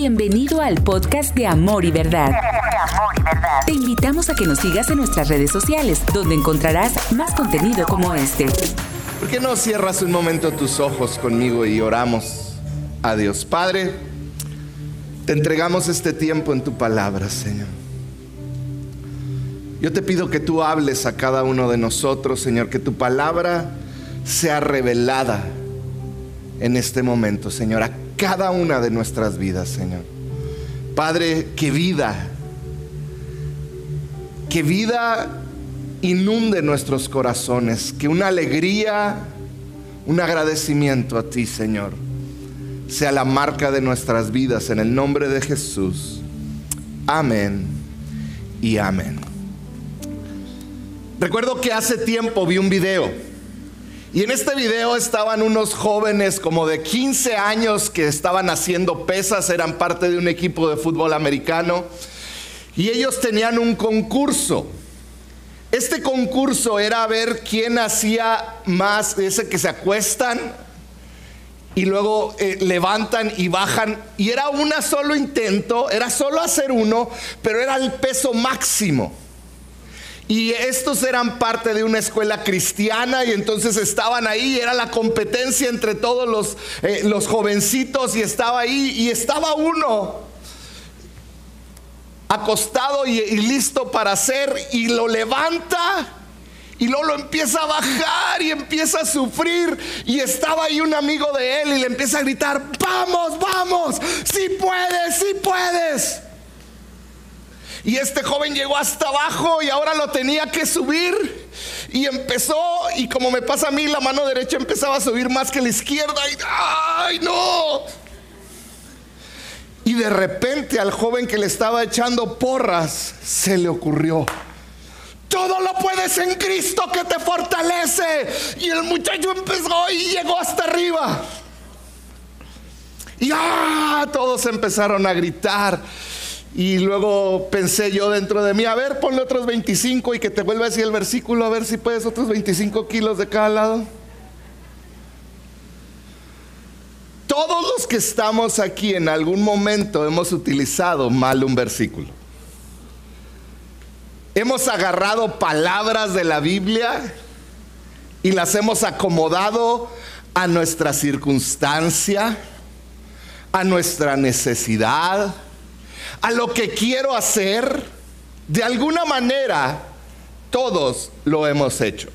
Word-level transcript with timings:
Bienvenido 0.00 0.60
al 0.60 0.76
podcast 0.76 1.34
de 1.34 1.48
Amor 1.48 1.84
y 1.84 1.90
Verdad. 1.90 2.30
Te 3.66 3.72
invitamos 3.72 4.30
a 4.30 4.36
que 4.36 4.46
nos 4.46 4.60
sigas 4.60 4.88
en 4.90 4.98
nuestras 4.98 5.28
redes 5.28 5.50
sociales, 5.50 6.00
donde 6.14 6.36
encontrarás 6.36 7.12
más 7.14 7.34
contenido 7.34 7.84
como 7.84 8.14
este. 8.14 8.46
¿Por 9.18 9.28
qué 9.28 9.40
no 9.40 9.56
cierras 9.56 10.00
un 10.02 10.12
momento 10.12 10.52
tus 10.52 10.78
ojos 10.78 11.18
conmigo 11.18 11.66
y 11.66 11.80
oramos 11.80 12.54
a 13.02 13.16
Dios? 13.16 13.44
Padre, 13.44 13.92
te 15.26 15.32
entregamos 15.32 15.88
este 15.88 16.12
tiempo 16.12 16.52
en 16.52 16.62
tu 16.62 16.78
palabra, 16.78 17.28
Señor. 17.28 17.66
Yo 19.80 19.92
te 19.92 20.00
pido 20.00 20.30
que 20.30 20.38
tú 20.38 20.62
hables 20.62 21.06
a 21.06 21.16
cada 21.16 21.42
uno 21.42 21.68
de 21.68 21.76
nosotros, 21.76 22.38
Señor, 22.38 22.70
que 22.70 22.78
tu 22.78 22.94
palabra 22.94 23.72
sea 24.24 24.60
revelada 24.60 25.42
en 26.60 26.76
este 26.76 27.02
momento, 27.02 27.50
Señor, 27.50 27.82
a 27.82 27.90
cada 28.18 28.50
una 28.50 28.80
de 28.80 28.90
nuestras 28.90 29.38
vidas, 29.38 29.68
Señor. 29.68 30.02
Padre, 30.94 31.48
que 31.56 31.70
vida, 31.70 32.28
que 34.50 34.62
vida 34.64 35.44
inunde 36.02 36.60
nuestros 36.60 37.08
corazones, 37.08 37.94
que 37.96 38.08
una 38.08 38.26
alegría, 38.26 39.20
un 40.06 40.20
agradecimiento 40.20 41.16
a 41.16 41.30
ti, 41.30 41.46
Señor, 41.46 41.92
sea 42.88 43.12
la 43.12 43.24
marca 43.24 43.70
de 43.70 43.80
nuestras 43.80 44.32
vidas 44.32 44.68
en 44.70 44.80
el 44.80 44.92
nombre 44.92 45.28
de 45.28 45.40
Jesús. 45.40 46.20
Amén 47.06 47.66
y 48.60 48.78
amén. 48.78 49.20
Recuerdo 51.20 51.60
que 51.60 51.72
hace 51.72 51.98
tiempo 51.98 52.44
vi 52.46 52.58
un 52.58 52.68
video 52.68 53.27
y 54.12 54.22
en 54.22 54.30
este 54.30 54.54
video 54.54 54.96
estaban 54.96 55.42
unos 55.42 55.74
jóvenes 55.74 56.40
como 56.40 56.66
de 56.66 56.82
15 56.82 57.36
años 57.36 57.90
que 57.90 58.08
estaban 58.08 58.48
haciendo 58.48 59.04
pesas, 59.04 59.50
eran 59.50 59.76
parte 59.76 60.10
de 60.10 60.16
un 60.16 60.28
equipo 60.28 60.70
de 60.70 60.76
fútbol 60.76 61.12
americano 61.12 61.84
y 62.74 62.88
ellos 62.88 63.20
tenían 63.20 63.58
un 63.58 63.74
concurso. 63.76 64.66
Este 65.70 66.00
concurso 66.00 66.78
era 66.78 67.06
ver 67.06 67.40
quién 67.40 67.78
hacía 67.78 68.56
más, 68.64 69.18
ese 69.18 69.46
que 69.50 69.58
se 69.58 69.68
acuestan 69.68 70.54
y 71.74 71.84
luego 71.84 72.34
eh, 72.38 72.56
levantan 72.62 73.30
y 73.36 73.48
bajan. 73.48 74.02
Y 74.16 74.30
era 74.30 74.48
un 74.48 74.72
solo 74.80 75.14
intento, 75.14 75.90
era 75.90 76.08
solo 76.08 76.40
hacer 76.40 76.72
uno, 76.72 77.10
pero 77.42 77.60
era 77.60 77.76
el 77.76 77.92
peso 77.92 78.32
máximo. 78.32 79.12
Y 80.28 80.52
estos 80.52 81.02
eran 81.02 81.38
parte 81.38 81.72
de 81.72 81.84
una 81.84 81.98
escuela 81.98 82.44
cristiana 82.44 83.24
y 83.24 83.32
entonces 83.32 83.78
estaban 83.78 84.26
ahí, 84.26 84.58
era 84.58 84.74
la 84.74 84.90
competencia 84.90 85.70
entre 85.70 85.94
todos 85.94 86.28
los, 86.28 86.58
eh, 86.82 87.00
los 87.04 87.26
jovencitos 87.26 88.14
y 88.14 88.20
estaba 88.20 88.60
ahí 88.60 88.90
y 88.90 89.08
estaba 89.08 89.54
uno 89.54 90.28
acostado 92.28 93.06
y, 93.06 93.20
listo 93.36 93.90
para 93.90 94.12
hacer 94.12 94.54
y 94.72 94.88
lo 94.88 95.08
levanta 95.08 96.14
y 96.78 96.86
luego 96.86 97.04
lo 97.04 97.14
empieza 97.14 97.62
a 97.62 97.66
bajar 97.66 98.42
y 98.42 98.50
empieza 98.50 99.00
a 99.00 99.06
sufrir. 99.06 99.76
Y 100.04 100.20
estaba 100.20 100.64
ahí 100.64 100.80
un 100.80 100.94
amigo 100.94 101.26
de 101.32 101.62
él 101.62 101.72
y 101.72 101.78
le 101.80 101.86
empieza 101.86 102.18
a 102.18 102.20
gritar, 102.20 102.62
vamos, 102.78 103.38
vamos, 103.40 103.96
si 104.24 104.50
puedes, 104.50 105.16
si 105.16 105.34
puedes. 105.42 106.27
Y 107.88 107.96
este 107.96 108.22
joven 108.22 108.54
llegó 108.54 108.76
hasta 108.76 109.08
abajo 109.08 109.62
y 109.62 109.70
ahora 109.70 109.94
lo 109.94 110.10
tenía 110.10 110.50
que 110.50 110.66
subir. 110.66 111.48
Y 111.88 112.04
empezó, 112.04 112.54
y 112.96 113.08
como 113.08 113.30
me 113.30 113.40
pasa 113.40 113.68
a 113.68 113.70
mí, 113.70 113.86
la 113.86 113.98
mano 113.98 114.26
derecha 114.26 114.58
empezaba 114.58 114.96
a 114.96 115.00
subir 115.00 115.30
más 115.30 115.50
que 115.50 115.62
la 115.62 115.70
izquierda. 115.70 116.20
Y, 116.30 116.36
¡ay, 116.46 117.18
no! 117.20 117.80
Y 119.86 119.94
de 119.94 120.10
repente 120.10 120.78
al 120.78 120.90
joven 120.90 121.26
que 121.26 121.38
le 121.38 121.46
estaba 121.46 121.82
echando 121.82 122.38
porras 122.38 123.14
se 123.24 123.56
le 123.56 123.70
ocurrió. 123.70 124.26
Todo 125.30 125.58
lo 125.58 125.72
puedes 125.76 126.18
en 126.18 126.34
Cristo 126.34 126.82
que 126.92 127.04
te 127.04 127.18
fortalece. 127.18 128.28
Y 128.58 128.68
el 128.68 128.82
muchacho 128.82 129.32
empezó 129.32 129.88
y 129.90 130.10
llegó 130.10 130.38
hasta 130.38 130.64
arriba. 130.64 131.22
Y 133.18 133.30
¡ah! 133.32 134.06
todos 134.12 134.44
empezaron 134.44 135.06
a 135.06 135.14
gritar. 135.14 135.80
Y 136.54 136.78
luego 136.78 137.48
pensé 137.50 137.92
yo 137.92 138.10
dentro 138.10 138.42
de 138.42 138.54
mí, 138.54 138.64
a 138.64 138.74
ver, 138.74 139.00
ponle 139.00 139.20
otros 139.20 139.46
25 139.46 140.14
y 140.14 140.18
que 140.18 140.30
te 140.30 140.42
vuelva 140.42 140.66
así 140.66 140.80
el 140.80 140.90
versículo, 140.90 141.44
a 141.44 141.50
ver 141.50 141.64
si 141.64 141.76
puedes 141.76 142.06
otros 142.06 142.28
25 142.28 142.88
kilos 142.88 143.18
de 143.18 143.28
cada 143.28 143.48
lado. 143.48 143.84
Todos 147.26 147.72
los 147.76 147.86
que 147.86 147.96
estamos 147.96 148.58
aquí 148.58 148.94
en 148.94 149.08
algún 149.08 149.42
momento 149.42 150.06
hemos 150.06 150.32
utilizado 150.32 151.10
mal 151.10 151.44
un 151.44 151.54
versículo. 151.54 152.08
Hemos 154.34 154.66
agarrado 154.68 155.38
palabras 155.38 156.14
de 156.14 156.24
la 156.24 156.40
Biblia 156.40 157.12
y 158.22 158.32
las 158.32 158.54
hemos 158.54 158.82
acomodado 158.82 159.90
a 160.32 160.46
nuestra 160.46 160.92
circunstancia, 160.92 162.38
a 163.52 163.64
nuestra 163.64 164.16
necesidad, 164.16 165.34
a 166.20 166.30
lo 166.30 166.52
que 166.52 166.70
quiero 166.70 167.14
hacer. 167.14 167.84
De 168.46 168.62
alguna 168.62 169.04
manera, 169.04 169.82
todos 170.50 171.10
lo 171.24 171.46
hemos 171.46 171.80
hecho. 171.80 172.08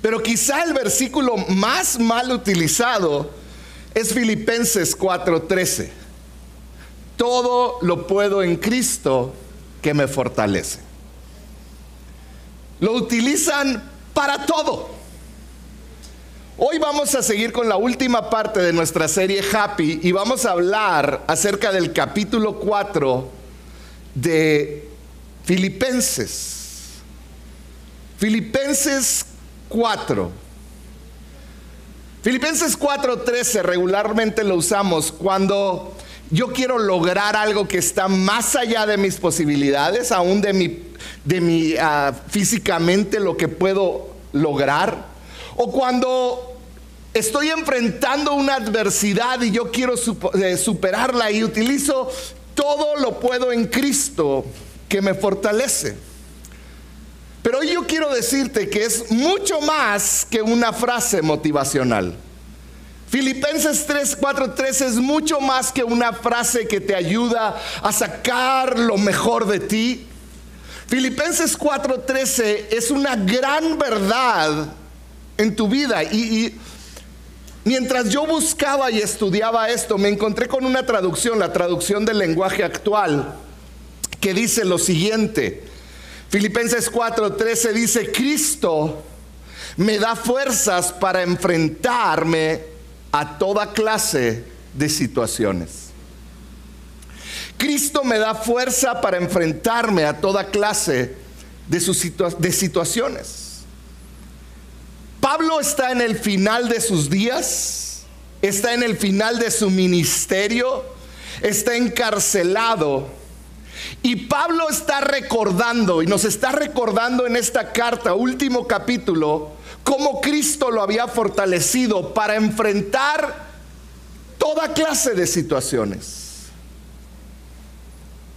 Pero 0.00 0.22
quizá 0.22 0.64
el 0.64 0.74
versículo 0.74 1.36
más 1.36 1.98
mal 2.00 2.32
utilizado 2.32 3.30
es 3.94 4.12
Filipenses 4.12 4.98
4:13. 4.98 5.90
Todo 7.16 7.78
lo 7.82 8.06
puedo 8.08 8.42
en 8.42 8.56
Cristo 8.56 9.32
que 9.80 9.94
me 9.94 10.08
fortalece. 10.08 10.80
Lo 12.80 12.94
utilizan 12.94 13.88
para 14.12 14.44
todo. 14.44 15.01
Hoy 16.64 16.78
vamos 16.78 17.12
a 17.16 17.22
seguir 17.24 17.50
con 17.50 17.68
la 17.68 17.74
última 17.74 18.30
parte 18.30 18.60
de 18.60 18.72
nuestra 18.72 19.08
serie 19.08 19.42
Happy 19.52 19.98
y 20.00 20.12
vamos 20.12 20.46
a 20.46 20.52
hablar 20.52 21.24
acerca 21.26 21.72
del 21.72 21.92
capítulo 21.92 22.60
4 22.60 23.28
de 24.14 24.88
Filipenses. 25.42 27.00
Filipenses 28.16 29.26
4. 29.70 30.30
Filipenses 32.22 32.78
4:13 32.78 33.62
regularmente 33.62 34.44
lo 34.44 34.54
usamos 34.54 35.10
cuando 35.10 35.92
yo 36.30 36.52
quiero 36.52 36.78
lograr 36.78 37.34
algo 37.34 37.66
que 37.66 37.78
está 37.78 38.06
más 38.06 38.54
allá 38.54 38.86
de 38.86 38.98
mis 38.98 39.16
posibilidades, 39.16 40.12
aún 40.12 40.40
de 40.40 40.52
mi, 40.52 40.80
de 41.24 41.40
mi 41.40 41.74
ah, 41.76 42.12
físicamente 42.28 43.18
lo 43.18 43.36
que 43.36 43.48
puedo 43.48 44.14
lograr, 44.32 45.06
o 45.56 45.72
cuando 45.72 46.50
estoy 47.14 47.50
enfrentando 47.50 48.34
una 48.34 48.56
adversidad 48.56 49.40
y 49.42 49.50
yo 49.50 49.70
quiero 49.70 49.94
eh, 50.34 50.56
superarla 50.56 51.30
y 51.30 51.44
utilizo 51.44 52.10
todo 52.54 52.96
lo 52.96 53.20
puedo 53.20 53.52
en 53.52 53.66
Cristo 53.66 54.44
que 54.88 55.00
me 55.02 55.14
fortalece. 55.14 55.96
Pero 57.42 57.58
hoy 57.58 57.72
yo 57.72 57.86
quiero 57.86 58.14
decirte 58.14 58.70
que 58.70 58.84
es 58.84 59.10
mucho 59.10 59.60
más 59.60 60.26
que 60.30 60.42
una 60.42 60.72
frase 60.72 61.22
motivacional. 61.22 62.14
Filipenses 63.08 63.84
3, 63.86 64.16
4, 64.16 64.54
3 64.54 64.80
es 64.80 64.94
mucho 64.94 65.40
más 65.40 65.72
que 65.72 65.84
una 65.84 66.12
frase 66.12 66.66
que 66.66 66.80
te 66.80 66.94
ayuda 66.94 67.60
a 67.82 67.92
sacar 67.92 68.78
lo 68.78 68.96
mejor 68.96 69.46
de 69.46 69.60
ti. 69.60 70.06
Filipenses 70.92 71.58
4:13 71.58 72.66
es 72.70 72.90
una 72.90 73.16
gran 73.16 73.78
verdad 73.78 74.72
en 75.38 75.56
tu 75.56 75.66
vida. 75.66 76.02
Y, 76.04 76.16
y, 76.16 76.60
mientras 77.64 78.10
yo 78.10 78.26
buscaba 78.26 78.90
y 78.90 78.98
estudiaba 78.98 79.68
esto, 79.70 79.98
me 79.98 80.08
encontré 80.08 80.48
con 80.48 80.64
una 80.64 80.84
traducción, 80.84 81.38
la 81.38 81.52
traducción 81.52 82.04
del 82.04 82.18
lenguaje 82.18 82.64
actual, 82.64 83.34
que 84.20 84.34
dice 84.34 84.64
lo 84.64 84.78
siguiente. 84.78 85.64
Filipenses 86.28 86.90
4:13 86.90 87.72
dice, 87.72 88.12
Cristo 88.12 89.02
me 89.76 89.98
da 89.98 90.16
fuerzas 90.16 90.92
para 90.92 91.22
enfrentarme 91.22 92.62
a 93.10 93.38
toda 93.38 93.72
clase 93.72 94.44
de 94.74 94.88
situaciones. 94.88 95.90
Cristo 97.58 98.02
me 98.02 98.18
da 98.18 98.34
fuerza 98.34 99.00
para 99.00 99.18
enfrentarme 99.18 100.04
a 100.04 100.20
toda 100.20 100.50
clase 100.50 101.14
de, 101.68 102.34
de 102.38 102.52
situaciones. 102.52 103.41
Pablo 105.32 105.60
está 105.60 105.92
en 105.92 106.02
el 106.02 106.18
final 106.18 106.68
de 106.68 106.78
sus 106.78 107.08
días, 107.08 108.02
está 108.42 108.74
en 108.74 108.82
el 108.82 108.98
final 108.98 109.38
de 109.38 109.50
su 109.50 109.70
ministerio, 109.70 110.84
está 111.40 111.74
encarcelado 111.74 113.08
y 114.02 114.26
Pablo 114.26 114.68
está 114.68 115.00
recordando, 115.00 116.02
y 116.02 116.06
nos 116.06 116.26
está 116.26 116.52
recordando 116.52 117.26
en 117.26 117.36
esta 117.36 117.72
carta, 117.72 118.12
último 118.12 118.66
capítulo, 118.66 119.52
cómo 119.84 120.20
Cristo 120.20 120.70
lo 120.70 120.82
había 120.82 121.08
fortalecido 121.08 122.12
para 122.12 122.34
enfrentar 122.34 123.46
toda 124.36 124.74
clase 124.74 125.14
de 125.14 125.26
situaciones. 125.26 126.50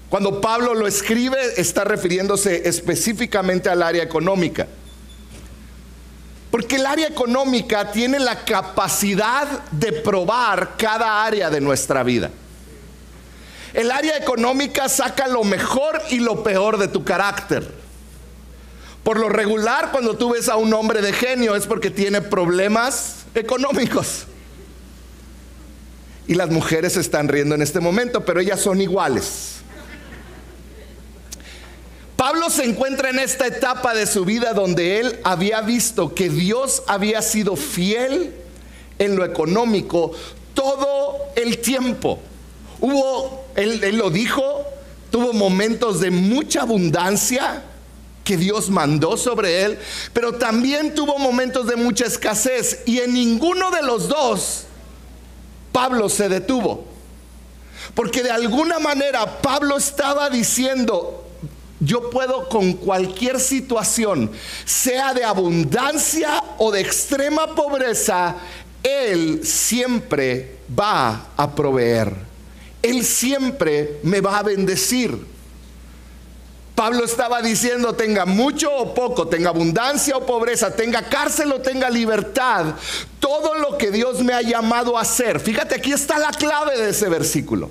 Cuando 0.10 0.40
Pablo 0.40 0.74
lo 0.74 0.88
escribe, 0.88 1.40
está 1.58 1.84
refiriéndose 1.84 2.70
específicamente 2.70 3.68
al 3.68 3.84
área 3.84 4.02
económica. 4.02 4.66
Porque 6.56 6.78
el 6.78 6.86
área 6.86 7.10
económica 7.10 7.92
tiene 7.92 8.18
la 8.18 8.46
capacidad 8.46 9.46
de 9.72 9.92
probar 9.92 10.78
cada 10.78 11.26
área 11.26 11.50
de 11.50 11.60
nuestra 11.60 12.02
vida. 12.02 12.32
El 13.74 13.92
área 13.92 14.16
económica 14.16 14.88
saca 14.88 15.28
lo 15.28 15.44
mejor 15.44 16.02
y 16.12 16.20
lo 16.20 16.44
peor 16.44 16.78
de 16.78 16.88
tu 16.88 17.04
carácter. 17.04 17.70
Por 19.04 19.20
lo 19.20 19.28
regular, 19.28 19.92
cuando 19.92 20.16
tú 20.16 20.32
ves 20.32 20.48
a 20.48 20.56
un 20.56 20.74
hombre 20.74 21.02
de 21.02 21.12
genio 21.12 21.58
es 21.58 21.68
porque 21.68 21.92
tiene 21.92 22.22
problemas 22.22 23.26
económicos. 23.36 24.24
Y 26.26 26.36
las 26.36 26.52
mujeres 26.52 26.96
están 26.96 27.28
riendo 27.28 27.56
en 27.56 27.64
este 27.64 27.82
momento, 27.82 28.24
pero 28.24 28.40
ellas 28.40 28.62
son 28.62 28.80
iguales. 28.80 29.55
Pablo 32.26 32.50
se 32.50 32.66
encuentra 32.66 33.12
en 33.12 33.20
esta 33.20 33.46
etapa 33.46 33.94
de 33.94 34.08
su 34.08 34.26
vida 34.26 34.54
donde 34.54 35.00
él 35.00 35.20
había 35.24 35.62
visto 35.62 36.16
que 36.16 36.28
Dios 36.28 36.82
había 36.88 37.22
sido 37.22 37.56
fiel 37.56 38.34
en 38.98 39.16
lo 39.16 39.24
económico 39.24 40.12
todo 40.56 41.20
el 41.36 41.60
tiempo. 41.60 42.20
Hubo, 42.82 43.46
él, 43.56 43.96
lo 43.96 44.10
dijo, 44.10 44.64
tuvo 45.12 45.34
momentos 45.34 46.00
de 46.00 46.10
mucha 46.10 46.64
abundancia 46.64 47.62
que 48.24 48.38
Dios 48.38 48.72
mandó 48.72 49.18
sobre 49.18 49.62
él, 49.62 49.78
pero 50.12 50.34
también 50.34 50.96
tuvo 50.96 51.20
momentos 51.20 51.68
de 51.68 51.76
mucha 51.76 52.06
escasez 52.08 52.80
y 52.88 53.02
en 53.02 53.14
ninguno 53.14 53.70
de 53.70 53.84
los 53.84 54.10
dos 54.10 54.64
Pablo 55.72 56.10
se 56.10 56.28
detuvo. 56.28 56.86
Porque 57.94 58.24
de 58.24 58.32
alguna 58.32 58.80
manera 58.80 59.44
Pablo 59.44 59.78
estaba 59.78 60.32
diciendo, 60.32 61.25
yo 61.86 62.10
puedo 62.10 62.50
con 62.50 62.74
cualquier 62.74 63.40
situación, 63.40 64.32
sea 64.66 65.14
de 65.14 65.24
abundancia 65.24 66.44
o 66.58 66.72
de 66.72 66.82
extrema 66.82 67.54
pobreza, 67.54 68.36
Él 68.84 69.46
siempre 69.46 70.58
va 70.78 71.28
a 71.38 71.56
proveer. 71.56 72.14
Él 72.82 73.04
siempre 73.04 74.00
me 74.04 74.22
va 74.22 74.40
a 74.40 74.44
bendecir. 74.44 75.18
Pablo 76.76 77.06
estaba 77.06 77.42
diciendo, 77.42 77.94
tenga 77.96 78.26
mucho 78.26 78.70
o 78.70 78.94
poco, 78.94 79.28
tenga 79.28 79.50
abundancia 79.50 80.18
o 80.18 80.26
pobreza, 80.26 80.76
tenga 80.76 81.04
cárcel 81.04 81.52
o 81.54 81.62
tenga 81.62 81.90
libertad, 81.90 82.76
todo 83.20 83.56
lo 83.56 83.78
que 83.78 83.92
Dios 83.92 84.22
me 84.22 84.34
ha 84.34 84.42
llamado 84.42 84.98
a 84.98 85.02
hacer. 85.02 85.40
Fíjate, 85.40 85.76
aquí 85.76 85.94
está 85.94 86.20
la 86.20 86.32
clave 86.32 86.78
de 86.78 86.90
ese 86.90 87.08
versículo 87.08 87.70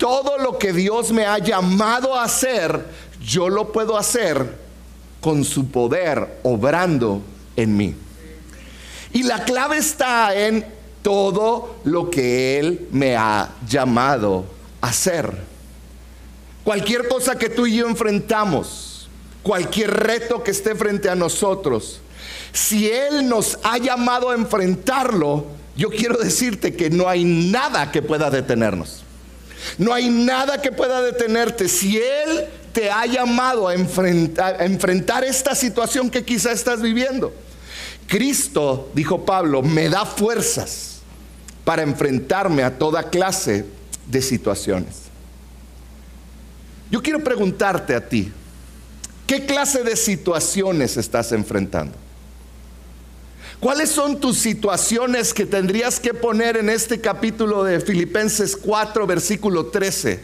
todo 0.00 0.38
lo 0.38 0.58
que 0.58 0.72
Dios 0.72 1.12
me 1.12 1.26
ha 1.26 1.36
llamado 1.36 2.14
a 2.16 2.24
hacer, 2.24 2.86
yo 3.22 3.50
lo 3.50 3.70
puedo 3.70 3.98
hacer 3.98 4.56
con 5.20 5.44
su 5.44 5.70
poder 5.70 6.38
obrando 6.42 7.20
en 7.54 7.76
mí. 7.76 7.94
Y 9.12 9.24
la 9.24 9.44
clave 9.44 9.76
está 9.76 10.34
en 10.34 10.64
todo 11.02 11.76
lo 11.84 12.08
que 12.08 12.58
Él 12.58 12.88
me 12.92 13.14
ha 13.14 13.50
llamado 13.68 14.46
a 14.80 14.88
hacer. 14.88 15.36
Cualquier 16.64 17.06
cosa 17.06 17.36
que 17.36 17.50
tú 17.50 17.66
y 17.66 17.76
yo 17.76 17.86
enfrentamos, 17.86 19.10
cualquier 19.42 19.90
reto 19.90 20.42
que 20.42 20.52
esté 20.52 20.74
frente 20.74 21.10
a 21.10 21.14
nosotros, 21.14 22.00
si 22.54 22.88
Él 22.90 23.28
nos 23.28 23.58
ha 23.64 23.76
llamado 23.76 24.30
a 24.30 24.34
enfrentarlo, 24.34 25.44
yo 25.76 25.90
quiero 25.90 26.16
decirte 26.16 26.74
que 26.74 26.88
no 26.88 27.06
hay 27.06 27.22
nada 27.24 27.92
que 27.92 28.00
pueda 28.00 28.30
detenernos. 28.30 29.04
No 29.78 29.92
hay 29.92 30.08
nada 30.08 30.60
que 30.60 30.72
pueda 30.72 31.02
detenerte. 31.02 31.68
Si 31.68 31.98
Él 31.98 32.46
te 32.72 32.90
ha 32.90 33.06
llamado 33.06 33.68
a 33.68 33.74
enfrentar, 33.74 35.24
esta 35.24 35.54
situación 35.54 36.10
que 36.10 36.24
quizá 36.24 36.52
estás 36.52 36.80
viviendo. 36.80 37.32
Cristo, 38.06 38.90
dijo 38.94 39.24
Pablo, 39.24 39.62
me 39.62 39.88
da 39.88 40.04
fuerzas 40.04 41.00
para 41.64 41.82
enfrentarme 41.82 42.62
a 42.62 42.78
toda 42.78 43.10
clase 43.10 43.64
de 44.06 44.22
situaciones. 44.22 45.02
Yo 46.90 47.02
quiero 47.02 47.22
preguntarte 47.22 47.94
a 47.94 48.08
ti, 48.08 48.32
¿qué 49.26 49.46
clase 49.46 49.84
de 49.84 49.94
situaciones 49.94 50.96
estás 50.96 51.30
enfrentando? 51.30 51.96
¿Cuáles 53.60 53.90
son 53.90 54.18
tus 54.18 54.38
situaciones 54.38 55.34
que 55.34 55.44
tendrías 55.44 56.00
que 56.00 56.14
poner 56.14 56.56
en 56.56 56.70
este 56.70 56.98
capítulo 56.98 57.62
de 57.62 57.78
Filipenses 57.80 58.56
4, 58.56 59.06
versículo 59.06 59.66
13? 59.66 60.18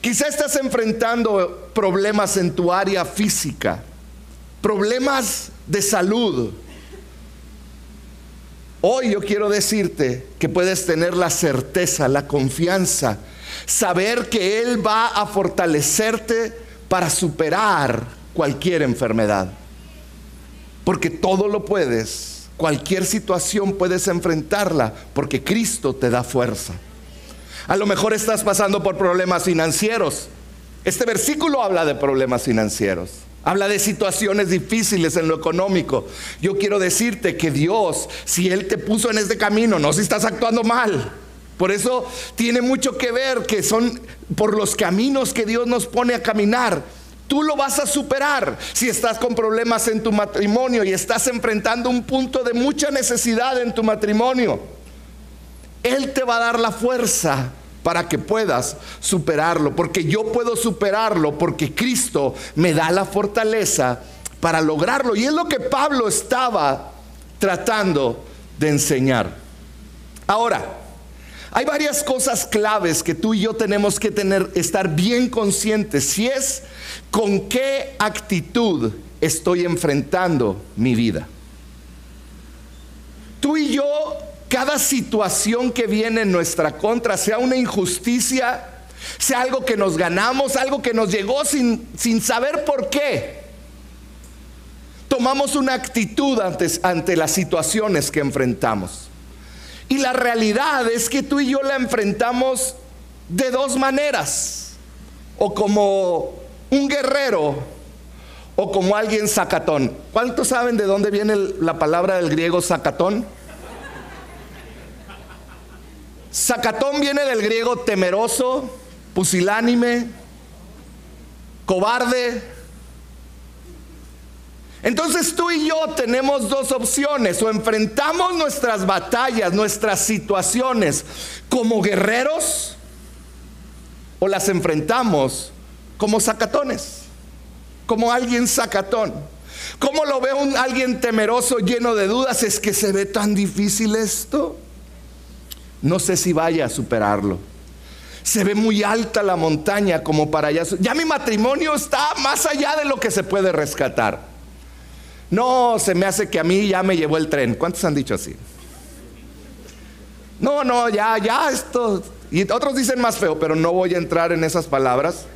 Quizá 0.00 0.28
estás 0.28 0.54
enfrentando 0.54 1.70
problemas 1.74 2.36
en 2.36 2.52
tu 2.54 2.72
área 2.72 3.04
física, 3.04 3.82
problemas 4.62 5.50
de 5.66 5.82
salud. 5.82 6.52
Hoy 8.80 9.10
yo 9.10 9.20
quiero 9.20 9.48
decirte 9.48 10.28
que 10.38 10.48
puedes 10.48 10.86
tener 10.86 11.14
la 11.14 11.30
certeza, 11.30 12.06
la 12.06 12.28
confianza, 12.28 13.18
saber 13.66 14.28
que 14.28 14.62
Él 14.62 14.86
va 14.86 15.08
a 15.08 15.26
fortalecerte 15.26 16.56
para 16.88 17.10
superar 17.10 18.04
cualquier 18.32 18.82
enfermedad. 18.82 19.52
Porque 20.90 21.08
todo 21.08 21.46
lo 21.46 21.64
puedes, 21.64 22.48
cualquier 22.56 23.06
situación 23.06 23.74
puedes 23.74 24.08
enfrentarla, 24.08 24.92
porque 25.12 25.44
Cristo 25.44 25.94
te 25.94 26.10
da 26.10 26.24
fuerza. 26.24 26.72
A 27.68 27.76
lo 27.76 27.86
mejor 27.86 28.12
estás 28.12 28.42
pasando 28.42 28.82
por 28.82 28.98
problemas 28.98 29.44
financieros. 29.44 30.26
Este 30.84 31.04
versículo 31.04 31.62
habla 31.62 31.84
de 31.84 31.94
problemas 31.94 32.42
financieros. 32.42 33.10
Habla 33.44 33.68
de 33.68 33.78
situaciones 33.78 34.48
difíciles 34.48 35.16
en 35.16 35.28
lo 35.28 35.36
económico. 35.36 36.08
Yo 36.42 36.58
quiero 36.58 36.80
decirte 36.80 37.36
que 37.36 37.52
Dios, 37.52 38.08
si 38.24 38.48
Él 38.48 38.66
te 38.66 38.76
puso 38.76 39.12
en 39.12 39.18
este 39.18 39.38
camino, 39.38 39.78
no 39.78 39.92
si 39.92 40.00
estás 40.00 40.24
actuando 40.24 40.64
mal. 40.64 41.12
Por 41.56 41.70
eso 41.70 42.04
tiene 42.34 42.62
mucho 42.62 42.98
que 42.98 43.12
ver 43.12 43.46
que 43.46 43.62
son 43.62 44.00
por 44.34 44.56
los 44.56 44.74
caminos 44.74 45.32
que 45.32 45.46
Dios 45.46 45.68
nos 45.68 45.86
pone 45.86 46.14
a 46.14 46.22
caminar 46.24 46.82
Tú 47.30 47.44
lo 47.44 47.54
vas 47.54 47.78
a 47.78 47.86
superar 47.86 48.58
si 48.72 48.88
estás 48.88 49.16
con 49.16 49.36
problemas 49.36 49.86
en 49.86 50.02
tu 50.02 50.10
matrimonio 50.10 50.82
y 50.82 50.92
estás 50.92 51.28
enfrentando 51.28 51.88
un 51.88 52.02
punto 52.02 52.42
de 52.42 52.52
mucha 52.52 52.90
necesidad 52.90 53.62
en 53.62 53.72
tu 53.72 53.84
matrimonio. 53.84 54.58
Él 55.84 56.12
te 56.12 56.24
va 56.24 56.38
a 56.38 56.40
dar 56.40 56.58
la 56.58 56.72
fuerza 56.72 57.52
para 57.84 58.08
que 58.08 58.18
puedas 58.18 58.78
superarlo, 58.98 59.76
porque 59.76 60.02
yo 60.02 60.32
puedo 60.32 60.56
superarlo, 60.56 61.38
porque 61.38 61.72
Cristo 61.72 62.34
me 62.56 62.74
da 62.74 62.90
la 62.90 63.04
fortaleza 63.04 64.00
para 64.40 64.60
lograrlo. 64.60 65.14
Y 65.14 65.26
es 65.26 65.32
lo 65.32 65.44
que 65.44 65.60
Pablo 65.60 66.08
estaba 66.08 66.90
tratando 67.38 68.24
de 68.58 68.70
enseñar. 68.70 69.30
Ahora, 70.26 70.64
hay 71.52 71.64
varias 71.64 72.04
cosas 72.04 72.46
claves 72.46 73.02
que 73.02 73.14
tú 73.14 73.34
y 73.34 73.40
yo 73.40 73.54
tenemos 73.54 73.98
que 73.98 74.12
tener, 74.12 74.50
estar 74.54 74.94
bien 74.94 75.28
conscientes. 75.28 76.04
Si 76.04 76.26
es 76.26 76.62
con 77.10 77.48
qué 77.48 77.96
actitud 77.98 78.92
estoy 79.20 79.64
enfrentando 79.64 80.62
mi 80.76 80.94
vida. 80.94 81.26
Tú 83.40 83.56
y 83.56 83.72
yo, 83.72 83.84
cada 84.48 84.78
situación 84.78 85.72
que 85.72 85.88
viene 85.88 86.22
en 86.22 86.30
nuestra 86.30 86.76
contra, 86.76 87.16
sea 87.16 87.38
una 87.38 87.56
injusticia, 87.56 88.68
sea 89.18 89.40
algo 89.40 89.64
que 89.64 89.76
nos 89.76 89.96
ganamos, 89.96 90.54
algo 90.54 90.80
que 90.80 90.94
nos 90.94 91.10
llegó 91.10 91.44
sin, 91.44 91.88
sin 91.96 92.22
saber 92.22 92.64
por 92.64 92.90
qué, 92.90 93.40
tomamos 95.08 95.56
una 95.56 95.74
actitud 95.74 96.38
ante 96.82 97.16
las 97.16 97.32
situaciones 97.32 98.12
que 98.12 98.20
enfrentamos. 98.20 99.09
Y 99.90 99.98
la 99.98 100.12
realidad 100.12 100.88
es 100.88 101.10
que 101.10 101.20
tú 101.20 101.40
y 101.40 101.50
yo 101.50 101.62
la 101.62 101.74
enfrentamos 101.74 102.76
de 103.28 103.50
dos 103.50 103.76
maneras. 103.76 104.74
O 105.36 105.52
como 105.52 106.32
un 106.70 106.88
guerrero 106.88 107.56
o 108.54 108.70
como 108.70 108.94
alguien 108.94 109.26
sacatón. 109.26 109.96
¿Cuántos 110.12 110.46
saben 110.46 110.76
de 110.76 110.84
dónde 110.84 111.10
viene 111.10 111.34
la 111.34 111.80
palabra 111.80 112.16
del 112.18 112.30
griego 112.30 112.62
sacatón? 112.62 113.26
Sacatón 116.30 117.00
viene 117.00 117.24
del 117.24 117.42
griego 117.42 117.80
temeroso, 117.80 118.70
pusilánime, 119.12 120.06
cobarde, 121.66 122.44
entonces 124.82 125.34
tú 125.34 125.50
y 125.50 125.68
yo 125.68 125.76
tenemos 125.94 126.48
dos 126.48 126.72
opciones, 126.72 127.42
o 127.42 127.50
enfrentamos 127.50 128.34
nuestras 128.34 128.86
batallas, 128.86 129.52
nuestras 129.52 130.00
situaciones 130.00 131.04
como 131.48 131.82
guerreros, 131.82 132.76
o 134.18 134.28
las 134.28 134.48
enfrentamos 134.48 135.52
como 135.98 136.18
sacatones, 136.20 137.02
como 137.86 138.10
alguien 138.10 138.48
sacatón. 138.48 139.12
¿Cómo 139.78 140.04
lo 140.06 140.20
ve 140.20 140.32
un 140.32 140.56
alguien 140.56 141.00
temeroso, 141.00 141.58
lleno 141.58 141.94
de 141.94 142.06
dudas? 142.06 142.42
Es 142.42 142.58
que 142.58 142.72
se 142.72 142.92
ve 142.92 143.04
tan 143.04 143.34
difícil 143.34 143.94
esto. 143.96 144.56
no 145.82 145.98
sé 145.98 146.16
si 146.16 146.32
vaya 146.32 146.66
a 146.66 146.68
superarlo. 146.68 147.38
Se 148.22 148.44
ve 148.44 148.54
muy 148.54 148.82
alta 148.82 149.22
la 149.22 149.36
montaña 149.36 150.02
como 150.02 150.30
para 150.30 150.48
allá. 150.48 150.62
Ya 150.78 150.94
mi 150.94 151.04
matrimonio 151.04 151.74
está 151.74 152.14
más 152.22 152.46
allá 152.46 152.76
de 152.76 152.84
lo 152.84 153.00
que 153.00 153.10
se 153.10 153.24
puede 153.24 153.50
rescatar. 153.52 154.29
No, 155.30 155.78
se 155.78 155.94
me 155.94 156.06
hace 156.06 156.28
que 156.28 156.40
a 156.40 156.44
mí 156.44 156.68
ya 156.68 156.82
me 156.82 156.96
llevó 156.96 157.16
el 157.16 157.28
tren. 157.28 157.54
¿Cuántos 157.54 157.84
han 157.84 157.94
dicho 157.94 158.14
así? 158.14 158.34
No, 160.40 160.64
no, 160.64 160.88
ya, 160.88 161.18
ya, 161.18 161.50
esto. 161.50 162.02
Y 162.30 162.50
otros 162.50 162.74
dicen 162.74 163.00
más 163.00 163.16
feo, 163.16 163.38
pero 163.38 163.54
no 163.54 163.72
voy 163.72 163.94
a 163.94 163.98
entrar 163.98 164.32
en 164.32 164.42
esas 164.42 164.66
palabras. 164.66 165.26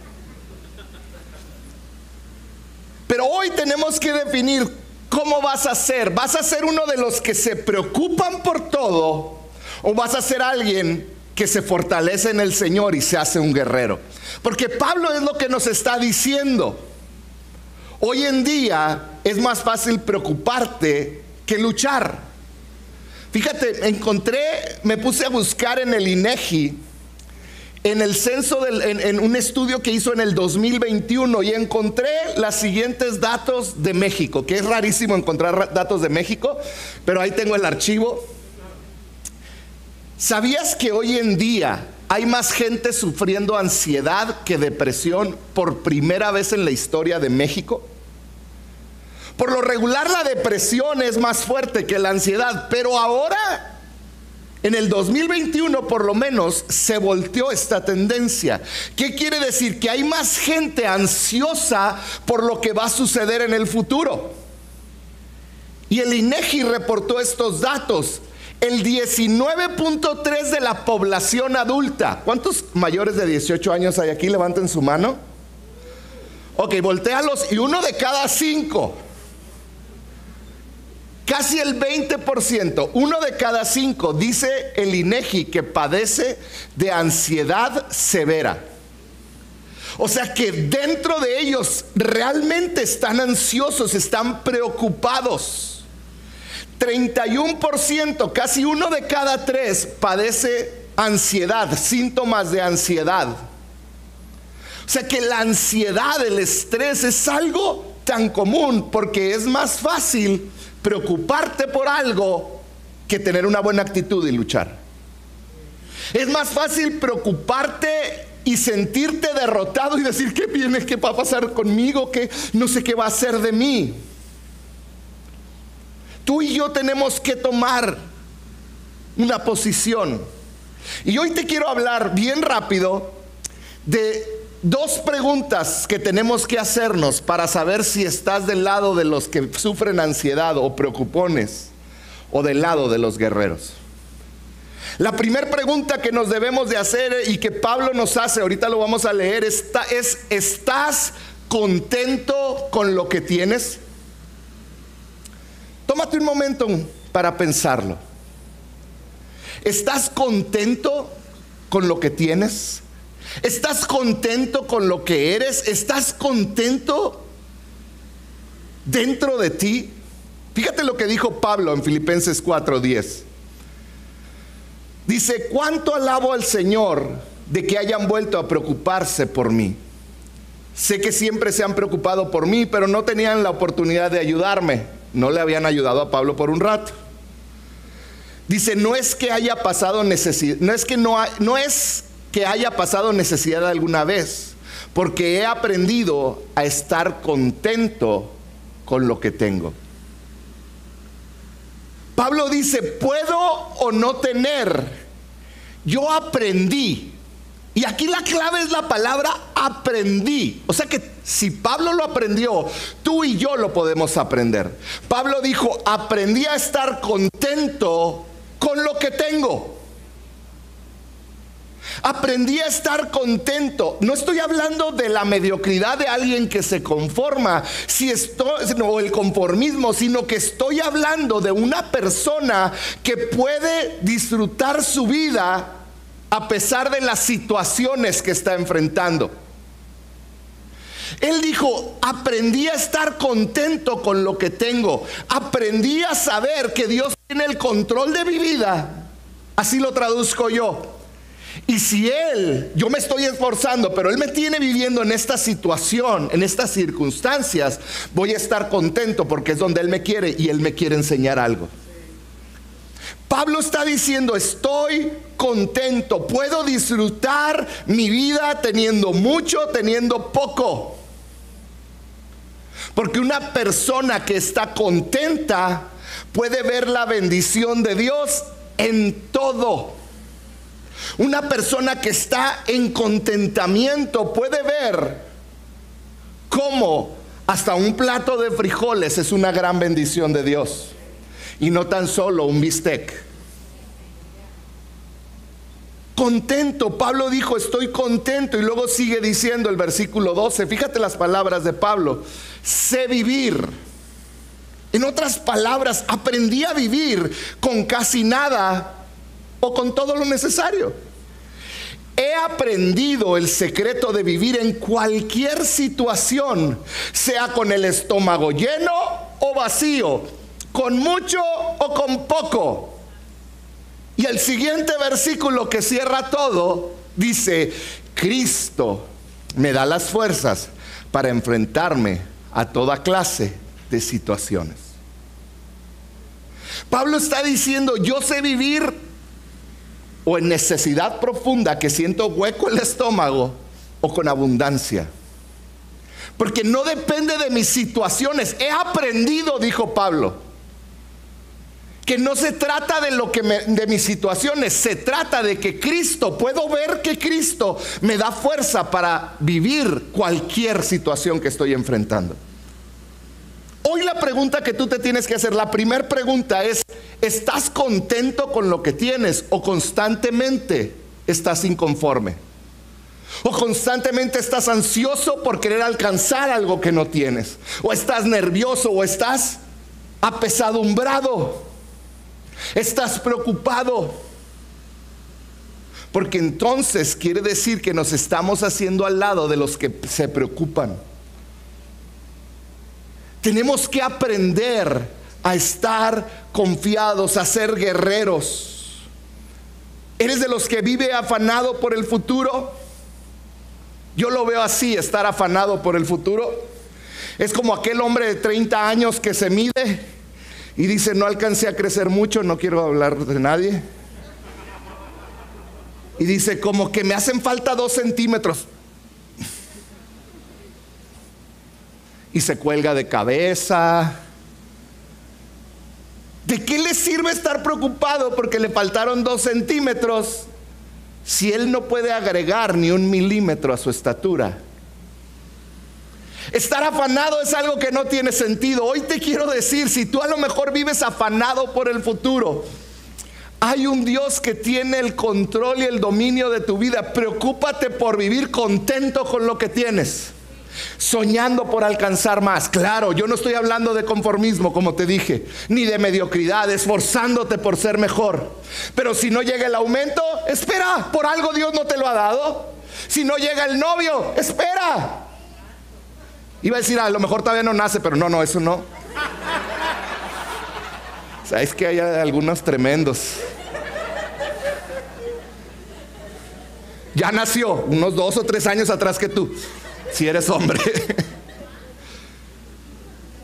Pero 3.06 3.26
hoy 3.26 3.50
tenemos 3.50 4.00
que 4.00 4.12
definir 4.12 4.66
cómo 5.08 5.40
vas 5.40 5.66
a 5.66 5.74
ser. 5.74 6.10
¿Vas 6.10 6.34
a 6.34 6.42
ser 6.42 6.64
uno 6.64 6.86
de 6.86 6.96
los 6.96 7.20
que 7.20 7.34
se 7.34 7.54
preocupan 7.54 8.42
por 8.42 8.70
todo? 8.70 9.38
¿O 9.82 9.94
vas 9.94 10.14
a 10.14 10.22
ser 10.22 10.42
alguien 10.42 11.06
que 11.34 11.46
se 11.46 11.62
fortalece 11.62 12.30
en 12.30 12.40
el 12.40 12.54
Señor 12.54 12.94
y 12.94 13.02
se 13.02 13.16
hace 13.16 13.38
un 13.38 13.52
guerrero? 13.52 14.00
Porque 14.42 14.68
Pablo 14.68 15.12
es 15.12 15.22
lo 15.22 15.34
que 15.38 15.48
nos 15.48 15.66
está 15.66 15.98
diciendo. 15.98 16.78
Hoy 18.00 18.24
en 18.24 18.44
día 18.44 19.18
es 19.24 19.38
más 19.38 19.62
fácil 19.62 20.00
preocuparte 20.00 21.22
que 21.46 21.58
luchar. 21.58 22.18
Fíjate, 23.32 23.88
encontré, 23.88 24.40
me 24.82 24.96
puse 24.96 25.24
a 25.26 25.28
buscar 25.28 25.78
en 25.78 25.92
el 25.92 26.06
INEGI, 26.06 26.78
en 27.82 28.00
el 28.00 28.14
censo, 28.14 28.66
en, 28.66 29.00
en, 29.00 29.20
un 29.20 29.36
estudio 29.36 29.82
que 29.82 29.90
hizo 29.90 30.12
en 30.12 30.20
el 30.20 30.34
2021 30.34 31.42
y 31.42 31.50
encontré 31.50 32.08
los 32.36 32.54
siguientes 32.54 33.20
datos 33.20 33.82
de 33.82 33.92
México, 33.92 34.46
que 34.46 34.56
es 34.56 34.64
rarísimo 34.64 35.16
encontrar 35.16 35.74
datos 35.74 36.00
de 36.00 36.08
México, 36.08 36.56
pero 37.04 37.20
ahí 37.20 37.32
tengo 37.32 37.56
el 37.56 37.64
archivo. 37.64 38.24
¿Sabías 40.16 40.76
que 40.76 40.92
hoy 40.92 41.18
en 41.18 41.36
día 41.36 41.86
hay 42.08 42.26
más 42.26 42.52
gente 42.52 42.92
sufriendo 42.92 43.56
ansiedad 43.56 44.42
que 44.44 44.58
depresión 44.58 45.36
por 45.54 45.82
primera 45.82 46.30
vez 46.30 46.52
en 46.52 46.64
la 46.64 46.70
historia 46.70 47.18
de 47.18 47.30
México? 47.30 47.82
Por 49.36 49.50
lo 49.50 49.62
regular 49.62 50.08
la 50.10 50.22
depresión 50.22 51.02
es 51.02 51.18
más 51.18 51.44
fuerte 51.44 51.86
que 51.86 51.98
la 51.98 52.10
ansiedad, 52.10 52.68
pero 52.70 52.98
ahora, 52.98 53.78
en 54.62 54.74
el 54.74 54.88
2021 54.88 55.88
por 55.88 56.04
lo 56.04 56.14
menos, 56.14 56.64
se 56.68 56.98
volteó 56.98 57.50
esta 57.50 57.84
tendencia. 57.84 58.62
¿Qué 58.94 59.14
quiere 59.14 59.40
decir? 59.40 59.80
Que 59.80 59.90
hay 59.90 60.04
más 60.04 60.38
gente 60.38 60.86
ansiosa 60.86 61.98
por 62.26 62.44
lo 62.44 62.60
que 62.60 62.72
va 62.72 62.84
a 62.84 62.90
suceder 62.90 63.42
en 63.42 63.54
el 63.54 63.66
futuro. 63.66 64.32
Y 65.88 66.00
el 66.00 66.14
INEGI 66.14 66.62
reportó 66.62 67.20
estos 67.20 67.60
datos. 67.60 68.20
El 68.60 68.82
19.3 68.82 70.50
de 70.50 70.60
la 70.60 70.84
población 70.84 71.56
adulta. 71.56 72.22
¿Cuántos 72.24 72.64
mayores 72.74 73.16
de 73.16 73.26
18 73.26 73.72
años 73.72 73.98
hay 73.98 74.10
aquí? 74.10 74.28
Levanten 74.28 74.68
su 74.68 74.80
mano. 74.80 75.16
Ok, 76.56 76.80
voltealos 76.80 77.52
y 77.52 77.58
uno 77.58 77.82
de 77.82 77.94
cada 77.96 78.26
cinco 78.28 78.94
Casi 81.26 81.58
el 81.58 81.80
20%, 81.80 82.90
uno 82.92 83.20
de 83.20 83.36
cada 83.36 83.64
cinco, 83.64 84.12
dice 84.12 84.72
el 84.76 84.94
INEGI 84.94 85.46
que 85.46 85.62
padece 85.62 86.38
de 86.76 86.90
ansiedad 86.92 87.90
severa. 87.90 88.62
O 89.96 90.06
sea 90.06 90.34
que 90.34 90.52
dentro 90.52 91.20
de 91.20 91.40
ellos 91.40 91.86
realmente 91.94 92.82
están 92.82 93.20
ansiosos, 93.20 93.94
están 93.94 94.44
preocupados. 94.44 95.73
31%, 96.78 98.32
casi 98.32 98.64
uno 98.64 98.90
de 98.90 99.06
cada 99.06 99.44
tres 99.44 99.86
padece 99.86 100.84
ansiedad, 100.96 101.76
síntomas 101.76 102.50
de 102.50 102.60
ansiedad. 102.60 103.28
O 103.28 104.88
sea 104.88 105.06
que 105.06 105.20
la 105.20 105.40
ansiedad, 105.40 106.24
el 106.24 106.38
estrés 106.38 107.04
es 107.04 107.26
algo 107.26 107.94
tan 108.04 108.28
común 108.28 108.90
porque 108.90 109.34
es 109.34 109.46
más 109.46 109.78
fácil 109.78 110.50
preocuparte 110.82 111.66
por 111.68 111.88
algo 111.88 112.60
que 113.08 113.18
tener 113.18 113.46
una 113.46 113.60
buena 113.60 113.82
actitud 113.82 114.26
y 114.26 114.32
luchar. 114.32 114.76
Es 116.12 116.28
más 116.28 116.50
fácil 116.50 116.98
preocuparte 116.98 117.88
y 118.44 118.58
sentirte 118.58 119.32
derrotado 119.32 119.98
y 119.98 120.02
decir, 120.02 120.34
¿qué 120.34 120.46
viene? 120.46 120.84
¿Qué 120.84 120.96
va 120.96 121.10
a 121.10 121.16
pasar 121.16 121.54
conmigo? 121.54 122.10
¿Qué 122.10 122.30
no 122.52 122.68
sé 122.68 122.84
qué 122.84 122.94
va 122.94 123.04
a 123.04 123.08
hacer 123.08 123.38
de 123.38 123.52
mí? 123.52 123.94
Tú 126.24 126.42
y 126.42 126.54
yo 126.54 126.70
tenemos 126.70 127.20
que 127.20 127.36
tomar 127.36 127.98
una 129.16 129.44
posición. 129.44 130.20
Y 131.04 131.18
hoy 131.18 131.30
te 131.30 131.46
quiero 131.46 131.68
hablar 131.68 132.14
bien 132.14 132.42
rápido 132.42 133.12
de 133.86 134.26
dos 134.62 134.98
preguntas 135.04 135.86
que 135.86 135.98
tenemos 135.98 136.46
que 136.46 136.58
hacernos 136.58 137.20
para 137.20 137.46
saber 137.46 137.84
si 137.84 138.04
estás 138.04 138.46
del 138.46 138.64
lado 138.64 138.94
de 138.94 139.04
los 139.04 139.28
que 139.28 139.50
sufren 139.56 140.00
ansiedad 140.00 140.56
o 140.56 140.74
preocupones 140.74 141.68
o 142.32 142.42
del 142.42 142.62
lado 142.62 142.88
de 142.88 142.98
los 142.98 143.18
guerreros. 143.18 143.74
La 144.98 145.12
primera 145.12 145.50
pregunta 145.50 146.00
que 146.00 146.12
nos 146.12 146.30
debemos 146.30 146.70
de 146.70 146.76
hacer 146.76 147.28
y 147.28 147.38
que 147.38 147.50
Pablo 147.50 147.92
nos 147.94 148.16
hace, 148.16 148.40
ahorita 148.40 148.68
lo 148.68 148.78
vamos 148.78 149.04
a 149.04 149.12
leer, 149.12 149.44
está, 149.44 149.82
es, 149.82 150.20
¿estás 150.30 151.12
contento 151.48 152.68
con 152.70 152.94
lo 152.94 153.08
que 153.08 153.20
tienes? 153.20 153.80
Tómate 155.94 156.18
un 156.18 156.24
momento 156.24 156.66
para 157.12 157.36
pensarlo. 157.36 157.96
¿Estás 159.62 160.10
contento 160.10 161.08
con 161.68 161.86
lo 161.86 162.00
que 162.00 162.10
tienes? 162.10 162.80
¿Estás 163.44 163.86
contento 163.86 164.66
con 164.66 164.88
lo 164.88 165.04
que 165.04 165.36
eres? 165.36 165.68
¿Estás 165.68 166.12
contento 166.12 167.24
dentro 168.84 169.38
de 169.38 169.50
ti? 169.50 169.90
Fíjate 170.52 170.82
lo 170.82 170.96
que 170.96 171.06
dijo 171.06 171.40
Pablo 171.40 171.72
en 171.72 171.84
Filipenses 171.84 172.42
4:10. 172.42 173.22
Dice, 175.06 175.46
¿cuánto 175.52 175.94
alabo 175.94 176.32
al 176.32 176.42
Señor 176.42 177.08
de 177.46 177.64
que 177.64 177.78
hayan 177.78 178.08
vuelto 178.08 178.40
a 178.40 178.48
preocuparse 178.48 179.28
por 179.28 179.52
mí? 179.52 179.76
Sé 180.74 181.00
que 181.00 181.12
siempre 181.12 181.52
se 181.52 181.62
han 181.62 181.76
preocupado 181.76 182.32
por 182.32 182.48
mí, 182.48 182.66
pero 182.66 182.88
no 182.88 183.04
tenían 183.04 183.44
la 183.44 183.50
oportunidad 183.50 184.10
de 184.10 184.18
ayudarme. 184.18 184.93
No 185.14 185.30
le 185.30 185.40
habían 185.40 185.64
ayudado 185.64 186.02
a 186.02 186.10
Pablo 186.10 186.36
por 186.36 186.50
un 186.50 186.60
rato. 186.60 186.92
Dice, 188.48 188.76
no 188.76 188.94
es 188.94 189.14
que 189.14 189.32
haya 189.32 189.56
pasado 189.56 190.04
necesidad, 190.04 190.58
no 190.60 190.74
es 190.74 190.84
que 190.84 190.98
no, 190.98 191.16
no 191.38 191.56
es 191.56 192.04
que 192.30 192.44
haya 192.44 192.72
pasado 192.72 193.12
necesidad 193.14 193.66
alguna 193.66 194.04
vez, 194.04 194.54
porque 194.92 195.36
he 195.36 195.46
aprendido 195.46 196.42
a 196.54 196.64
estar 196.64 197.22
contento 197.22 198.30
con 198.84 199.08
lo 199.08 199.18
que 199.20 199.30
tengo. 199.30 199.72
Pablo 202.14 202.48
dice, 202.48 202.82
puedo 202.82 203.38
o 203.38 203.92
no 203.92 204.16
tener. 204.16 205.04
Yo 205.84 206.10
aprendí. 206.10 207.13
Y 207.74 207.84
aquí 207.84 208.06
la 208.06 208.22
clave 208.22 208.60
es 208.60 208.70
la 208.70 208.86
palabra 208.86 209.34
aprendí. 209.54 210.62
O 210.66 210.72
sea 210.72 210.86
que 210.86 211.02
si 211.24 211.50
Pablo 211.50 211.92
lo 211.92 212.04
aprendió, 212.04 212.66
tú 213.02 213.24
y 213.24 213.36
yo 213.36 213.56
lo 213.56 213.72
podemos 213.72 214.16
aprender. 214.16 214.78
Pablo 215.08 215.40
dijo, 215.40 215.78
aprendí 215.84 216.46
a 216.46 216.54
estar 216.54 217.00
contento 217.00 218.24
con 218.60 218.84
lo 218.84 218.96
que 218.98 219.10
tengo. 219.10 219.74
Aprendí 222.02 222.60
a 222.60 222.66
estar 222.66 223.10
contento. 223.10 223.98
No 224.00 224.14
estoy 224.14 224.38
hablando 224.38 224.92
de 224.92 225.08
la 225.08 225.24
mediocridad 225.24 225.98
de 225.98 226.06
alguien 226.06 226.48
que 226.48 226.62
se 226.62 226.82
conforma, 226.82 227.64
si 227.86 228.10
estoy, 228.10 228.64
o 228.82 229.00
el 229.00 229.10
conformismo, 229.10 229.92
sino 229.92 230.26
que 230.26 230.36
estoy 230.36 230.80
hablando 230.80 231.40
de 231.40 231.50
una 231.50 231.90
persona 231.90 232.72
que 233.02 233.16
puede 233.16 233.98
disfrutar 234.02 234.82
su 234.84 235.06
vida 235.06 235.83
a 236.34 236.48
pesar 236.48 236.90
de 236.90 237.00
las 237.00 237.20
situaciones 237.20 238.20
que 238.20 238.32
está 238.32 238.54
enfrentando. 238.54 239.30
Él 241.20 241.40
dijo, 241.40 241.96
aprendí 242.02 242.66
a 242.66 242.72
estar 242.72 243.18
contento 243.18 244.02
con 244.02 244.24
lo 244.24 244.36
que 244.36 244.50
tengo. 244.50 245.06
Aprendí 245.28 246.02
a 246.02 246.16
saber 246.16 246.72
que 246.72 246.88
Dios 246.88 247.14
tiene 247.28 247.44
el 247.44 247.56
control 247.56 248.12
de 248.12 248.24
mi 248.24 248.40
vida. 248.40 249.06
Así 249.54 249.78
lo 249.78 249.92
traduzco 249.92 250.50
yo. 250.50 250.82
Y 251.68 251.78
si 251.78 252.10
Él, 252.10 252.72
yo 252.74 252.90
me 252.90 252.98
estoy 252.98 253.26
esforzando, 253.26 253.94
pero 253.94 254.10
Él 254.10 254.18
me 254.18 254.26
tiene 254.26 254.58
viviendo 254.58 255.04
en 255.04 255.12
esta 255.12 255.38
situación, 255.38 256.30
en 256.32 256.42
estas 256.42 256.72
circunstancias, 256.72 257.78
voy 258.12 258.32
a 258.32 258.38
estar 258.38 258.70
contento 258.70 259.28
porque 259.28 259.52
es 259.52 259.60
donde 259.60 259.80
Él 259.80 259.88
me 259.88 260.02
quiere 260.02 260.34
y 260.36 260.48
Él 260.48 260.58
me 260.58 260.74
quiere 260.74 260.96
enseñar 260.96 261.38
algo. 261.38 261.68
Pablo 263.34 263.58
está 263.58 263.84
diciendo, 263.84 264.36
estoy 264.36 265.12
contento, 265.36 266.24
puedo 266.24 266.62
disfrutar 266.62 267.66
mi 267.86 268.08
vida 268.08 268.60
teniendo 268.60 269.12
mucho, 269.12 269.58
teniendo 269.72 270.30
poco. 270.30 270.94
Porque 272.94 273.18
una 273.18 273.52
persona 273.52 274.24
que 274.24 274.36
está 274.36 274.72
contenta 274.72 275.88
puede 276.32 276.62
ver 276.62 276.86
la 276.86 277.06
bendición 277.06 277.82
de 277.82 277.96
Dios 277.96 278.44
en 278.78 279.20
todo. 279.32 279.94
Una 281.18 281.48
persona 281.48 282.00
que 282.00 282.10
está 282.10 282.62
en 282.68 282.92
contentamiento 282.92 284.32
puede 284.32 284.62
ver 284.62 285.22
cómo 286.48 287.16
hasta 287.48 287.74
un 287.74 287.96
plato 287.96 288.36
de 288.36 288.52
frijoles 288.52 289.18
es 289.18 289.32
una 289.32 289.50
gran 289.50 289.80
bendición 289.80 290.32
de 290.32 290.44
Dios. 290.44 290.94
Y 291.60 291.70
no 291.70 291.86
tan 291.86 292.08
solo 292.08 292.44
un 292.44 292.60
bistec. 292.60 293.24
Contento, 296.14 296.96
Pablo 296.96 297.28
dijo, 297.28 297.56
estoy 297.56 297.90
contento. 297.90 298.56
Y 298.58 298.62
luego 298.62 298.86
sigue 298.86 299.20
diciendo 299.20 299.68
el 299.68 299.76
versículo 299.76 300.34
12, 300.34 300.66
fíjate 300.66 300.98
las 300.98 301.16
palabras 301.16 301.64
de 301.64 301.72
Pablo, 301.72 302.22
sé 302.62 303.06
vivir. 303.08 303.68
En 304.92 305.02
otras 305.02 305.38
palabras, 305.38 306.04
aprendí 306.06 306.64
a 306.64 306.72
vivir 306.72 307.32
con 307.58 307.84
casi 307.84 308.22
nada 308.22 308.94
o 309.58 309.74
con 309.74 309.92
todo 309.94 310.14
lo 310.14 310.24
necesario. 310.24 310.92
He 312.16 312.32
aprendido 312.32 313.36
el 313.36 313.48
secreto 313.48 314.12
de 314.12 314.22
vivir 314.22 314.56
en 314.60 314.74
cualquier 314.74 315.66
situación, 315.66 316.78
sea 317.12 317.48
con 317.48 317.72
el 317.72 317.84
estómago 317.84 318.52
lleno 318.52 318.92
o 319.40 319.52
vacío, 319.52 320.22
con 320.74 320.98
mucho 320.98 321.40
o 321.78 321.94
con 321.94 322.26
poco. 322.26 322.98
Y 324.16 324.26
el 324.26 324.40
siguiente 324.40 324.92
versículo 324.98 325.70
que 325.70 325.80
cierra 325.80 326.30
todo 326.30 326.96
dice, 327.14 327.72
Cristo 328.12 329.06
me 329.54 329.72
da 329.72 329.86
las 329.86 330.10
fuerzas 330.10 330.70
para 331.12 331.28
enfrentarme 331.28 332.22
a 332.52 332.66
toda 332.66 333.04
clase 333.04 333.54
de 333.88 334.00
situaciones. 334.00 334.74
Pablo 336.90 337.18
está 337.18 337.44
diciendo, 337.44 337.96
yo 337.96 338.20
sé 338.20 338.42
vivir 338.42 338.92
o 340.24 340.38
en 340.38 340.48
necesidad 340.48 341.20
profunda 341.20 341.78
que 341.78 341.88
siento 341.88 342.26
hueco 342.26 342.68
el 342.68 342.78
estómago 342.78 343.54
o 344.00 344.12
con 344.12 344.26
abundancia. 344.26 345.08
Porque 346.36 346.64
no 346.64 346.82
depende 346.82 347.38
de 347.38 347.50
mis 347.50 347.68
situaciones. 347.68 348.56
He 348.58 348.72
aprendido, 348.72 349.60
dijo 349.60 349.94
Pablo, 349.94 350.42
que 352.04 352.18
no 352.18 352.36
se 352.36 352.52
trata 352.52 353.00
de 353.00 353.10
lo 353.10 353.32
que 353.32 353.42
de 353.42 353.86
mis 353.86 354.02
situaciones, 354.02 354.72
se 354.72 354.96
trata 354.96 355.42
de 355.42 355.58
que 355.58 355.80
Cristo, 355.80 356.36
puedo 356.36 356.68
ver 356.68 357.00
que 357.02 357.18
Cristo 357.18 357.78
me 358.02 358.18
da 358.18 358.30
fuerza 358.30 358.90
para 358.90 359.36
vivir 359.40 360.06
cualquier 360.12 360.82
situación 360.82 361.40
que 361.40 361.48
estoy 361.48 361.72
enfrentando. 361.72 362.36
Hoy 363.82 364.02
la 364.02 364.14
pregunta 364.14 364.62
que 364.62 364.72
tú 364.72 364.86
te 364.86 364.98
tienes 364.98 365.26
que 365.26 365.34
hacer, 365.34 365.54
la 365.54 365.70
primera 365.70 366.08
pregunta 366.08 366.64
es, 366.64 366.82
¿estás 367.20 367.68
contento 367.70 368.50
con 368.50 368.70
lo 368.70 368.82
que 368.82 368.92
tienes 368.92 369.44
o 369.50 369.62
constantemente 369.62 370.94
estás 371.26 371.64
inconforme? 371.64 372.36
O 373.42 373.50
constantemente 373.50 374.38
estás 374.38 374.68
ansioso 374.68 375.42
por 375.42 375.60
querer 375.60 375.82
alcanzar 375.82 376.50
algo 376.50 376.80
que 376.80 376.92
no 376.92 377.06
tienes. 377.06 377.56
O 377.82 377.92
estás 377.92 378.24
nervioso 378.24 378.90
o 378.90 379.02
estás 379.02 379.58
apesadumbrado. 380.20 381.73
Estás 382.74 383.18
preocupado. 383.20 384.12
Porque 386.12 386.38
entonces 386.38 387.16
quiere 387.16 387.40
decir 387.40 387.82
que 387.82 387.92
nos 387.92 388.12
estamos 388.12 388.62
haciendo 388.62 389.04
al 389.04 389.18
lado 389.18 389.48
de 389.48 389.56
los 389.56 389.76
que 389.76 389.92
se 390.08 390.28
preocupan. 390.28 390.96
Tenemos 393.42 393.88
que 393.88 394.00
aprender 394.00 395.08
a 395.42 395.54
estar 395.54 396.46
confiados, 396.52 397.36
a 397.36 397.44
ser 397.44 397.74
guerreros. 397.74 399.00
¿Eres 400.18 400.40
de 400.40 400.48
los 400.48 400.68
que 400.68 400.80
vive 400.80 401.12
afanado 401.12 401.80
por 401.80 401.94
el 401.94 402.04
futuro? 402.04 402.72
Yo 404.16 404.30
lo 404.30 404.46
veo 404.46 404.62
así, 404.62 404.94
estar 404.94 405.26
afanado 405.26 405.82
por 405.82 405.96
el 405.96 406.06
futuro. 406.06 406.50
Es 407.38 407.52
como 407.52 407.74
aquel 407.74 408.00
hombre 408.00 408.26
de 408.26 408.34
30 408.36 408.88
años 408.88 409.18
que 409.18 409.34
se 409.34 409.50
mide 409.50 410.00
y 410.76 410.86
dice, 410.86 411.14
no 411.14 411.26
alcancé 411.26 411.68
a 411.68 411.76
crecer 411.76 412.08
mucho, 412.08 412.42
no 412.42 412.58
quiero 412.58 412.84
hablar 412.84 413.16
de 413.16 413.38
nadie. 413.38 413.82
Y 416.18 416.24
dice, 416.24 416.60
como 416.60 416.90
que 416.90 417.04
me 417.04 417.14
hacen 417.14 417.40
falta 417.40 417.74
dos 417.74 417.92
centímetros. 417.92 418.66
y 422.34 422.40
se 422.40 422.58
cuelga 422.58 422.94
de 422.94 423.06
cabeza. 423.06 424.20
¿De 426.46 426.62
qué 426.62 426.78
le 426.78 426.92
sirve 426.92 427.30
estar 427.30 427.62
preocupado 427.62 428.34
porque 428.34 428.58
le 428.58 428.68
faltaron 428.68 429.24
dos 429.24 429.42
centímetros 429.42 430.46
si 431.24 431.52
él 431.52 431.70
no 431.70 431.84
puede 431.84 432.12
agregar 432.12 432.76
ni 432.76 432.90
un 432.90 433.08
milímetro 433.08 433.72
a 433.72 433.76
su 433.76 433.88
estatura? 433.88 434.58
Estar 436.54 436.84
afanado 436.84 437.42
es 437.42 437.52
algo 437.52 437.80
que 437.80 437.90
no 437.90 438.04
tiene 438.04 438.30
sentido. 438.30 438.84
Hoy 438.84 439.00
te 439.00 439.18
quiero 439.18 439.44
decir, 439.44 439.88
si 439.88 440.06
tú 440.06 440.22
a 440.22 440.28
lo 440.28 440.36
mejor 440.36 440.72
vives 440.72 441.02
afanado 441.02 441.72
por 441.72 441.88
el 441.88 442.00
futuro, 442.00 442.64
hay 443.58 443.88
un 443.88 444.04
Dios 444.04 444.40
que 444.40 444.54
tiene 444.54 445.00
el 445.00 445.16
control 445.16 445.78
y 445.78 445.82
el 445.82 445.98
dominio 445.98 446.50
de 446.50 446.60
tu 446.60 446.78
vida. 446.78 447.12
Preocúpate 447.12 447.90
por 447.90 448.16
vivir 448.16 448.52
contento 448.52 449.24
con 449.24 449.48
lo 449.48 449.58
que 449.58 449.68
tienes 449.68 450.30
soñando 450.96 451.64
por 451.68 451.82
alcanzar 451.82 452.40
más. 452.40 452.68
Claro, 452.68 453.12
yo 453.12 453.26
no 453.26 453.34
estoy 453.34 453.54
hablando 453.54 453.92
de 453.92 454.04
conformismo, 454.04 454.72
como 454.72 454.94
te 454.94 455.06
dije, 455.06 455.46
ni 455.68 455.84
de 455.84 455.98
mediocridad, 455.98 456.70
esforzándote 456.70 457.58
por 457.58 457.76
ser 457.76 457.98
mejor. 457.98 458.48
Pero 458.94 459.12
si 459.14 459.28
no 459.28 459.42
llega 459.42 459.66
el 459.66 459.74
aumento, 459.74 460.22
espera, 460.46 461.08
por 461.12 461.26
algo 461.26 461.52
Dios 461.52 461.74
no 461.74 461.84
te 461.84 461.96
lo 461.96 462.06
ha 462.06 462.14
dado. 462.14 462.74
Si 463.08 463.24
no 463.24 463.38
llega 463.38 463.64
el 463.64 463.76
novio, 463.76 464.34
espera. 464.36 465.23
Iba 466.64 466.78
a 466.78 466.80
decir, 466.80 466.98
a 466.98 467.10
lo 467.10 467.20
mejor 467.20 467.42
todavía 467.42 467.62
no 467.62 467.74
nace, 467.74 468.00
pero 468.00 468.16
no, 468.16 468.30
no, 468.30 468.42
eso 468.42 468.58
no. 468.58 468.82
Sabes 471.46 471.74
que 471.74 471.86
hay 471.86 472.00
algunos 472.00 472.62
tremendos. 472.62 473.34
Ya 477.14 477.30
nació, 477.30 477.74
unos 477.74 478.16
dos 478.16 478.38
o 478.38 478.44
tres 478.44 478.66
años 478.66 478.88
atrás 478.88 479.18
que 479.18 479.28
tú 479.28 479.54
si 480.10 480.26
eres 480.26 480.48
hombre. 480.48 480.80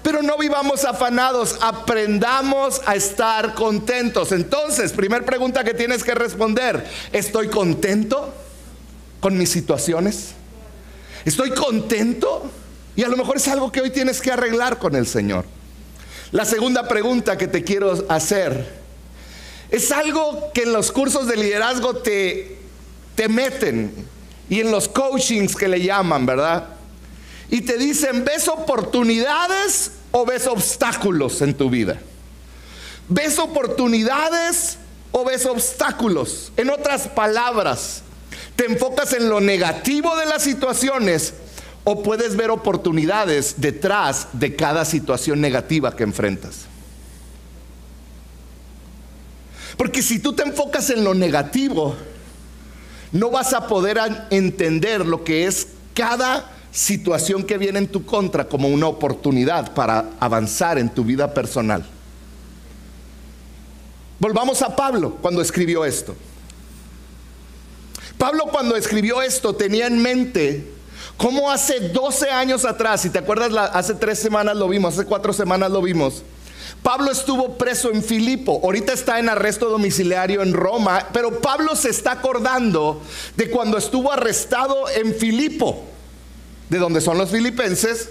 Pero 0.03 0.23
no 0.23 0.39
vivamos 0.39 0.87
afanados, 0.87 1.59
aprendamos 1.61 2.81
a 2.87 2.95
estar 2.97 3.55
contentos. 3.55 4.33
Entonces, 4.33 4.93
primer 4.93 5.27
pregunta 5.27 5.63
que 5.63 5.75
tienes 5.75 6.03
que 6.03 6.15
responder, 6.15 6.89
¿estoy 7.13 7.49
contento 7.49 8.33
con 9.21 9.37
mis 9.37 9.51
situaciones? 9.51 10.31
¿Estoy 11.27 11.51
contento? 11.51 12.51
Y 12.97 13.03
a 13.03 13.09
lo 13.09 13.17
mejor 13.17 13.37
es 13.37 13.49
algo 13.49 13.71
que 13.71 13.81
hoy 13.81 13.91
tienes 13.91 14.21
que 14.21 14.31
arreglar 14.31 14.79
con 14.79 14.95
el 14.97 15.07
Señor. 15.07 15.45
La 16.33 16.45
segunda 16.45 16.87
pregunta 16.87 17.37
que 17.37 17.49
te 17.49 17.65
quiero 17.65 18.05
hacer 18.09 18.81
es 19.71 19.91
algo 19.93 20.53
que 20.53 20.63
en 20.63 20.73
los 20.73 20.91
cursos 20.93 21.27
de 21.27 21.37
liderazgo 21.37 21.97
te, 21.97 22.59
te 23.15 23.29
meten 23.29 23.93
y 24.49 24.61
en 24.61 24.71
los 24.71 24.89
coachings 24.89 25.55
que 25.55 25.69
le 25.69 25.81
llaman, 25.81 26.27
¿verdad? 26.27 26.69
Y 27.51 27.63
te 27.63 27.79
dicen, 27.79 28.25
¿ves 28.25 28.49
oportunidades 28.49 29.93
o 30.11 30.25
ves 30.25 30.47
obstáculos 30.47 31.41
en 31.43 31.55
tu 31.55 31.71
vida? 31.71 31.99
¿Ves 33.09 33.39
oportunidades 33.39 34.79
o 35.13 35.25
ves 35.25 35.47
obstáculos? 35.47 36.53
En 36.57 36.71
otras 36.71 37.09
palabras, 37.09 38.03
¿te 38.57 38.67
enfocas 38.67 39.13
en 39.13 39.29
lo 39.29 39.41
negativo 39.41 40.17
de 40.17 40.27
las 40.27 40.43
situaciones 40.43 41.35
o 41.85 42.03
puedes 42.03 42.37
ver 42.37 42.51
oportunidades 42.51 43.57
detrás 43.59 44.29
de 44.33 44.55
cada 44.55 44.85
situación 44.85 45.41
negativa 45.41 45.95
que 45.95 46.03
enfrentas? 46.03 46.67
Porque 49.77 50.03
si 50.03 50.19
tú 50.19 50.35
te 50.35 50.43
enfocas 50.43 50.91
en 50.91 51.05
lo 51.05 51.15
negativo, 51.15 51.97
no 53.13 53.31
vas 53.31 53.55
a 53.55 53.67
poder 53.67 53.99
entender 54.31 55.07
lo 55.07 55.25
que 55.25 55.47
es 55.47 55.69
cada 55.95 56.51
situación 56.71 57.45
que 57.45 57.59
viene 57.59 57.79
en 57.79 57.89
tu 57.89 58.05
contra 58.05 58.47
como 58.47 58.69
una 58.69 58.87
oportunidad 58.87 59.73
para 59.75 60.11
avanzar 60.21 60.79
en 60.79 60.89
tu 60.89 61.05
vida 61.05 61.33
personal. 61.33 61.85
Volvamos 64.19 64.63
a 64.63 64.77
Pablo 64.77 65.17
cuando 65.21 65.41
escribió 65.41 65.85
esto. 65.85 66.15
Pablo 68.19 68.49
cuando 68.53 68.77
escribió 68.77 69.23
esto 69.23 69.55
tenía 69.55 69.87
en 69.87 70.01
mente 70.03 70.71
cómo 71.21 71.51
hace 71.51 71.91
12 71.91 72.31
años 72.31 72.65
atrás, 72.65 73.03
si 73.03 73.11
te 73.11 73.19
acuerdas, 73.19 73.53
hace 73.75 73.93
tres 73.95 74.19
semanas 74.19 74.57
lo 74.57 74.67
vimos, 74.67 74.95
hace 74.95 75.07
cuatro 75.07 75.35
semanas 75.35 75.71
lo 75.71 75.83
vimos, 75.83 76.23
Pablo 76.83 77.11
estuvo 77.11 77.59
preso 77.59 77.93
en 77.93 78.03
Filipo, 78.03 78.59
ahorita 78.65 78.95
está 78.95 79.19
en 79.19 79.29
arresto 79.29 79.69
domiciliario 79.69 80.41
en 80.41 80.55
Roma, 80.55 81.09
pero 81.13 81.43
Pablo 81.43 81.77
se 81.77 81.91
está 81.91 82.13
acordando 82.13 83.03
de 83.37 83.51
cuando 83.51 83.77
estuvo 83.77 84.11
arrestado 84.11 84.89
en 84.89 85.15
Filipo, 85.15 85.85
de 86.71 86.79
donde 86.79 87.03
son 87.03 87.19
los 87.19 87.29
filipenses, 87.29 88.09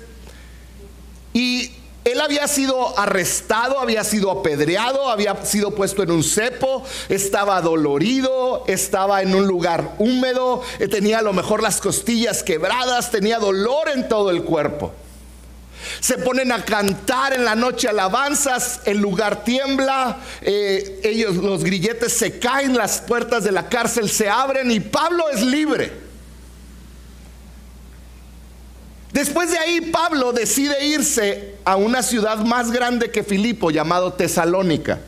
y 1.34 1.72
él 2.12 2.22
había 2.22 2.48
sido 2.48 2.98
arrestado, 2.98 3.80
había 3.80 4.04
sido 4.04 4.32
apedreado, 4.32 5.10
había 5.10 5.46
sido 5.46 5.72
puesto 5.72 6.04
en 6.04 6.12
un 6.12 6.24
cepo, 6.24 6.84
estaba 7.10 7.62
dolorido, 7.62 8.64
estaba 8.68 9.22
en 9.22 9.36
un 9.36 9.48
lugar 9.48 9.96
húmedo, 9.98 10.62
eh, 10.80 10.88
tenía 10.88 11.20
a 11.20 11.22
lo 11.22 11.34
mejor 11.34 11.62
las 11.62 11.82
costillas 11.82 12.44
quebradas, 12.44 13.12
tenía 13.12 13.40
dolor 13.40 13.90
en 13.90 14.08
todo 14.08 14.32
el 14.32 14.44
cuerpo. 14.44 14.94
Se 16.00 16.18
ponen 16.18 16.52
a 16.52 16.66
cantar 16.66 17.34
en 17.34 17.46
la 17.46 17.56
noche 17.56 17.88
alabanzas, 17.88 18.82
el 18.86 18.98
lugar 18.98 19.44
tiembla, 19.44 20.18
eh, 20.42 21.00
ellos, 21.04 21.36
los 21.36 21.64
grilletes 21.64 22.14
se 22.14 22.40
caen, 22.40 22.78
las 22.78 23.02
puertas 23.02 23.44
de 23.44 23.52
la 23.52 23.70
cárcel 23.70 24.10
se 24.10 24.30
abren 24.30 24.72
y 24.72 24.80
Pablo 24.80 25.30
es 25.30 25.42
libre. 25.42 26.09
Después 29.12 29.52
de 29.52 29.58
ahí 29.58 29.82
Pablo 29.82 30.34
decide 30.34 30.86
irse 30.86 31.56
a 31.66 31.76
una 31.76 32.04
ciudad 32.04 32.38
más 32.38 32.72
grande 32.72 33.10
que 33.10 33.24
Filipo 33.24 33.72
llamado 33.72 34.14
Tesalónica. 34.14 35.00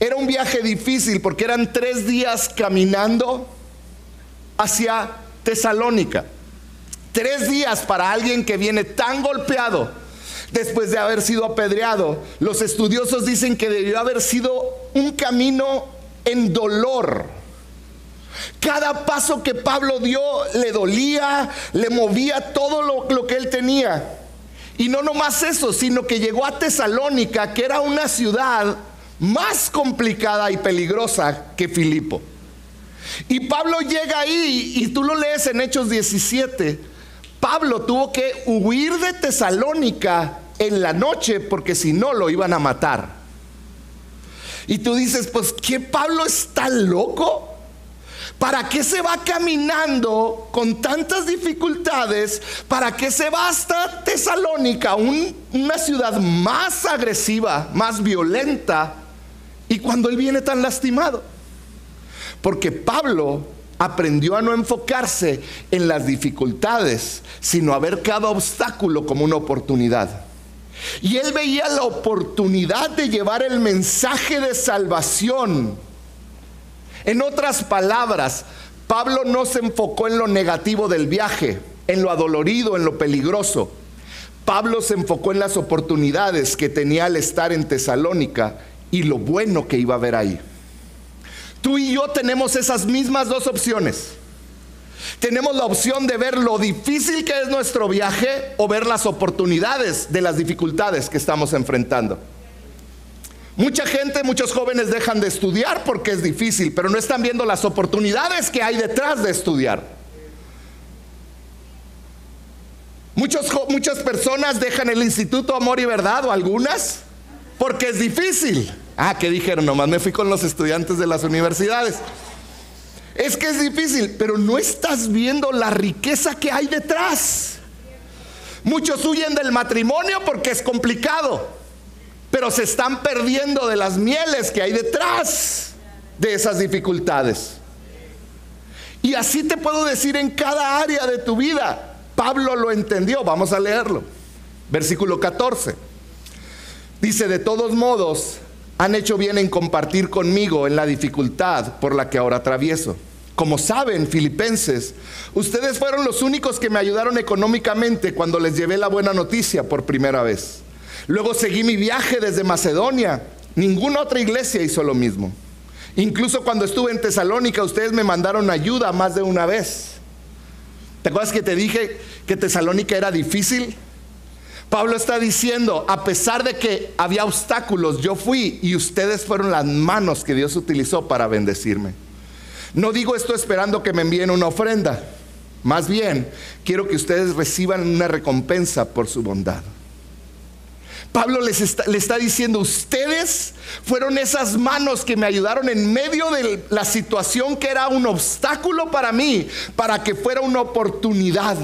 Era 0.00 0.14
un 0.14 0.28
viaje 0.28 0.62
difícil 0.62 1.20
porque 1.20 1.44
eran 1.44 1.72
tres 1.72 2.06
días 2.06 2.48
caminando 2.48 3.48
hacia 4.56 5.10
Tesalónica. 5.42 6.24
Tres 7.12 7.50
días 7.50 7.80
para 7.80 8.12
alguien 8.12 8.44
que 8.44 8.56
viene 8.56 8.84
tan 8.84 9.22
golpeado 9.22 9.90
después 10.52 10.92
de 10.92 10.98
haber 10.98 11.20
sido 11.20 11.44
apedreado. 11.44 12.22
Los 12.38 12.62
estudiosos 12.62 13.26
dicen 13.26 13.56
que 13.56 13.68
debió 13.68 13.98
haber 13.98 14.20
sido 14.20 14.52
un 14.94 15.12
camino 15.12 15.86
en 16.24 16.52
dolor. 16.52 17.37
Cada 18.60 19.06
paso 19.06 19.42
que 19.42 19.54
Pablo 19.54 19.98
dio 20.00 20.20
le 20.54 20.72
dolía, 20.72 21.48
le 21.72 21.90
movía 21.90 22.52
todo 22.52 22.82
lo, 22.82 23.26
que 23.26 23.36
él 23.36 23.50
tenía. 23.50 24.18
Y 24.76 24.88
no 24.88 25.02
nomás 25.02 25.42
eso, 25.42 25.72
sino 25.72 26.06
que 26.06 26.20
llegó 26.20 26.44
a 26.46 26.58
Tesalónica, 26.58 27.52
que 27.52 27.64
era 27.64 27.80
una 27.80 28.08
ciudad 28.08 28.76
más 29.18 29.70
complicada 29.70 30.50
y 30.50 30.56
peligrosa 30.56 31.52
que 31.56 31.68
Filipo. 31.68 32.22
Y 33.28 33.40
Pablo 33.40 33.80
llega 33.80 34.20
ahí, 34.20 34.74
y 34.76 34.88
tú 34.88 35.02
lo 35.02 35.14
lees 35.14 35.46
en 35.46 35.60
Hechos 35.60 35.88
17, 35.88 36.78
Pablo 37.40 37.82
tuvo 37.82 38.12
que 38.12 38.42
huir 38.46 38.92
de 38.98 39.14
Tesalónica 39.14 40.40
en 40.58 40.82
la 40.82 40.92
noche 40.92 41.40
porque 41.40 41.74
si 41.74 41.92
no 41.92 42.12
lo 42.12 42.30
iban 42.30 42.52
a 42.52 42.58
matar. 42.58 43.18
Y 44.66 44.78
tú 44.78 44.94
dices, 44.94 45.28
pues, 45.28 45.52
¿qué 45.52 45.80
Pablo 45.80 46.26
está 46.26 46.68
loco? 46.68 47.57
¿Para 48.38 48.68
qué 48.68 48.84
se 48.84 49.02
va 49.02 49.24
caminando 49.24 50.48
con 50.52 50.80
tantas 50.80 51.26
dificultades? 51.26 52.40
¿Para 52.68 52.96
qué 52.96 53.10
se 53.10 53.30
va 53.30 53.48
hasta 53.48 54.04
Tesalónica, 54.04 54.94
una 54.94 55.76
ciudad 55.78 56.20
más 56.20 56.86
agresiva, 56.86 57.68
más 57.74 58.02
violenta? 58.02 58.94
Y 59.68 59.80
cuando 59.80 60.08
él 60.08 60.16
viene 60.16 60.40
tan 60.40 60.62
lastimado. 60.62 61.22
Porque 62.40 62.70
Pablo 62.70 63.44
aprendió 63.78 64.36
a 64.36 64.42
no 64.42 64.54
enfocarse 64.54 65.42
en 65.70 65.88
las 65.88 66.06
dificultades, 66.06 67.22
sino 67.40 67.74
a 67.74 67.78
ver 67.80 68.02
cada 68.02 68.28
obstáculo 68.28 69.04
como 69.04 69.24
una 69.24 69.36
oportunidad. 69.36 70.26
Y 71.02 71.16
él 71.16 71.32
veía 71.32 71.68
la 71.68 71.82
oportunidad 71.82 72.90
de 72.90 73.08
llevar 73.08 73.42
el 73.42 73.58
mensaje 73.58 74.40
de 74.40 74.54
salvación. 74.54 75.87
En 77.08 77.22
otras 77.22 77.64
palabras, 77.64 78.44
Pablo 78.86 79.22
no 79.24 79.46
se 79.46 79.60
enfocó 79.60 80.08
en 80.08 80.18
lo 80.18 80.28
negativo 80.28 80.88
del 80.88 81.06
viaje, 81.06 81.58
en 81.86 82.02
lo 82.02 82.10
adolorido, 82.10 82.76
en 82.76 82.84
lo 82.84 82.98
peligroso. 82.98 83.72
Pablo 84.44 84.82
se 84.82 84.92
enfocó 84.92 85.32
en 85.32 85.38
las 85.38 85.56
oportunidades 85.56 86.54
que 86.54 86.68
tenía 86.68 87.06
al 87.06 87.16
estar 87.16 87.50
en 87.50 87.66
Tesalónica 87.66 88.58
y 88.90 89.04
lo 89.04 89.16
bueno 89.16 89.66
que 89.66 89.78
iba 89.78 89.94
a 89.94 89.98
ver 89.98 90.16
ahí. 90.16 90.38
Tú 91.62 91.78
y 91.78 91.94
yo 91.94 92.08
tenemos 92.08 92.56
esas 92.56 92.84
mismas 92.84 93.28
dos 93.28 93.46
opciones. 93.46 94.08
Tenemos 95.18 95.56
la 95.56 95.64
opción 95.64 96.06
de 96.06 96.18
ver 96.18 96.36
lo 96.36 96.58
difícil 96.58 97.24
que 97.24 97.40
es 97.40 97.48
nuestro 97.48 97.88
viaje 97.88 98.52
o 98.58 98.68
ver 98.68 98.86
las 98.86 99.06
oportunidades 99.06 100.12
de 100.12 100.20
las 100.20 100.36
dificultades 100.36 101.08
que 101.08 101.16
estamos 101.16 101.54
enfrentando. 101.54 102.18
Mucha 103.58 103.84
gente, 103.84 104.22
muchos 104.22 104.52
jóvenes 104.52 104.88
dejan 104.88 105.18
de 105.18 105.26
estudiar 105.26 105.82
porque 105.82 106.12
es 106.12 106.22
difícil, 106.22 106.72
pero 106.72 106.88
no 106.88 106.96
están 106.96 107.22
viendo 107.22 107.44
las 107.44 107.64
oportunidades 107.64 108.50
que 108.50 108.62
hay 108.62 108.76
detrás 108.76 109.24
de 109.24 109.32
estudiar. 109.32 109.82
muchas 113.16 113.98
personas 114.04 114.60
dejan 114.60 114.88
el 114.88 115.02
Instituto 115.02 115.56
Amor 115.56 115.80
y 115.80 115.84
Verdad 115.84 116.26
o 116.26 116.30
algunas 116.30 117.00
porque 117.58 117.88
es 117.88 117.98
difícil. 117.98 118.72
Ah, 118.96 119.18
¿qué 119.18 119.28
dijeron? 119.28 119.66
Nomás 119.66 119.88
me 119.88 119.98
fui 119.98 120.12
con 120.12 120.30
los 120.30 120.44
estudiantes 120.44 120.96
de 120.96 121.08
las 121.08 121.24
universidades. 121.24 121.96
Es 123.16 123.36
que 123.36 123.48
es 123.48 123.60
difícil, 123.60 124.14
pero 124.16 124.38
no 124.38 124.56
estás 124.56 125.10
viendo 125.10 125.50
la 125.50 125.70
riqueza 125.70 126.36
que 126.36 126.52
hay 126.52 126.68
detrás. 126.68 127.58
Muchos 128.62 129.04
huyen 129.04 129.34
del 129.34 129.50
matrimonio 129.50 130.20
porque 130.24 130.52
es 130.52 130.62
complicado, 130.62 131.57
pero 132.30 132.50
se 132.50 132.64
están 132.64 133.02
perdiendo 133.02 133.66
de 133.66 133.76
las 133.76 133.96
mieles 133.96 134.50
que 134.50 134.62
hay 134.62 134.72
detrás 134.72 135.72
de 136.18 136.34
esas 136.34 136.58
dificultades. 136.58 137.54
Y 139.02 139.14
así 139.14 139.44
te 139.44 139.56
puedo 139.56 139.84
decir 139.84 140.16
en 140.16 140.30
cada 140.30 140.80
área 140.80 141.06
de 141.06 141.18
tu 141.18 141.36
vida. 141.36 141.96
Pablo 142.14 142.56
lo 142.56 142.70
entendió, 142.70 143.22
vamos 143.24 143.52
a 143.52 143.60
leerlo. 143.60 144.02
Versículo 144.70 145.20
14. 145.20 145.74
Dice, 147.00 147.28
de 147.28 147.38
todos 147.38 147.72
modos, 147.72 148.38
han 148.76 148.94
hecho 148.94 149.16
bien 149.16 149.38
en 149.38 149.48
compartir 149.48 150.10
conmigo 150.10 150.66
en 150.66 150.76
la 150.76 150.84
dificultad 150.84 151.78
por 151.80 151.94
la 151.94 152.10
que 152.10 152.18
ahora 152.18 152.38
atravieso. 152.38 152.96
Como 153.36 153.56
saben, 153.56 154.08
filipenses, 154.08 154.94
ustedes 155.32 155.78
fueron 155.78 156.04
los 156.04 156.22
únicos 156.22 156.58
que 156.58 156.70
me 156.70 156.80
ayudaron 156.80 157.18
económicamente 157.18 158.12
cuando 158.12 158.40
les 158.40 158.56
llevé 158.56 158.76
la 158.78 158.88
buena 158.88 159.12
noticia 159.12 159.68
por 159.68 159.84
primera 159.84 160.24
vez. 160.24 160.62
Luego 161.08 161.34
seguí 161.34 161.64
mi 161.64 161.74
viaje 161.76 162.20
desde 162.20 162.44
Macedonia. 162.44 163.22
Ninguna 163.56 164.00
otra 164.00 164.20
iglesia 164.20 164.62
hizo 164.62 164.82
lo 164.82 164.94
mismo. 164.94 165.32
Incluso 165.96 166.44
cuando 166.44 166.64
estuve 166.64 166.92
en 166.92 167.00
Tesalónica, 167.00 167.64
ustedes 167.64 167.92
me 167.92 168.04
mandaron 168.04 168.50
ayuda 168.50 168.92
más 168.92 169.14
de 169.14 169.22
una 169.22 169.46
vez. 169.46 169.94
¿Te 171.02 171.08
acuerdas 171.08 171.32
que 171.32 171.42
te 171.42 171.56
dije 171.56 171.96
que 172.26 172.36
Tesalónica 172.36 172.96
era 172.96 173.10
difícil? 173.10 173.74
Pablo 174.68 174.94
está 174.94 175.18
diciendo, 175.18 175.86
a 175.88 176.04
pesar 176.04 176.44
de 176.44 176.54
que 176.54 176.92
había 176.98 177.24
obstáculos, 177.24 178.02
yo 178.02 178.14
fui 178.14 178.60
y 178.62 178.76
ustedes 178.76 179.24
fueron 179.24 179.50
las 179.50 179.64
manos 179.64 180.24
que 180.24 180.34
Dios 180.34 180.56
utilizó 180.56 181.08
para 181.08 181.26
bendecirme. 181.26 181.94
No 182.74 182.92
digo 182.92 183.16
esto 183.16 183.34
esperando 183.34 183.82
que 183.82 183.94
me 183.94 184.02
envíen 184.02 184.30
una 184.30 184.48
ofrenda. 184.48 185.02
Más 185.62 185.88
bien, 185.88 186.28
quiero 186.64 186.86
que 186.86 186.96
ustedes 186.96 187.34
reciban 187.34 187.80
una 187.88 188.08
recompensa 188.08 188.90
por 188.90 189.08
su 189.08 189.22
bondad. 189.22 189.62
Pablo 191.12 191.40
les 191.40 191.60
está, 191.60 191.84
le 191.86 191.98
está 191.98 192.18
diciendo, 192.18 192.60
ustedes 192.60 193.54
fueron 193.84 194.18
esas 194.18 194.56
manos 194.56 195.04
que 195.04 195.16
me 195.16 195.26
ayudaron 195.26 195.68
en 195.68 195.92
medio 195.92 196.30
de 196.30 196.64
la 196.70 196.84
situación 196.84 197.56
que 197.56 197.68
era 197.68 197.88
un 197.88 198.06
obstáculo 198.06 198.90
para 198.90 199.10
mí, 199.12 199.48
para 199.74 200.02
que 200.04 200.14
fuera 200.14 200.42
una 200.42 200.60
oportunidad. 200.60 201.56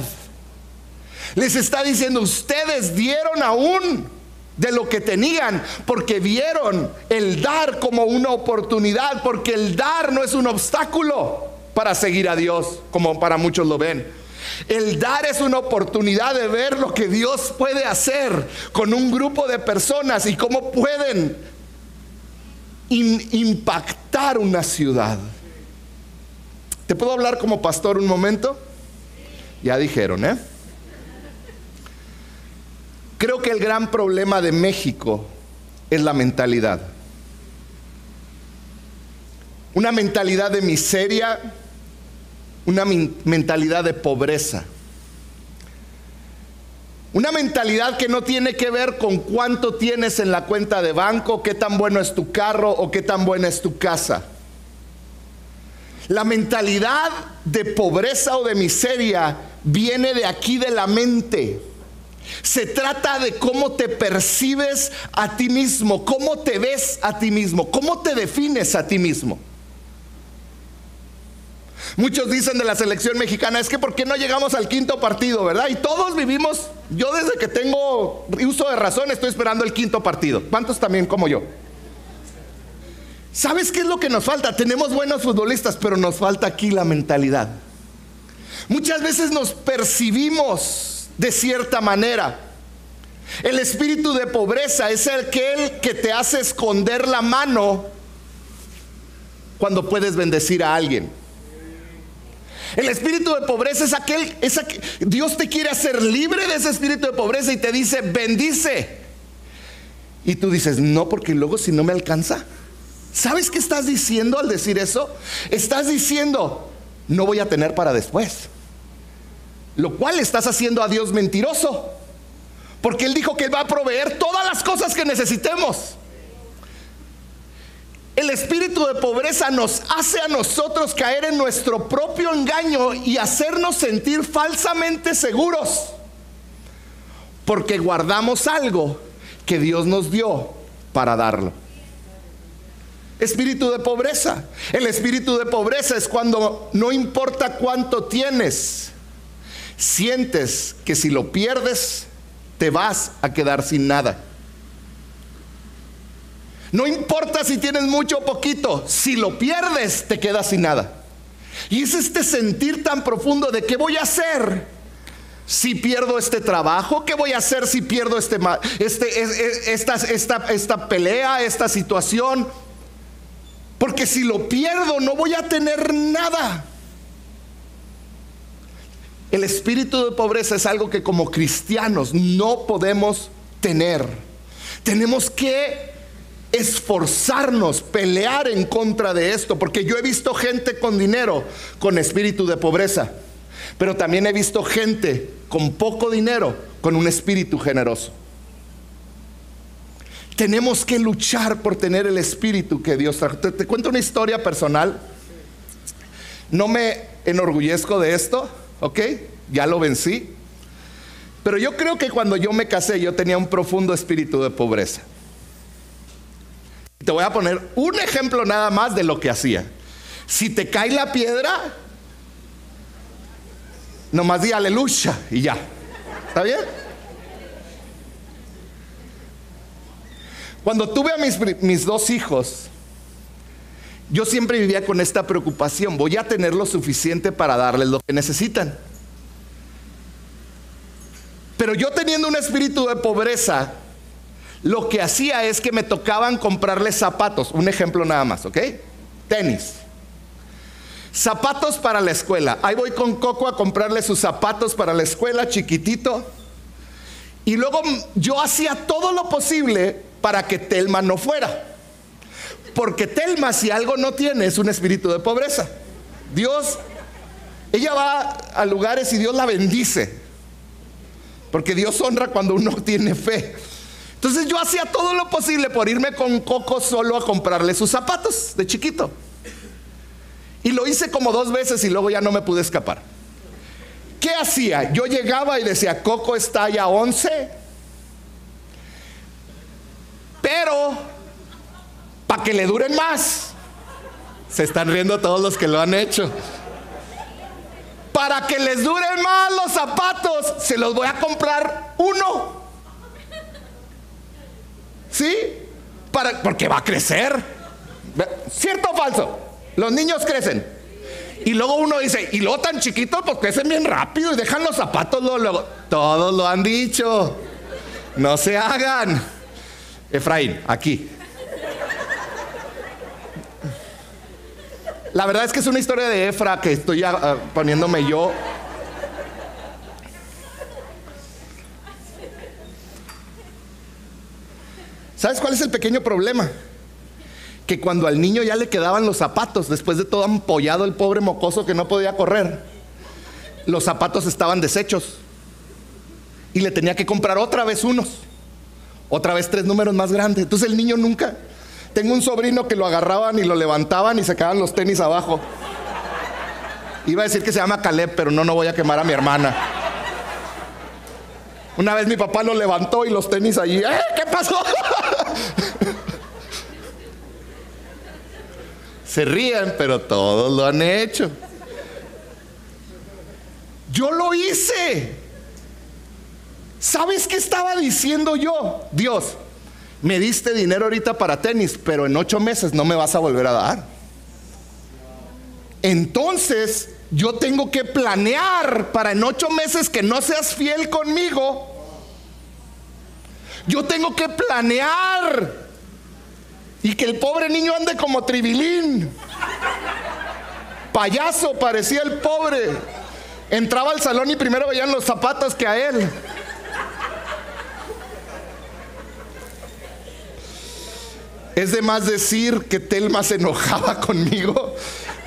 Les 1.35 1.57
está 1.57 1.83
diciendo, 1.83 2.21
ustedes 2.21 2.95
dieron 2.95 3.43
aún 3.43 4.09
de 4.57 4.73
lo 4.73 4.89
que 4.89 5.01
tenían, 5.01 5.63
porque 5.85 6.21
vieron 6.21 6.91
el 7.09 7.43
dar 7.43 7.81
como 7.81 8.05
una 8.05 8.31
oportunidad, 8.31 9.23
porque 9.23 9.55
el 9.55 9.77
dar 9.77 10.13
no 10.13 10.23
es 10.23 10.33
un 10.33 10.47
obstáculo 10.47 11.49
para 11.75 11.95
seguir 11.95 12.29
a 12.29 12.37
Dios, 12.37 12.81
como 12.91 13.19
para 13.19 13.37
muchos 13.37 13.67
lo 13.67 13.79
ven. 13.79 14.24
El 14.69 14.99
dar 14.99 15.27
es 15.27 15.41
una 15.41 15.59
oportunidad 15.59 16.35
de 16.35 16.49
ver 16.49 16.79
lo 16.79 16.95
que 16.95 17.09
Dios 17.09 17.55
puede 17.57 17.85
hacer 17.85 18.49
con 18.73 18.95
un 18.95 19.11
grupo 19.11 19.47
de 19.47 19.59
personas 19.59 20.27
y 20.27 20.37
cómo 20.37 20.71
pueden 20.73 21.37
impactar 22.89 24.39
una 24.39 24.63
ciudad. 24.63 25.19
¿Te 26.87 26.95
puedo 26.95 27.13
hablar 27.13 27.39
como 27.39 27.63
pastor 27.63 27.99
un 27.99 28.07
momento? 28.07 28.59
Ya 29.63 29.79
dijeron, 29.79 30.25
¿eh? 30.25 30.37
Creo 33.19 33.41
que 33.41 33.51
el 33.51 33.59
gran 33.59 33.91
problema 33.91 34.43
de 34.43 34.53
México 34.53 35.25
es 35.89 36.03
la 36.03 36.13
mentalidad. 36.13 36.81
Una 39.73 39.93
mentalidad 39.93 40.51
de 40.51 40.61
miseria, 40.61 41.41
una 42.67 42.85
mentalidad 42.85 43.85
de 43.85 43.95
pobreza. 43.95 44.65
Una 47.13 47.31
mentalidad 47.31 47.97
que 47.97 48.09
no 48.09 48.23
tiene 48.23 48.55
que 48.57 48.71
ver 48.71 48.99
con 48.99 49.19
cuánto 49.19 49.75
tienes 49.75 50.19
en 50.19 50.33
la 50.33 50.47
cuenta 50.47 50.83
de 50.83 50.93
banco, 50.93 51.43
qué 51.43 51.55
tan 51.55 51.79
bueno 51.79 52.01
es 52.01 52.15
tu 52.15 52.33
carro 52.33 52.73
o 52.73 52.91
qué 52.91 53.03
tan 53.03 53.25
buena 53.25 53.47
es 53.47 53.63
tu 53.63 53.79
casa. 53.79 54.25
La 56.09 56.25
mentalidad 56.25 57.11
de 57.45 57.65
pobreza 57.65 58.37
o 58.37 58.45
de 58.45 58.55
miseria 58.55 59.37
viene 59.63 60.13
de 60.13 60.27
aquí 60.27 60.59
de 60.59 60.71
la 60.71 60.87
mente. 60.87 61.63
Se 62.43 62.67
trata 62.67 63.19
de 63.19 63.35
cómo 63.35 63.73
te 63.73 63.89
percibes 63.89 64.91
a 65.13 65.37
ti 65.37 65.49
mismo, 65.49 66.05
cómo 66.05 66.41
te 66.41 66.59
ves 66.59 66.99
a 67.01 67.19
ti 67.19 67.31
mismo, 67.31 67.71
cómo 67.71 68.01
te 68.01 68.15
defines 68.15 68.75
a 68.75 68.87
ti 68.87 68.99
mismo. 68.99 69.39
Muchos 71.97 72.29
dicen 72.29 72.59
de 72.59 72.65
la 72.65 72.75
selección 72.75 73.17
mexicana, 73.19 73.61
es 73.61 73.69
que 73.69 73.79
¿por 73.79 73.95
qué 73.95 74.05
no 74.05 74.17
llegamos 74.17 74.55
al 74.55 74.69
quinto 74.69 74.99
partido, 74.99 75.45
verdad? 75.45 75.69
Y 75.69 75.77
todos 75.77 76.17
vivimos, 76.17 76.69
yo 76.91 77.13
desde 77.13 77.39
que 77.39 77.47
tengo 77.47 78.27
uso 78.45 78.69
de 78.69 78.77
razón 78.77 79.13
estoy 79.13 79.29
esperando 79.29 79.65
el 79.65 79.73
quinto 79.73 80.03
partido. 80.03 80.43
¿Cuántos 80.51 80.81
también 80.81 81.07
como 81.07 81.29
yo? 81.29 81.43
¿Sabes 83.33 83.71
qué 83.71 83.81
es 83.81 83.87
lo 83.87 83.99
que 83.99 84.09
nos 84.09 84.25
falta? 84.25 84.57
Tenemos 84.57 84.93
buenos 84.93 85.23
futbolistas, 85.23 85.77
pero 85.77 85.97
nos 85.97 86.17
falta 86.17 86.49
aquí 86.49 86.71
la 86.71 86.85
mentalidad. 86.85 87.49
Muchas 88.69 89.03
veces 89.03 89.31
nos 89.31 89.53
percibimos 89.53 91.09
de 91.17 91.31
cierta 91.31 91.81
manera. 91.81 92.41
El 93.43 93.59
espíritu 93.59 94.15
de 94.15 94.27
pobreza 94.27 94.91
es 94.91 95.07
aquel 95.07 95.81
que 95.81 95.95
te 95.95 96.13
hace 96.13 96.41
esconder 96.41 97.07
la 97.07 97.23
mano 97.23 97.85
cuando 99.59 99.89
puedes 99.89 100.17
bendecir 100.17 100.63
a 100.65 100.75
alguien. 100.75 101.11
El 102.77 102.89
espíritu 102.89 103.35
de 103.35 103.47
pobreza 103.47 103.85
es 103.85 103.93
aquel, 103.93 104.35
Dios 105.01 105.37
te 105.37 105.49
quiere 105.49 105.71
hacer 105.71 106.03
libre 106.03 106.47
de 106.47 106.55
ese 106.55 106.71
espíritu 106.71 107.07
de 107.07 107.13
pobreza 107.13 107.53
y 107.53 107.57
te 107.57 107.73
dice, 107.73 108.01
bendice. 108.01 108.99
Y 110.25 110.37
tú 110.37 110.51
dices, 110.51 110.79
no, 110.79 111.09
porque 111.09 111.35
luego 111.35 111.59
si 111.59 111.71
no 111.71 111.85
me 111.85 111.93
alcanza. 111.93 112.45
¿Sabes 113.13 113.51
qué 113.51 113.59
estás 113.59 113.87
diciendo 113.87 114.39
al 114.39 114.49
decir 114.49 114.79
eso? 114.79 115.15
Estás 115.51 115.87
diciendo, 115.87 116.71
no 117.07 117.27
voy 117.27 117.39
a 117.39 117.49
tener 117.49 117.75
para 117.75 117.93
después. 117.93 118.49
Lo 119.77 119.97
cual 119.97 120.19
estás 120.19 120.47
haciendo 120.47 120.83
a 120.83 120.89
Dios 120.89 121.13
mentiroso. 121.13 121.91
Porque 122.81 123.05
Él 123.05 123.15
dijo 123.15 123.37
que 123.37 123.45
Él 123.45 123.55
va 123.55 123.61
a 123.61 123.67
proveer 123.67 124.19
todas 124.19 124.45
las 124.47 124.65
cosas 124.65 124.95
que 124.95 125.05
necesitemos. 125.05 125.97
El 128.17 128.31
espíritu 128.31 128.87
de 128.87 128.95
pobreza 129.01 129.51
nos 129.51 129.83
hace 129.97 130.21
a 130.21 130.29
nosotros 130.29 130.95
caer 130.95 131.25
en 131.25 131.37
nuestro 131.37 131.89
propio 131.89 132.33
engaño 132.33 132.95
y 132.95 133.17
hacernos 133.17 133.77
sentir 133.77 134.23
falsamente 134.23 135.15
seguros. 135.15 135.87
Porque 137.45 137.79
guardamos 137.79 138.47
algo 138.47 139.01
que 139.45 139.59
Dios 139.59 139.87
nos 139.87 140.13
dio 140.13 140.51
para 140.93 141.17
darlo. 141.17 141.53
Espíritu 143.19 143.71
de 143.71 143.81
pobreza. 143.81 144.45
El 144.73 144.87
espíritu 144.87 145.37
de 145.37 145.47
pobreza 145.47 145.97
es 145.97 146.07
cuando 146.07 146.71
no 146.73 146.93
importa 146.93 147.57
cuánto 147.57 148.05
tienes, 148.05 148.91
sientes 149.77 150.77
que 150.85 150.95
si 150.95 151.11
lo 151.11 151.33
pierdes, 151.33 152.07
te 152.59 152.71
vas 152.71 153.13
a 153.23 153.33
quedar 153.33 153.63
sin 153.63 153.89
nada. 153.89 154.19
No 156.75 156.89
importa 156.89 157.45
si 157.45 157.59
tienes 157.59 157.85
mucho 157.85 158.19
o 158.19 158.25
poquito, 158.25 158.83
si 158.89 159.15
lo 159.15 159.39
pierdes, 159.39 160.09
te 160.09 160.19
quedas 160.19 160.49
sin 160.49 160.63
nada. 160.63 161.05
Y 161.71 161.85
es 161.85 161.95
este 161.95 162.25
sentir 162.25 162.83
tan 162.83 163.05
profundo 163.05 163.53
de 163.53 163.63
qué 163.63 163.77
voy 163.77 163.97
a 163.97 164.03
hacer 164.03 164.67
si 165.47 165.77
pierdo 165.77 166.19
este 166.19 166.41
trabajo, 166.41 167.05
qué 167.05 167.15
voy 167.15 167.33
a 167.33 167.39
hacer 167.39 167.69
si 167.69 167.81
pierdo 167.81 168.19
este, 168.19 168.41
este 168.81 169.73
esta, 169.73 169.95
esta, 169.95 170.47
esta 170.53 170.89
pelea, 170.89 171.45
esta 171.45 171.69
situación 171.69 172.49
porque 173.79 174.05
si 174.05 174.25
lo 174.25 174.49
pierdo 174.49 174.99
no 174.99 175.15
voy 175.15 175.33
a 175.35 175.49
tener 175.49 175.95
nada. 175.95 176.65
El 179.31 179.45
espíritu 179.45 180.07
de 180.07 180.11
pobreza 180.11 180.57
es 180.57 180.67
algo 180.67 180.91
que 180.91 181.05
como 181.05 181.31
cristianos 181.31 182.13
no 182.13 182.67
podemos 182.67 183.31
tener. 183.61 184.09
Tenemos 184.83 185.31
que 185.31 185.94
esforzarnos, 186.55 187.83
pelear 187.83 188.49
en 188.49 188.65
contra 188.65 189.13
de 189.13 189.33
esto, 189.33 189.59
porque 189.59 189.85
yo 189.85 189.99
he 189.99 190.03
visto 190.03 190.35
gente 190.35 190.79
con 190.79 190.99
dinero 190.99 191.45
con 191.79 191.99
espíritu 191.99 192.47
de 192.47 192.57
pobreza, 192.57 193.13
pero 193.77 193.97
también 193.97 194.27
he 194.27 194.33
visto 194.33 194.63
gente 194.63 195.31
con 195.49 195.73
poco 195.73 196.11
dinero 196.11 196.57
con 196.81 196.95
un 196.95 197.09
espíritu 197.09 197.59
generoso. 197.59 198.13
Tenemos 200.37 200.85
que 200.85 200.99
luchar 200.99 201.63
por 201.63 201.77
tener 201.77 202.07
el 202.07 202.19
espíritu 202.19 202.83
que 202.83 202.97
Dios 202.97 203.19
trajo. 203.19 203.39
Te, 203.39 203.67
cuento 203.67 203.89
una 203.89 204.01
historia 204.01 204.43
personal. 204.43 205.01
No 206.51 206.67
me 206.67 207.03
enorgullezco 207.25 208.01
de 208.01 208.15
esto, 208.15 208.49
¿ok? 208.81 209.01
Ya 209.53 209.67
lo 209.67 209.79
vencí. 209.79 210.31
Pero 211.45 211.59
yo 211.59 211.77
creo 211.77 211.99
que 211.99 212.11
cuando 212.11 212.37
yo 212.37 212.53
me 212.53 212.67
casé 212.67 213.01
yo 213.01 213.15
tenía 213.15 213.39
un 213.39 213.47
profundo 213.47 213.95
espíritu 213.95 214.43
de 214.43 214.51
pobreza. 214.51 215.03
Te 217.05 217.13
voy 217.13 217.23
a 217.23 217.33
poner 217.33 217.61
un 217.75 217.99
ejemplo 218.01 218.45
nada 218.45 218.71
más 218.71 218.95
de 218.95 219.05
lo 219.05 219.21
que 219.21 219.29
hacía. 219.29 219.65
Si 220.27 220.49
te 220.49 220.71
cae 220.71 220.91
la 220.91 221.13
piedra, 221.13 221.75
nomás 224.11 224.43
di 224.43 224.53
aleluya 224.53 225.19
y 225.31 225.43
ya. 225.43 225.57
¿Está 226.29 226.43
bien? 226.43 226.61
Cuando 230.65 230.89
tuve 230.89 231.13
a 231.13 231.19
mis, 231.19 231.85
dos 231.85 232.09
hijos, 232.09 232.69
yo 234.09 234.25
siempre 234.25 234.59
vivía 234.59 234.87
con 234.87 234.99
esta 234.99 235.27
preocupación, 235.27 235.99
voy 235.99 236.17
a 236.17 236.27
tener 236.27 236.55
lo 236.55 236.65
suficiente 236.65 237.33
para 237.33 237.59
darles 237.59 237.89
lo 237.89 238.01
que 238.01 238.15
necesitan. 238.15 238.79
Pero 241.59 241.75
yo 241.75 241.91
teniendo 241.91 242.29
un 242.29 242.37
espíritu 242.37 242.87
de 242.87 242.97
pobreza, 242.97 243.75
lo 244.65 244.89
que 244.89 245.03
hacía 245.03 245.45
es 245.45 245.61
que 245.61 245.73
me 245.73 245.83
tocaban 245.83 246.39
comprarles 246.39 246.97
zapatos, 246.97 247.51
un 247.53 247.69
ejemplo 247.69 248.03
nada 248.07 248.25
más, 248.25 248.47
¿ok? 248.47 248.59
Tenis. 249.29 249.75
Zapatos 251.13 251.77
para 251.77 252.01
la 252.01 252.11
escuela. 252.11 252.59
Ahí 252.63 252.75
voy 252.75 252.91
con 252.93 253.17
Coco 253.17 253.47
a 253.47 253.57
comprarle 253.59 254.01
sus 254.01 254.19
zapatos 254.19 254.75
para 254.75 254.95
la 254.95 255.03
escuela, 255.03 255.47
chiquitito. 255.51 256.27
Y 257.45 257.57
luego 257.57 257.83
yo 258.15 258.41
hacía 258.41 258.87
todo 258.87 259.13
lo 259.13 259.29
posible 259.29 260.01
para 260.23 260.47
que 260.47 260.59
Telma 260.59 261.03
no 261.03 261.19
fuera. 261.19 261.67
Porque 262.75 263.07
Telma 263.07 263.53
si 263.53 263.71
algo 263.71 263.99
no 263.99 264.15
tiene 264.15 264.47
es 264.47 264.57
un 264.57 264.71
espíritu 264.71 265.11
de 265.11 265.19
pobreza. 265.19 265.69
Dios, 266.35 266.79
ella 267.71 267.93
va 267.93 268.21
a 268.55 268.65
lugares 268.65 269.13
y 269.13 269.19
Dios 269.19 269.35
la 269.35 269.45
bendice. 269.45 270.19
Porque 271.53 271.75
Dios 271.75 272.01
honra 272.01 272.29
cuando 272.29 272.55
uno 272.55 272.71
tiene 272.85 273.15
fe. 273.15 273.55
Entonces 274.25 274.47
yo 274.49 274.59
hacía 274.59 274.87
todo 274.87 275.13
lo 275.13 275.29
posible 275.29 275.69
por 275.69 275.87
irme 275.87 276.15
con 276.15 276.41
Coco 276.41 276.81
solo 276.81 277.15
a 277.15 277.23
comprarle 277.23 277.75
sus 277.75 277.91
zapatos 277.91 278.55
de 278.57 278.67
chiquito. 278.67 279.11
Y 280.63 280.71
lo 280.71 280.87
hice 280.87 281.11
como 281.11 281.31
dos 281.31 281.53
veces 281.53 281.85
y 281.85 281.91
luego 281.91 282.09
ya 282.09 282.23
no 282.23 282.33
me 282.33 282.41
pude 282.41 282.63
escapar. 282.63 283.03
¿Qué 284.21 284.31
hacía? 284.31 284.91
Yo 284.95 285.05
llegaba 285.05 285.61
y 285.61 285.65
decía, 285.65 286.03
Coco 286.03 286.37
está 286.37 286.71
ya 286.71 286.87
11 286.87 287.51
pero, 290.41 290.95
para 292.27 292.43
que 292.43 292.55
le 292.55 292.65
duren 292.65 292.95
más, 292.95 293.53
se 294.51 294.65
están 294.65 294.91
riendo 294.91 295.21
todos 295.21 295.43
los 295.43 295.59
que 295.59 295.69
lo 295.69 295.79
han 295.81 295.93
hecho. 295.93 296.31
Para 298.11 298.47
que 298.47 298.59
les 298.59 298.85
duren 298.85 299.23
más 299.23 299.53
los 299.53 299.73
zapatos, 299.73 300.63
se 300.63 300.79
los 300.79 300.95
voy 300.95 301.07
a 301.07 301.21
comprar 301.21 301.95
uno. 301.99 302.64
¿Sí? 305.15 305.33
Para, 306.11 306.43
porque 306.43 306.67
va 306.67 306.79
a 306.79 306.85
crecer. 306.85 307.41
¿Cierto 308.51 308.91
o 308.91 308.97
falso? 308.97 309.39
Los 309.77 309.93
niños 309.93 310.25
crecen. 310.27 310.67
Y 311.45 311.55
luego 311.55 311.77
uno 311.77 312.01
dice, 312.01 312.31
y 312.33 312.41
luego 312.41 312.59
tan 312.59 312.81
chiquitos, 312.81 313.21
pues 313.25 313.39
crecen 313.39 313.69
bien 313.69 313.85
rápido 313.85 314.33
y 314.33 314.37
dejan 314.37 314.65
los 314.65 314.75
zapatos 314.75 315.23
luego. 315.23 315.65
Todos 315.89 316.35
lo 316.35 316.49
han 316.49 316.65
dicho. 316.65 317.37
No 318.17 318.37
se 318.37 318.59
hagan. 318.59 319.23
Efraín, 320.11 320.61
aquí. 320.67 321.09
La 325.13 325.27
verdad 325.27 325.45
es 325.45 325.53
que 325.53 325.61
es 325.61 325.67
una 325.69 325.79
historia 325.79 326.09
de 326.09 326.27
Efra 326.27 326.61
que 326.61 326.73
estoy 326.73 327.05
ah, 327.05 327.37
poniéndome 327.55 328.05
yo. 328.05 328.33
¿Sabes 335.25 335.41
cuál 335.41 335.55
es 335.55 335.63
el 335.63 335.71
pequeño 335.71 336.03
problema? 336.03 336.51
Que 337.67 337.81
cuando 337.81 338.07
al 338.07 338.21
niño 338.21 338.43
ya 338.43 338.57
le 338.57 338.69
quedaban 338.69 339.07
los 339.07 339.17
zapatos, 339.17 339.71
después 339.71 339.97
de 339.97 340.05
todo 340.05 340.23
ampollado 340.23 340.85
el 340.85 340.93
pobre 340.93 341.23
mocoso 341.23 341.65
que 341.65 341.73
no 341.73 341.89
podía 341.89 342.15
correr, 342.15 342.63
los 343.65 343.85
zapatos 343.85 344.27
estaban 344.27 344.61
deshechos. 344.61 345.15
Y 346.53 346.61
le 346.61 346.71
tenía 346.71 346.95
que 346.95 347.07
comprar 347.07 347.39
otra 347.39 347.65
vez 347.65 347.85
unos. 347.85 348.19
Otra 349.09 349.33
vez 349.33 349.49
tres 349.51 349.65
números 349.65 349.95
más 349.95 350.13
grandes. 350.13 350.43
Entonces 350.43 350.69
el 350.69 350.77
niño 350.77 350.99
nunca. 350.99 351.39
Tengo 351.95 352.13
un 352.13 352.21
sobrino 352.21 352.69
que 352.69 352.77
lo 352.77 352.85
agarraban 352.85 353.39
y 353.39 353.45
lo 353.45 353.55
levantaban 353.55 354.19
y 354.19 354.25
se 354.25 354.37
quedaban 354.37 354.59
los 354.59 354.75
tenis 354.75 355.01
abajo. 355.01 355.41
Iba 357.07 357.23
a 357.23 357.25
decir 357.25 357.43
que 357.43 357.51
se 357.51 357.61
llama 357.61 357.81
Caleb, 357.81 358.15
pero 358.15 358.31
no, 358.31 358.45
no 358.45 358.55
voy 358.55 358.67
a 358.67 358.75
quemar 358.75 358.99
a 358.99 359.05
mi 359.05 359.15
hermana. 359.15 359.57
Una 361.79 361.95
vez 361.95 362.07
mi 362.07 362.19
papá 362.19 362.43
lo 362.43 362.53
levantó 362.53 363.07
y 363.07 363.11
los 363.11 363.31
tenis 363.31 363.57
allí. 363.57 363.79
¡Eh! 363.79 364.01
¿Qué 364.17 364.31
pasó? 364.31 364.63
Se 369.07 369.25
ríen, 369.25 369.75
pero 369.79 370.01
todos 370.01 370.53
lo 370.53 370.67
han 370.67 370.83
hecho. 370.83 371.31
Yo 373.93 374.11
lo 374.11 374.35
hice. 374.35 375.13
¿Sabes 376.81 377.29
qué 377.29 377.37
estaba 377.37 377.77
diciendo 377.77 378.37
yo? 378.37 378.83
Dios, 378.93 379.37
me 380.03 380.19
diste 380.19 380.53
dinero 380.53 380.85
ahorita 380.85 381.17
para 381.17 381.41
tenis, 381.41 381.79
pero 381.83 382.07
en 382.07 382.17
ocho 382.17 382.41
meses 382.41 382.75
no 382.75 382.85
me 382.85 382.95
vas 382.95 383.15
a 383.15 383.21
volver 383.21 383.47
a 383.47 383.53
dar. 383.53 383.87
Entonces, 385.81 386.91
yo 387.11 387.35
tengo 387.35 387.71
que 387.71 387.85
planear 387.85 388.91
para 388.91 389.13
en 389.13 389.23
ocho 389.23 389.49
meses 389.49 389.89
que 389.89 390.03
no 390.03 390.21
seas 390.23 390.55
fiel 390.55 390.91
conmigo. 390.91 391.74
Yo 393.67 393.85
tengo 393.85 394.15
que 394.15 394.29
planear 394.29 395.53
y 396.83 396.95
que 396.95 397.07
el 397.07 397.19
pobre 397.19 397.49
niño 397.49 397.75
ande 397.75 397.97
como 397.97 398.25
tribilín. 398.25 399.11
Payaso 400.93 401.59
parecía 401.59 402.03
el 402.03 402.19
pobre. 402.19 402.71
Entraba 403.51 403.93
al 403.93 404.01
salón 404.01 404.31
y 404.31 404.37
primero 404.37 404.69
veían 404.69 404.93
los 404.93 405.05
zapatos 405.05 405.55
que 405.55 405.67
a 405.67 405.77
él. 405.89 406.09
Es 411.55 411.73
de 411.73 411.83
más 411.83 412.07
decir 412.07 412.65
que 412.69 412.81
Telma 412.81 413.23
se 413.23 413.37
enojaba 413.37 414.01
conmigo 414.07 414.75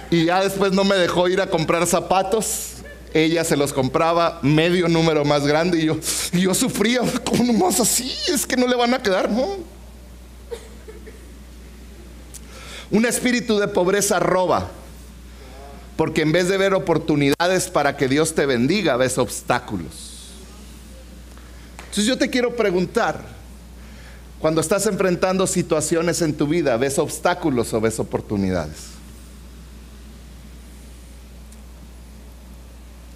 y 0.10 0.26
ya 0.26 0.42
después 0.42 0.74
no 0.74 0.84
me 0.84 0.96
dejó 0.96 1.28
ir 1.28 1.42
a 1.42 1.50
comprar 1.50 1.88
zapatos. 1.88 2.77
Ella 3.14 3.44
se 3.44 3.58
los 3.58 3.74
compraba 3.74 4.40
medio 4.44 4.88
número 4.88 5.26
más 5.26 5.46
grande 5.48 5.80
y 5.80 5.86
yo, 5.86 5.98
y 6.34 6.42
yo 6.42 6.54
sufría, 6.54 7.02
¿cómo 7.24 7.54
más 7.54 7.80
así? 7.80 8.12
Es 8.28 8.46
que 8.46 8.58
no 8.58 8.68
le 8.68 8.76
van 8.76 8.94
a 8.94 9.02
quedar. 9.02 9.30
Un 12.92 13.06
espíritu 13.06 13.58
de 13.60 13.68
pobreza 13.68 14.20
roba, 14.20 14.70
porque 15.96 16.22
en 16.22 16.32
vez 16.32 16.48
de 16.48 16.58
ver 16.58 16.74
oportunidades 16.74 17.70
para 17.70 17.98
que 17.98 18.08
Dios 18.08 18.36
te 18.36 18.46
bendiga, 18.46 18.98
ves 18.98 19.18
obstáculos. 19.18 20.16
Entonces 21.80 22.06
yo 22.06 22.18
te 22.18 22.30
quiero 22.30 22.56
preguntar, 22.56 23.38
cuando 24.40 24.62
estás 24.62 24.86
enfrentando 24.86 25.48
situaciones 25.48 26.22
en 26.22 26.36
tu 26.36 26.46
vida, 26.48 26.78
¿ves 26.78 27.00
obstáculos 27.00 27.74
o 27.74 27.82
ves 27.82 28.00
oportunidades? 28.00 28.98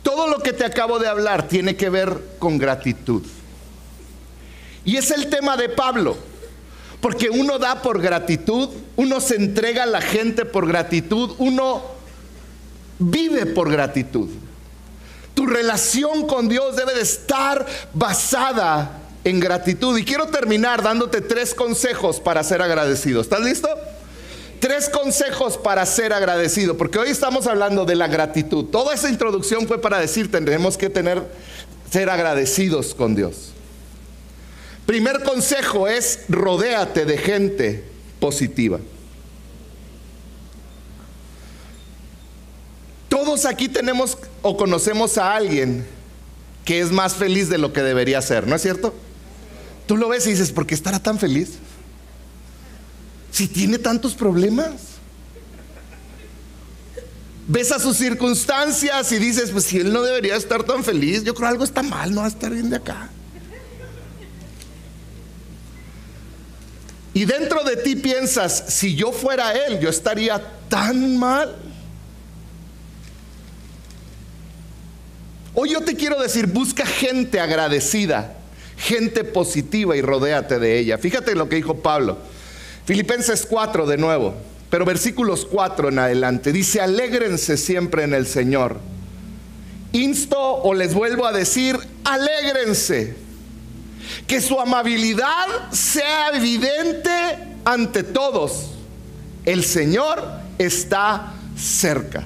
Todo 0.01 0.27
lo 0.27 0.30
que 0.41 0.53
te 0.53 0.65
acabo 0.65 0.99
de 0.99 1.07
hablar 1.07 1.47
tiene 1.47 1.75
que 1.75 1.89
ver 1.89 2.19
con 2.39 2.57
gratitud. 2.57 3.23
Y 4.83 4.97
es 4.97 5.11
el 5.11 5.29
tema 5.29 5.57
de 5.57 5.69
Pablo. 5.69 6.17
Porque 6.99 7.29
uno 7.29 7.57
da 7.57 7.81
por 7.81 7.99
gratitud, 7.99 8.69
uno 8.95 9.19
se 9.19 9.35
entrega 9.35 9.83
a 9.83 9.87
la 9.87 10.01
gente 10.01 10.45
por 10.45 10.67
gratitud, 10.67 11.31
uno 11.39 11.81
vive 12.99 13.47
por 13.47 13.71
gratitud. 13.71 14.29
Tu 15.33 15.47
relación 15.47 16.27
con 16.27 16.47
Dios 16.47 16.75
debe 16.75 16.93
de 16.93 17.01
estar 17.01 17.65
basada 17.93 18.99
en 19.23 19.39
gratitud. 19.39 19.97
Y 19.97 20.05
quiero 20.05 20.27
terminar 20.27 20.83
dándote 20.83 21.21
tres 21.21 21.55
consejos 21.55 22.19
para 22.19 22.43
ser 22.43 22.61
agradecido. 22.61 23.21
¿Estás 23.21 23.41
listo? 23.41 23.67
Tres 24.61 24.89
consejos 24.89 25.57
para 25.57 25.83
ser 25.87 26.13
agradecido, 26.13 26.77
porque 26.77 26.99
hoy 26.99 27.09
estamos 27.09 27.47
hablando 27.47 27.83
de 27.83 27.95
la 27.95 28.07
gratitud. 28.07 28.65
Toda 28.65 28.93
esa 28.93 29.09
introducción 29.09 29.67
fue 29.67 29.81
para 29.81 29.97
decir, 29.97 30.29
tendremos 30.29 30.77
que 30.77 30.87
tener, 30.87 31.23
ser 31.89 32.11
agradecidos 32.11 32.93
con 32.93 33.15
Dios. 33.15 33.53
Primer 34.85 35.23
consejo 35.23 35.87
es 35.87 36.25
rodéate 36.29 37.05
de 37.05 37.17
gente 37.17 37.83
positiva. 38.19 38.79
Todos 43.09 43.45
aquí 43.45 43.67
tenemos 43.67 44.15
o 44.43 44.57
conocemos 44.57 45.17
a 45.17 45.33
alguien 45.33 45.87
que 46.65 46.81
es 46.81 46.91
más 46.91 47.15
feliz 47.15 47.49
de 47.49 47.57
lo 47.57 47.73
que 47.73 47.81
debería 47.81 48.21
ser, 48.21 48.45
¿no 48.45 48.55
es 48.55 48.61
cierto? 48.61 48.93
Tú 49.87 49.97
lo 49.97 50.07
ves 50.07 50.27
y 50.27 50.29
dices, 50.29 50.51
¿por 50.51 50.67
qué 50.67 50.75
estará 50.75 51.01
tan 51.01 51.17
feliz? 51.17 51.53
Si 53.41 53.47
tiene 53.47 53.79
tantos 53.79 54.13
problemas. 54.13 54.73
Ves 57.47 57.71
a 57.71 57.79
sus 57.79 57.97
circunstancias 57.97 59.11
y 59.11 59.17
dices, 59.17 59.49
pues 59.49 59.65
si 59.65 59.79
él 59.79 59.91
no 59.91 60.03
debería 60.03 60.35
estar 60.35 60.61
tan 60.63 60.83
feliz, 60.83 61.23
yo 61.23 61.33
creo 61.33 61.49
algo 61.49 61.63
está 61.63 61.81
mal, 61.81 62.13
no 62.13 62.21
va 62.21 62.27
a 62.27 62.29
estar 62.29 62.51
bien 62.51 62.69
de 62.69 62.75
acá. 62.75 63.09
Y 67.15 67.25
dentro 67.25 67.63
de 67.63 67.77
ti 67.77 67.95
piensas, 67.95 68.63
si 68.67 68.93
yo 68.93 69.11
fuera 69.11 69.53
él, 69.53 69.79
yo 69.79 69.89
estaría 69.89 70.39
tan 70.69 71.17
mal. 71.17 71.55
Hoy 75.55 75.71
yo 75.71 75.81
te 75.81 75.95
quiero 75.95 76.21
decir, 76.21 76.45
busca 76.45 76.85
gente 76.85 77.39
agradecida, 77.39 78.35
gente 78.77 79.23
positiva 79.23 79.97
y 79.97 80.03
rodéate 80.03 80.59
de 80.59 80.77
ella. 80.77 80.99
Fíjate 80.99 81.33
lo 81.33 81.49
que 81.49 81.55
dijo 81.55 81.77
Pablo. 81.77 82.29
Filipenses 82.85 83.45
4 83.45 83.85
de 83.85 83.97
nuevo, 83.97 84.33
pero 84.69 84.85
versículos 84.85 85.45
4 85.45 85.89
en 85.89 85.99
adelante. 85.99 86.51
Dice, 86.51 86.81
alégrense 86.81 87.57
siempre 87.57 88.03
en 88.03 88.13
el 88.13 88.25
Señor. 88.25 88.79
Insto 89.93 90.39
o 90.39 90.73
les 90.73 90.93
vuelvo 90.93 91.25
a 91.25 91.31
decir, 91.31 91.77
alégrense 92.03 93.15
que 94.27 94.41
su 94.41 94.59
amabilidad 94.59 95.71
sea 95.71 96.29
evidente 96.33 97.11
ante 97.65 98.03
todos. 98.03 98.71
El 99.45 99.63
Señor 99.63 100.23
está 100.57 101.33
cerca. 101.57 102.23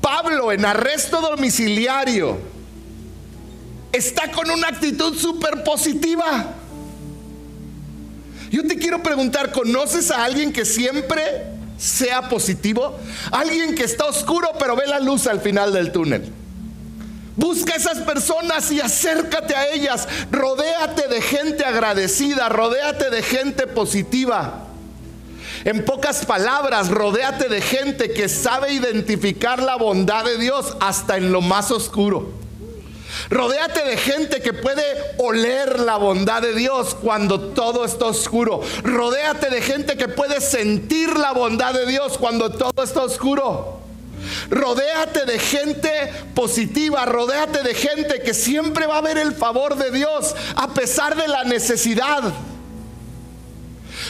Pablo 0.00 0.52
en 0.52 0.64
arresto 0.64 1.20
domiciliario 1.20 2.38
está 3.92 4.30
con 4.30 4.50
una 4.50 4.68
actitud 4.68 5.16
súper 5.16 5.62
positiva. 5.62 6.54
Yo 8.52 8.66
te 8.66 8.76
quiero 8.76 9.02
preguntar, 9.02 9.50
¿conoces 9.50 10.10
a 10.10 10.24
alguien 10.24 10.52
que 10.52 10.66
siempre 10.66 11.22
sea 11.78 12.28
positivo? 12.28 12.98
Alguien 13.30 13.74
que 13.74 13.82
está 13.82 14.04
oscuro 14.04 14.50
pero 14.58 14.76
ve 14.76 14.86
la 14.86 15.00
luz 15.00 15.26
al 15.26 15.40
final 15.40 15.72
del 15.72 15.90
túnel. 15.90 16.30
Busca 17.34 17.74
esas 17.74 17.98
personas 18.00 18.70
y 18.70 18.80
acércate 18.80 19.54
a 19.56 19.70
ellas. 19.70 20.06
Rodéate 20.30 21.08
de 21.08 21.22
gente 21.22 21.64
agradecida, 21.64 22.50
rodéate 22.50 23.08
de 23.08 23.22
gente 23.22 23.66
positiva. 23.66 24.66
En 25.64 25.84
pocas 25.86 26.26
palabras, 26.26 26.90
rodéate 26.90 27.48
de 27.48 27.62
gente 27.62 28.12
que 28.12 28.28
sabe 28.28 28.74
identificar 28.74 29.62
la 29.62 29.76
bondad 29.76 30.26
de 30.26 30.36
Dios 30.36 30.76
hasta 30.80 31.16
en 31.16 31.32
lo 31.32 31.40
más 31.40 31.70
oscuro. 31.70 32.41
Rodéate 33.30 33.84
de 33.84 33.96
gente 33.96 34.40
que 34.40 34.52
puede 34.52 34.82
oler 35.18 35.80
la 35.80 35.96
bondad 35.96 36.42
de 36.42 36.54
Dios 36.54 36.94
cuando 36.94 37.52
todo 37.52 37.84
está 37.84 38.06
oscuro. 38.06 38.60
Rodéate 38.82 39.50
de 39.50 39.62
gente 39.62 39.96
que 39.96 40.08
puede 40.08 40.40
sentir 40.40 41.16
la 41.16 41.32
bondad 41.32 41.74
de 41.74 41.86
Dios 41.86 42.18
cuando 42.18 42.50
todo 42.50 42.82
está 42.82 43.02
oscuro. 43.02 43.80
Rodéate 44.50 45.24
de 45.24 45.38
gente 45.38 45.90
positiva, 46.34 47.04
rodéate 47.06 47.62
de 47.62 47.74
gente 47.74 48.22
que 48.22 48.34
siempre 48.34 48.86
va 48.86 48.98
a 48.98 49.02
ver 49.02 49.18
el 49.18 49.32
favor 49.32 49.76
de 49.76 49.90
Dios 49.90 50.34
a 50.56 50.68
pesar 50.74 51.16
de 51.16 51.28
la 51.28 51.44
necesidad. 51.44 52.32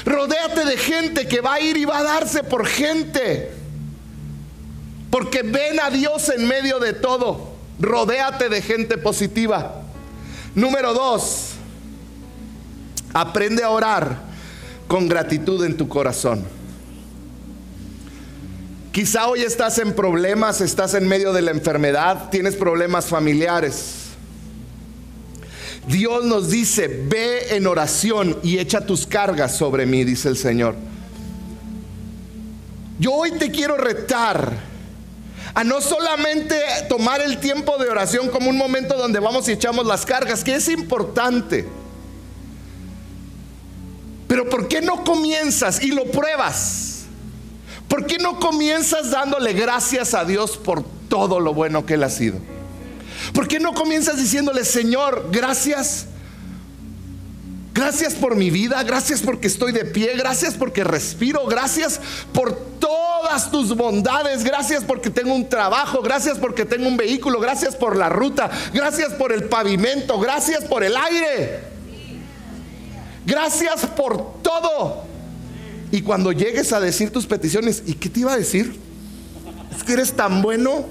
Rodéate 0.04 0.64
de 0.64 0.76
gente 0.76 1.28
que 1.28 1.40
va 1.40 1.54
a 1.54 1.60
ir 1.60 1.76
y 1.76 1.84
va 1.84 1.98
a 1.98 2.02
darse 2.02 2.42
por 2.42 2.66
gente. 2.66 3.52
Porque 5.10 5.42
ven 5.42 5.78
a 5.80 5.90
Dios 5.90 6.28
en 6.30 6.46
medio 6.48 6.78
de 6.78 6.94
todo. 6.94 7.51
Rodéate 7.82 8.48
de 8.48 8.62
gente 8.62 8.96
positiva. 8.96 9.82
Número 10.54 10.94
dos, 10.94 11.54
aprende 13.12 13.64
a 13.64 13.70
orar 13.70 14.20
con 14.86 15.08
gratitud 15.08 15.64
en 15.64 15.76
tu 15.76 15.88
corazón. 15.88 16.44
Quizá 18.92 19.26
hoy 19.26 19.40
estás 19.40 19.78
en 19.78 19.94
problemas, 19.94 20.60
estás 20.60 20.94
en 20.94 21.08
medio 21.08 21.32
de 21.32 21.42
la 21.42 21.50
enfermedad, 21.50 22.30
tienes 22.30 22.54
problemas 22.54 23.06
familiares. 23.06 24.10
Dios 25.88 26.24
nos 26.24 26.50
dice, 26.50 26.86
ve 26.86 27.56
en 27.56 27.66
oración 27.66 28.38
y 28.44 28.58
echa 28.58 28.86
tus 28.86 29.08
cargas 29.08 29.56
sobre 29.56 29.86
mí, 29.86 30.04
dice 30.04 30.28
el 30.28 30.36
Señor. 30.36 30.76
Yo 33.00 33.12
hoy 33.12 33.32
te 33.32 33.50
quiero 33.50 33.76
retar 33.76 34.71
a 35.54 35.64
no 35.64 35.80
solamente 35.80 36.58
tomar 36.88 37.20
el 37.20 37.38
tiempo 37.38 37.76
de 37.78 37.88
oración 37.88 38.28
como 38.28 38.48
un 38.48 38.56
momento 38.56 38.96
donde 38.96 39.20
vamos 39.20 39.48
y 39.48 39.52
echamos 39.52 39.86
las 39.86 40.06
cargas, 40.06 40.42
que 40.42 40.54
es 40.54 40.68
importante. 40.68 41.68
Pero 44.28 44.48
¿por 44.48 44.66
qué 44.66 44.80
no 44.80 45.04
comienzas 45.04 45.82
y 45.82 45.90
lo 45.90 46.06
pruebas? 46.06 47.04
¿Por 47.86 48.06
qué 48.06 48.16
no 48.16 48.40
comienzas 48.40 49.10
dándole 49.10 49.52
gracias 49.52 50.14
a 50.14 50.24
Dios 50.24 50.56
por 50.56 50.82
todo 51.08 51.38
lo 51.38 51.52
bueno 51.52 51.84
que 51.84 51.94
Él 51.94 52.04
ha 52.04 52.08
sido? 52.08 52.38
¿Por 53.34 53.46
qué 53.46 53.60
no 53.60 53.74
comienzas 53.74 54.16
diciéndole, 54.16 54.64
Señor, 54.64 55.28
gracias? 55.30 56.06
Gracias 57.74 58.14
por 58.14 58.36
mi 58.36 58.50
vida, 58.50 58.82
gracias 58.82 59.20
porque 59.20 59.46
estoy 59.46 59.72
de 59.72 59.84
pie, 59.84 60.14
gracias 60.16 60.54
porque 60.54 60.84
respiro, 60.84 61.46
gracias 61.46 62.00
por 62.32 62.54
tus 63.50 63.74
bondades, 63.74 64.44
gracias 64.44 64.84
porque 64.84 65.10
tengo 65.10 65.34
un 65.34 65.48
trabajo, 65.48 66.02
gracias 66.02 66.38
porque 66.38 66.64
tengo 66.64 66.86
un 66.86 66.96
vehículo, 66.96 67.40
gracias 67.40 67.74
por 67.74 67.96
la 67.96 68.08
ruta, 68.08 68.50
gracias 68.74 69.12
por 69.14 69.32
el 69.32 69.44
pavimento, 69.44 70.18
gracias 70.20 70.64
por 70.64 70.84
el 70.84 70.94
aire, 70.96 71.60
gracias 73.24 73.86
por 73.86 74.42
todo. 74.42 75.04
Y 75.90 76.02
cuando 76.02 76.32
llegues 76.32 76.72
a 76.72 76.80
decir 76.80 77.10
tus 77.10 77.26
peticiones, 77.26 77.82
¿y 77.86 77.94
qué 77.94 78.08
te 78.08 78.20
iba 78.20 78.32
a 78.32 78.36
decir? 78.36 78.78
Es 79.74 79.82
que 79.82 79.94
eres 79.94 80.12
tan 80.12 80.42
bueno. 80.42 80.84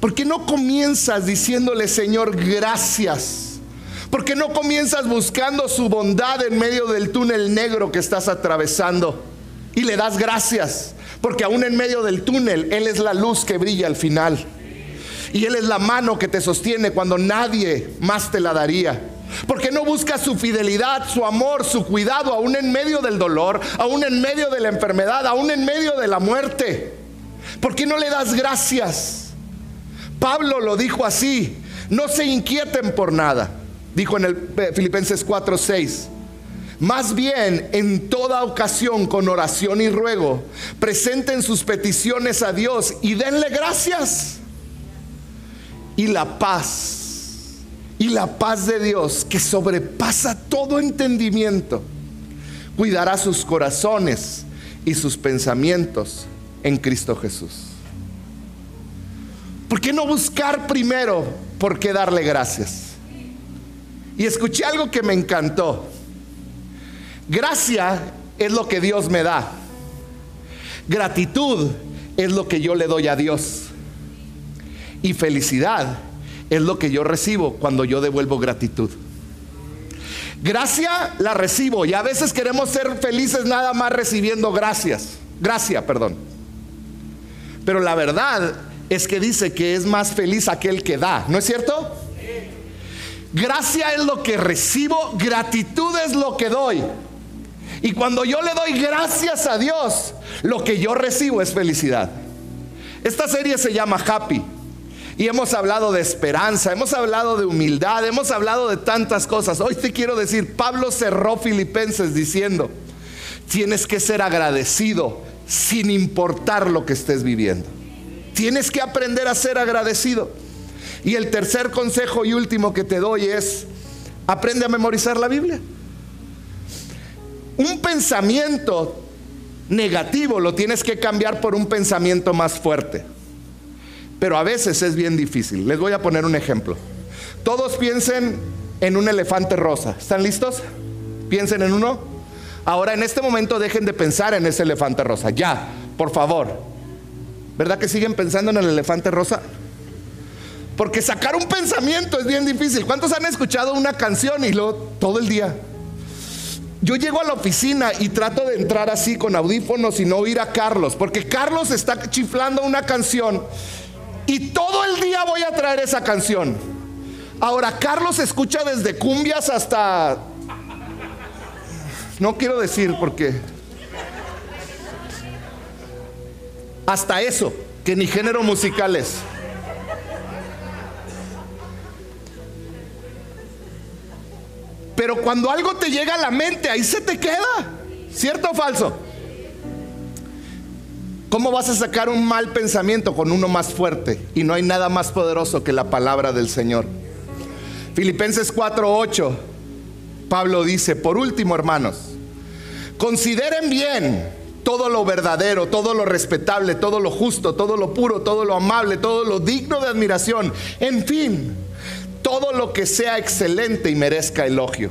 ¿Por 0.00 0.14
qué 0.14 0.24
no 0.24 0.46
comienzas 0.46 1.26
diciéndole, 1.26 1.86
Señor, 1.86 2.34
gracias? 2.36 3.58
¿Por 4.10 4.24
qué 4.24 4.34
no 4.34 4.52
comienzas 4.52 5.06
buscando 5.06 5.68
su 5.68 5.88
bondad 5.88 6.44
en 6.44 6.58
medio 6.58 6.86
del 6.86 7.12
túnel 7.12 7.54
negro 7.54 7.92
que 7.92 7.98
estás 7.98 8.28
atravesando? 8.28 9.29
Y 9.74 9.82
le 9.82 9.96
das 9.96 10.18
gracias, 10.18 10.94
porque 11.20 11.44
aún 11.44 11.64
en 11.64 11.76
medio 11.76 12.02
del 12.02 12.22
túnel, 12.22 12.72
Él 12.72 12.86
es 12.86 12.98
la 12.98 13.14
luz 13.14 13.44
que 13.44 13.58
brilla 13.58 13.86
al 13.86 13.96
final. 13.96 14.44
Y 15.32 15.44
Él 15.44 15.54
es 15.54 15.64
la 15.64 15.78
mano 15.78 16.18
que 16.18 16.28
te 16.28 16.40
sostiene 16.40 16.90
cuando 16.90 17.18
nadie 17.18 17.90
más 18.00 18.30
te 18.30 18.40
la 18.40 18.52
daría. 18.52 19.00
¿Por 19.46 19.60
qué 19.60 19.70
no 19.70 19.84
buscas 19.84 20.22
su 20.22 20.36
fidelidad, 20.36 21.08
su 21.08 21.24
amor, 21.24 21.64
su 21.64 21.84
cuidado, 21.84 22.32
aún 22.32 22.56
en 22.56 22.72
medio 22.72 23.00
del 23.00 23.18
dolor, 23.18 23.60
aún 23.78 24.02
en 24.02 24.20
medio 24.20 24.50
de 24.50 24.60
la 24.60 24.68
enfermedad, 24.70 25.26
aún 25.26 25.50
en 25.50 25.64
medio 25.64 25.96
de 25.98 26.08
la 26.08 26.18
muerte? 26.18 26.94
¿Por 27.60 27.74
qué 27.74 27.86
no 27.86 27.96
le 27.96 28.10
das 28.10 28.34
gracias? 28.34 29.30
Pablo 30.18 30.60
lo 30.60 30.76
dijo 30.76 31.06
así, 31.06 31.56
no 31.88 32.08
se 32.08 32.24
inquieten 32.24 32.94
por 32.94 33.12
nada. 33.12 33.50
Dijo 33.94 34.16
en 34.16 34.24
el 34.24 34.48
eh, 34.56 34.72
Filipenses 34.74 35.26
4:6. 35.26 36.08
Más 36.80 37.14
bien, 37.14 37.68
en 37.72 38.08
toda 38.08 38.42
ocasión, 38.42 39.06
con 39.06 39.28
oración 39.28 39.82
y 39.82 39.90
ruego, 39.90 40.42
presenten 40.78 41.42
sus 41.42 41.62
peticiones 41.62 42.42
a 42.42 42.54
Dios 42.54 42.94
y 43.02 43.14
denle 43.14 43.50
gracias. 43.50 44.38
Y 45.94 46.06
la 46.06 46.38
paz, 46.38 47.58
y 47.98 48.08
la 48.08 48.38
paz 48.38 48.66
de 48.66 48.80
Dios, 48.80 49.26
que 49.28 49.38
sobrepasa 49.38 50.34
todo 50.48 50.80
entendimiento, 50.80 51.82
cuidará 52.78 53.18
sus 53.18 53.44
corazones 53.44 54.46
y 54.86 54.94
sus 54.94 55.18
pensamientos 55.18 56.24
en 56.62 56.78
Cristo 56.78 57.14
Jesús. 57.14 57.66
¿Por 59.68 59.82
qué 59.82 59.92
no 59.92 60.06
buscar 60.06 60.66
primero 60.66 61.24
por 61.58 61.78
qué 61.78 61.92
darle 61.92 62.22
gracias? 62.22 62.92
Y 64.16 64.24
escuché 64.24 64.64
algo 64.64 64.90
que 64.90 65.02
me 65.02 65.12
encantó. 65.12 65.99
Gracia 67.28 68.12
es 68.38 68.52
lo 68.52 68.68
que 68.68 68.80
Dios 68.80 69.08
me 69.08 69.22
da. 69.22 69.52
Gratitud 70.88 71.70
es 72.16 72.32
lo 72.32 72.48
que 72.48 72.60
yo 72.60 72.74
le 72.74 72.86
doy 72.86 73.08
a 73.08 73.16
Dios. 73.16 73.66
Y 75.02 75.12
felicidad 75.12 75.98
es 76.50 76.60
lo 76.60 76.78
que 76.78 76.90
yo 76.90 77.04
recibo 77.04 77.54
cuando 77.54 77.84
yo 77.84 78.00
devuelvo 78.00 78.38
gratitud. 78.38 78.90
Gracia 80.42 81.14
la 81.18 81.34
recibo 81.34 81.84
y 81.84 81.92
a 81.94 82.02
veces 82.02 82.32
queremos 82.32 82.70
ser 82.70 82.96
felices 82.96 83.44
nada 83.44 83.72
más 83.72 83.92
recibiendo 83.92 84.52
gracias. 84.52 85.18
Gracia, 85.40 85.86
perdón. 85.86 86.16
Pero 87.64 87.80
la 87.80 87.94
verdad 87.94 88.54
es 88.88 89.06
que 89.06 89.20
dice 89.20 89.52
que 89.52 89.74
es 89.74 89.86
más 89.86 90.12
feliz 90.12 90.48
aquel 90.48 90.82
que 90.82 90.98
da, 90.98 91.24
¿no 91.28 91.38
es 91.38 91.44
cierto? 91.44 91.94
Gracia 93.32 93.94
es 93.94 94.04
lo 94.04 94.22
que 94.22 94.36
recibo, 94.36 95.14
gratitud 95.16 95.94
es 96.04 96.16
lo 96.16 96.36
que 96.36 96.48
doy. 96.48 96.82
Y 97.82 97.92
cuando 97.92 98.24
yo 98.24 98.42
le 98.42 98.52
doy 98.54 98.80
gracias 98.80 99.46
a 99.46 99.58
Dios, 99.58 100.14
lo 100.42 100.62
que 100.62 100.78
yo 100.78 100.94
recibo 100.94 101.40
es 101.40 101.52
felicidad. 101.52 102.10
Esta 103.02 103.26
serie 103.26 103.56
se 103.56 103.72
llama 103.72 103.96
Happy. 103.96 104.42
Y 105.16 105.28
hemos 105.28 105.52
hablado 105.52 105.92
de 105.92 106.00
esperanza, 106.00 106.72
hemos 106.72 106.94
hablado 106.94 107.36
de 107.36 107.44
humildad, 107.44 108.06
hemos 108.06 108.30
hablado 108.30 108.68
de 108.68 108.78
tantas 108.78 109.26
cosas. 109.26 109.60
Hoy 109.60 109.74
te 109.74 109.92
quiero 109.92 110.16
decir, 110.16 110.56
Pablo 110.56 110.90
cerró 110.90 111.36
Filipenses 111.36 112.14
diciendo, 112.14 112.70
tienes 113.50 113.86
que 113.86 114.00
ser 114.00 114.22
agradecido 114.22 115.20
sin 115.46 115.90
importar 115.90 116.70
lo 116.70 116.86
que 116.86 116.94
estés 116.94 117.22
viviendo. 117.22 117.66
Tienes 118.34 118.70
que 118.70 118.80
aprender 118.80 119.28
a 119.28 119.34
ser 119.34 119.58
agradecido. 119.58 120.30
Y 121.04 121.16
el 121.16 121.30
tercer 121.30 121.70
consejo 121.70 122.24
y 122.24 122.32
último 122.32 122.72
que 122.72 122.84
te 122.84 122.98
doy 122.98 123.26
es, 123.26 123.66
aprende 124.26 124.64
a 124.64 124.68
memorizar 124.68 125.16
la 125.18 125.28
Biblia. 125.28 125.60
Un 127.60 127.82
pensamiento 127.82 128.98
negativo 129.68 130.40
lo 130.40 130.54
tienes 130.54 130.82
que 130.82 130.98
cambiar 130.98 131.42
por 131.42 131.54
un 131.54 131.66
pensamiento 131.66 132.32
más 132.32 132.58
fuerte. 132.58 133.04
Pero 134.18 134.38
a 134.38 134.42
veces 134.42 134.80
es 134.80 134.94
bien 134.94 135.14
difícil. 135.14 135.68
Les 135.68 135.78
voy 135.78 135.92
a 135.92 136.00
poner 136.00 136.24
un 136.24 136.34
ejemplo. 136.34 136.78
Todos 137.44 137.76
piensen 137.76 138.38
en 138.80 138.96
un 138.96 139.10
elefante 139.10 139.56
rosa. 139.56 139.94
¿Están 139.98 140.22
listos? 140.22 140.62
Piensen 141.28 141.60
en 141.60 141.74
uno. 141.74 142.00
Ahora 142.64 142.94
en 142.94 143.02
este 143.02 143.20
momento 143.20 143.58
dejen 143.58 143.84
de 143.84 143.92
pensar 143.92 144.32
en 144.32 144.46
ese 144.46 144.62
elefante 144.62 145.04
rosa. 145.04 145.28
Ya, 145.28 145.68
por 145.98 146.10
favor. 146.12 146.62
¿Verdad 147.58 147.78
que 147.78 147.88
siguen 147.90 148.14
pensando 148.14 148.52
en 148.52 148.56
el 148.56 148.70
elefante 148.70 149.10
rosa? 149.10 149.42
Porque 150.78 151.02
sacar 151.02 151.36
un 151.36 151.46
pensamiento 151.46 152.18
es 152.18 152.26
bien 152.26 152.46
difícil. 152.46 152.86
¿Cuántos 152.86 153.12
han 153.12 153.26
escuchado 153.26 153.74
una 153.74 153.92
canción 153.92 154.46
y 154.46 154.52
lo 154.52 154.72
todo 154.98 155.18
el 155.18 155.28
día? 155.28 155.54
Yo 156.82 156.96
llego 156.96 157.20
a 157.20 157.24
la 157.24 157.34
oficina 157.34 157.92
y 157.98 158.08
trato 158.08 158.44
de 158.46 158.56
entrar 158.56 158.88
así 158.88 159.16
con 159.16 159.36
audífonos 159.36 160.00
y 160.00 160.06
no 160.06 160.16
oír 160.16 160.40
a 160.40 160.50
Carlos, 160.52 160.96
porque 160.96 161.28
Carlos 161.28 161.70
está 161.70 162.08
chiflando 162.08 162.62
una 162.62 162.82
canción 162.82 163.42
y 164.26 164.48
todo 164.48 164.84
el 164.84 165.00
día 165.00 165.24
voy 165.24 165.42
a 165.42 165.54
traer 165.54 165.80
esa 165.80 166.02
canción. 166.02 166.56
Ahora, 167.38 167.78
Carlos 167.78 168.18
escucha 168.18 168.64
desde 168.64 168.96
cumbias 168.96 169.48
hasta... 169.50 170.18
No 172.18 172.36
quiero 172.36 172.60
decir 172.60 172.94
porque... 172.98 173.40
Hasta 176.86 177.20
eso, 177.22 177.52
que 177.84 177.94
ni 177.96 178.06
género 178.06 178.42
musical 178.42 178.96
es. 178.96 179.16
Pero 185.00 185.16
cuando 185.22 185.50
algo 185.50 185.76
te 185.76 185.90
llega 185.90 186.16
a 186.16 186.18
la 186.18 186.30
mente, 186.30 186.68
ahí 186.68 186.84
se 186.84 187.00
te 187.00 187.18
queda. 187.18 187.38
¿Cierto 188.12 188.50
o 188.50 188.54
falso? 188.54 188.92
¿Cómo 191.30 191.50
vas 191.50 191.70
a 191.70 191.74
sacar 191.74 192.10
un 192.10 192.22
mal 192.28 192.52
pensamiento 192.52 193.16
con 193.16 193.32
uno 193.32 193.48
más 193.48 193.72
fuerte? 193.72 194.20
Y 194.34 194.44
no 194.44 194.52
hay 194.52 194.62
nada 194.62 194.90
más 194.90 195.10
poderoso 195.10 195.64
que 195.64 195.72
la 195.72 195.88
palabra 195.88 196.34
del 196.34 196.50
Señor. 196.50 196.84
Filipenses 197.94 198.54
4:8, 198.54 199.30
Pablo 200.28 200.64
dice, 200.64 200.96
por 200.96 201.16
último 201.16 201.54
hermanos, 201.54 201.96
consideren 202.98 203.70
bien 203.70 204.28
todo 204.64 204.90
lo 204.90 205.06
verdadero, 205.06 205.68
todo 205.68 205.94
lo 205.94 206.04
respetable, 206.04 206.74
todo 206.74 207.00
lo 207.00 207.10
justo, 207.10 207.54
todo 207.54 207.78
lo 207.78 207.94
puro, 207.94 208.20
todo 208.20 208.44
lo 208.44 208.54
amable, 208.54 208.98
todo 208.98 209.24
lo 209.24 209.40
digno 209.40 209.80
de 209.80 209.88
admiración. 209.88 210.52
En 210.78 211.06
fin, 211.06 211.56
todo 212.22 212.52
lo 212.52 212.72
que 212.72 212.86
sea 212.86 213.18
excelente 213.18 213.90
y 213.90 213.94
merezca 213.94 214.46
elogio. 214.46 214.90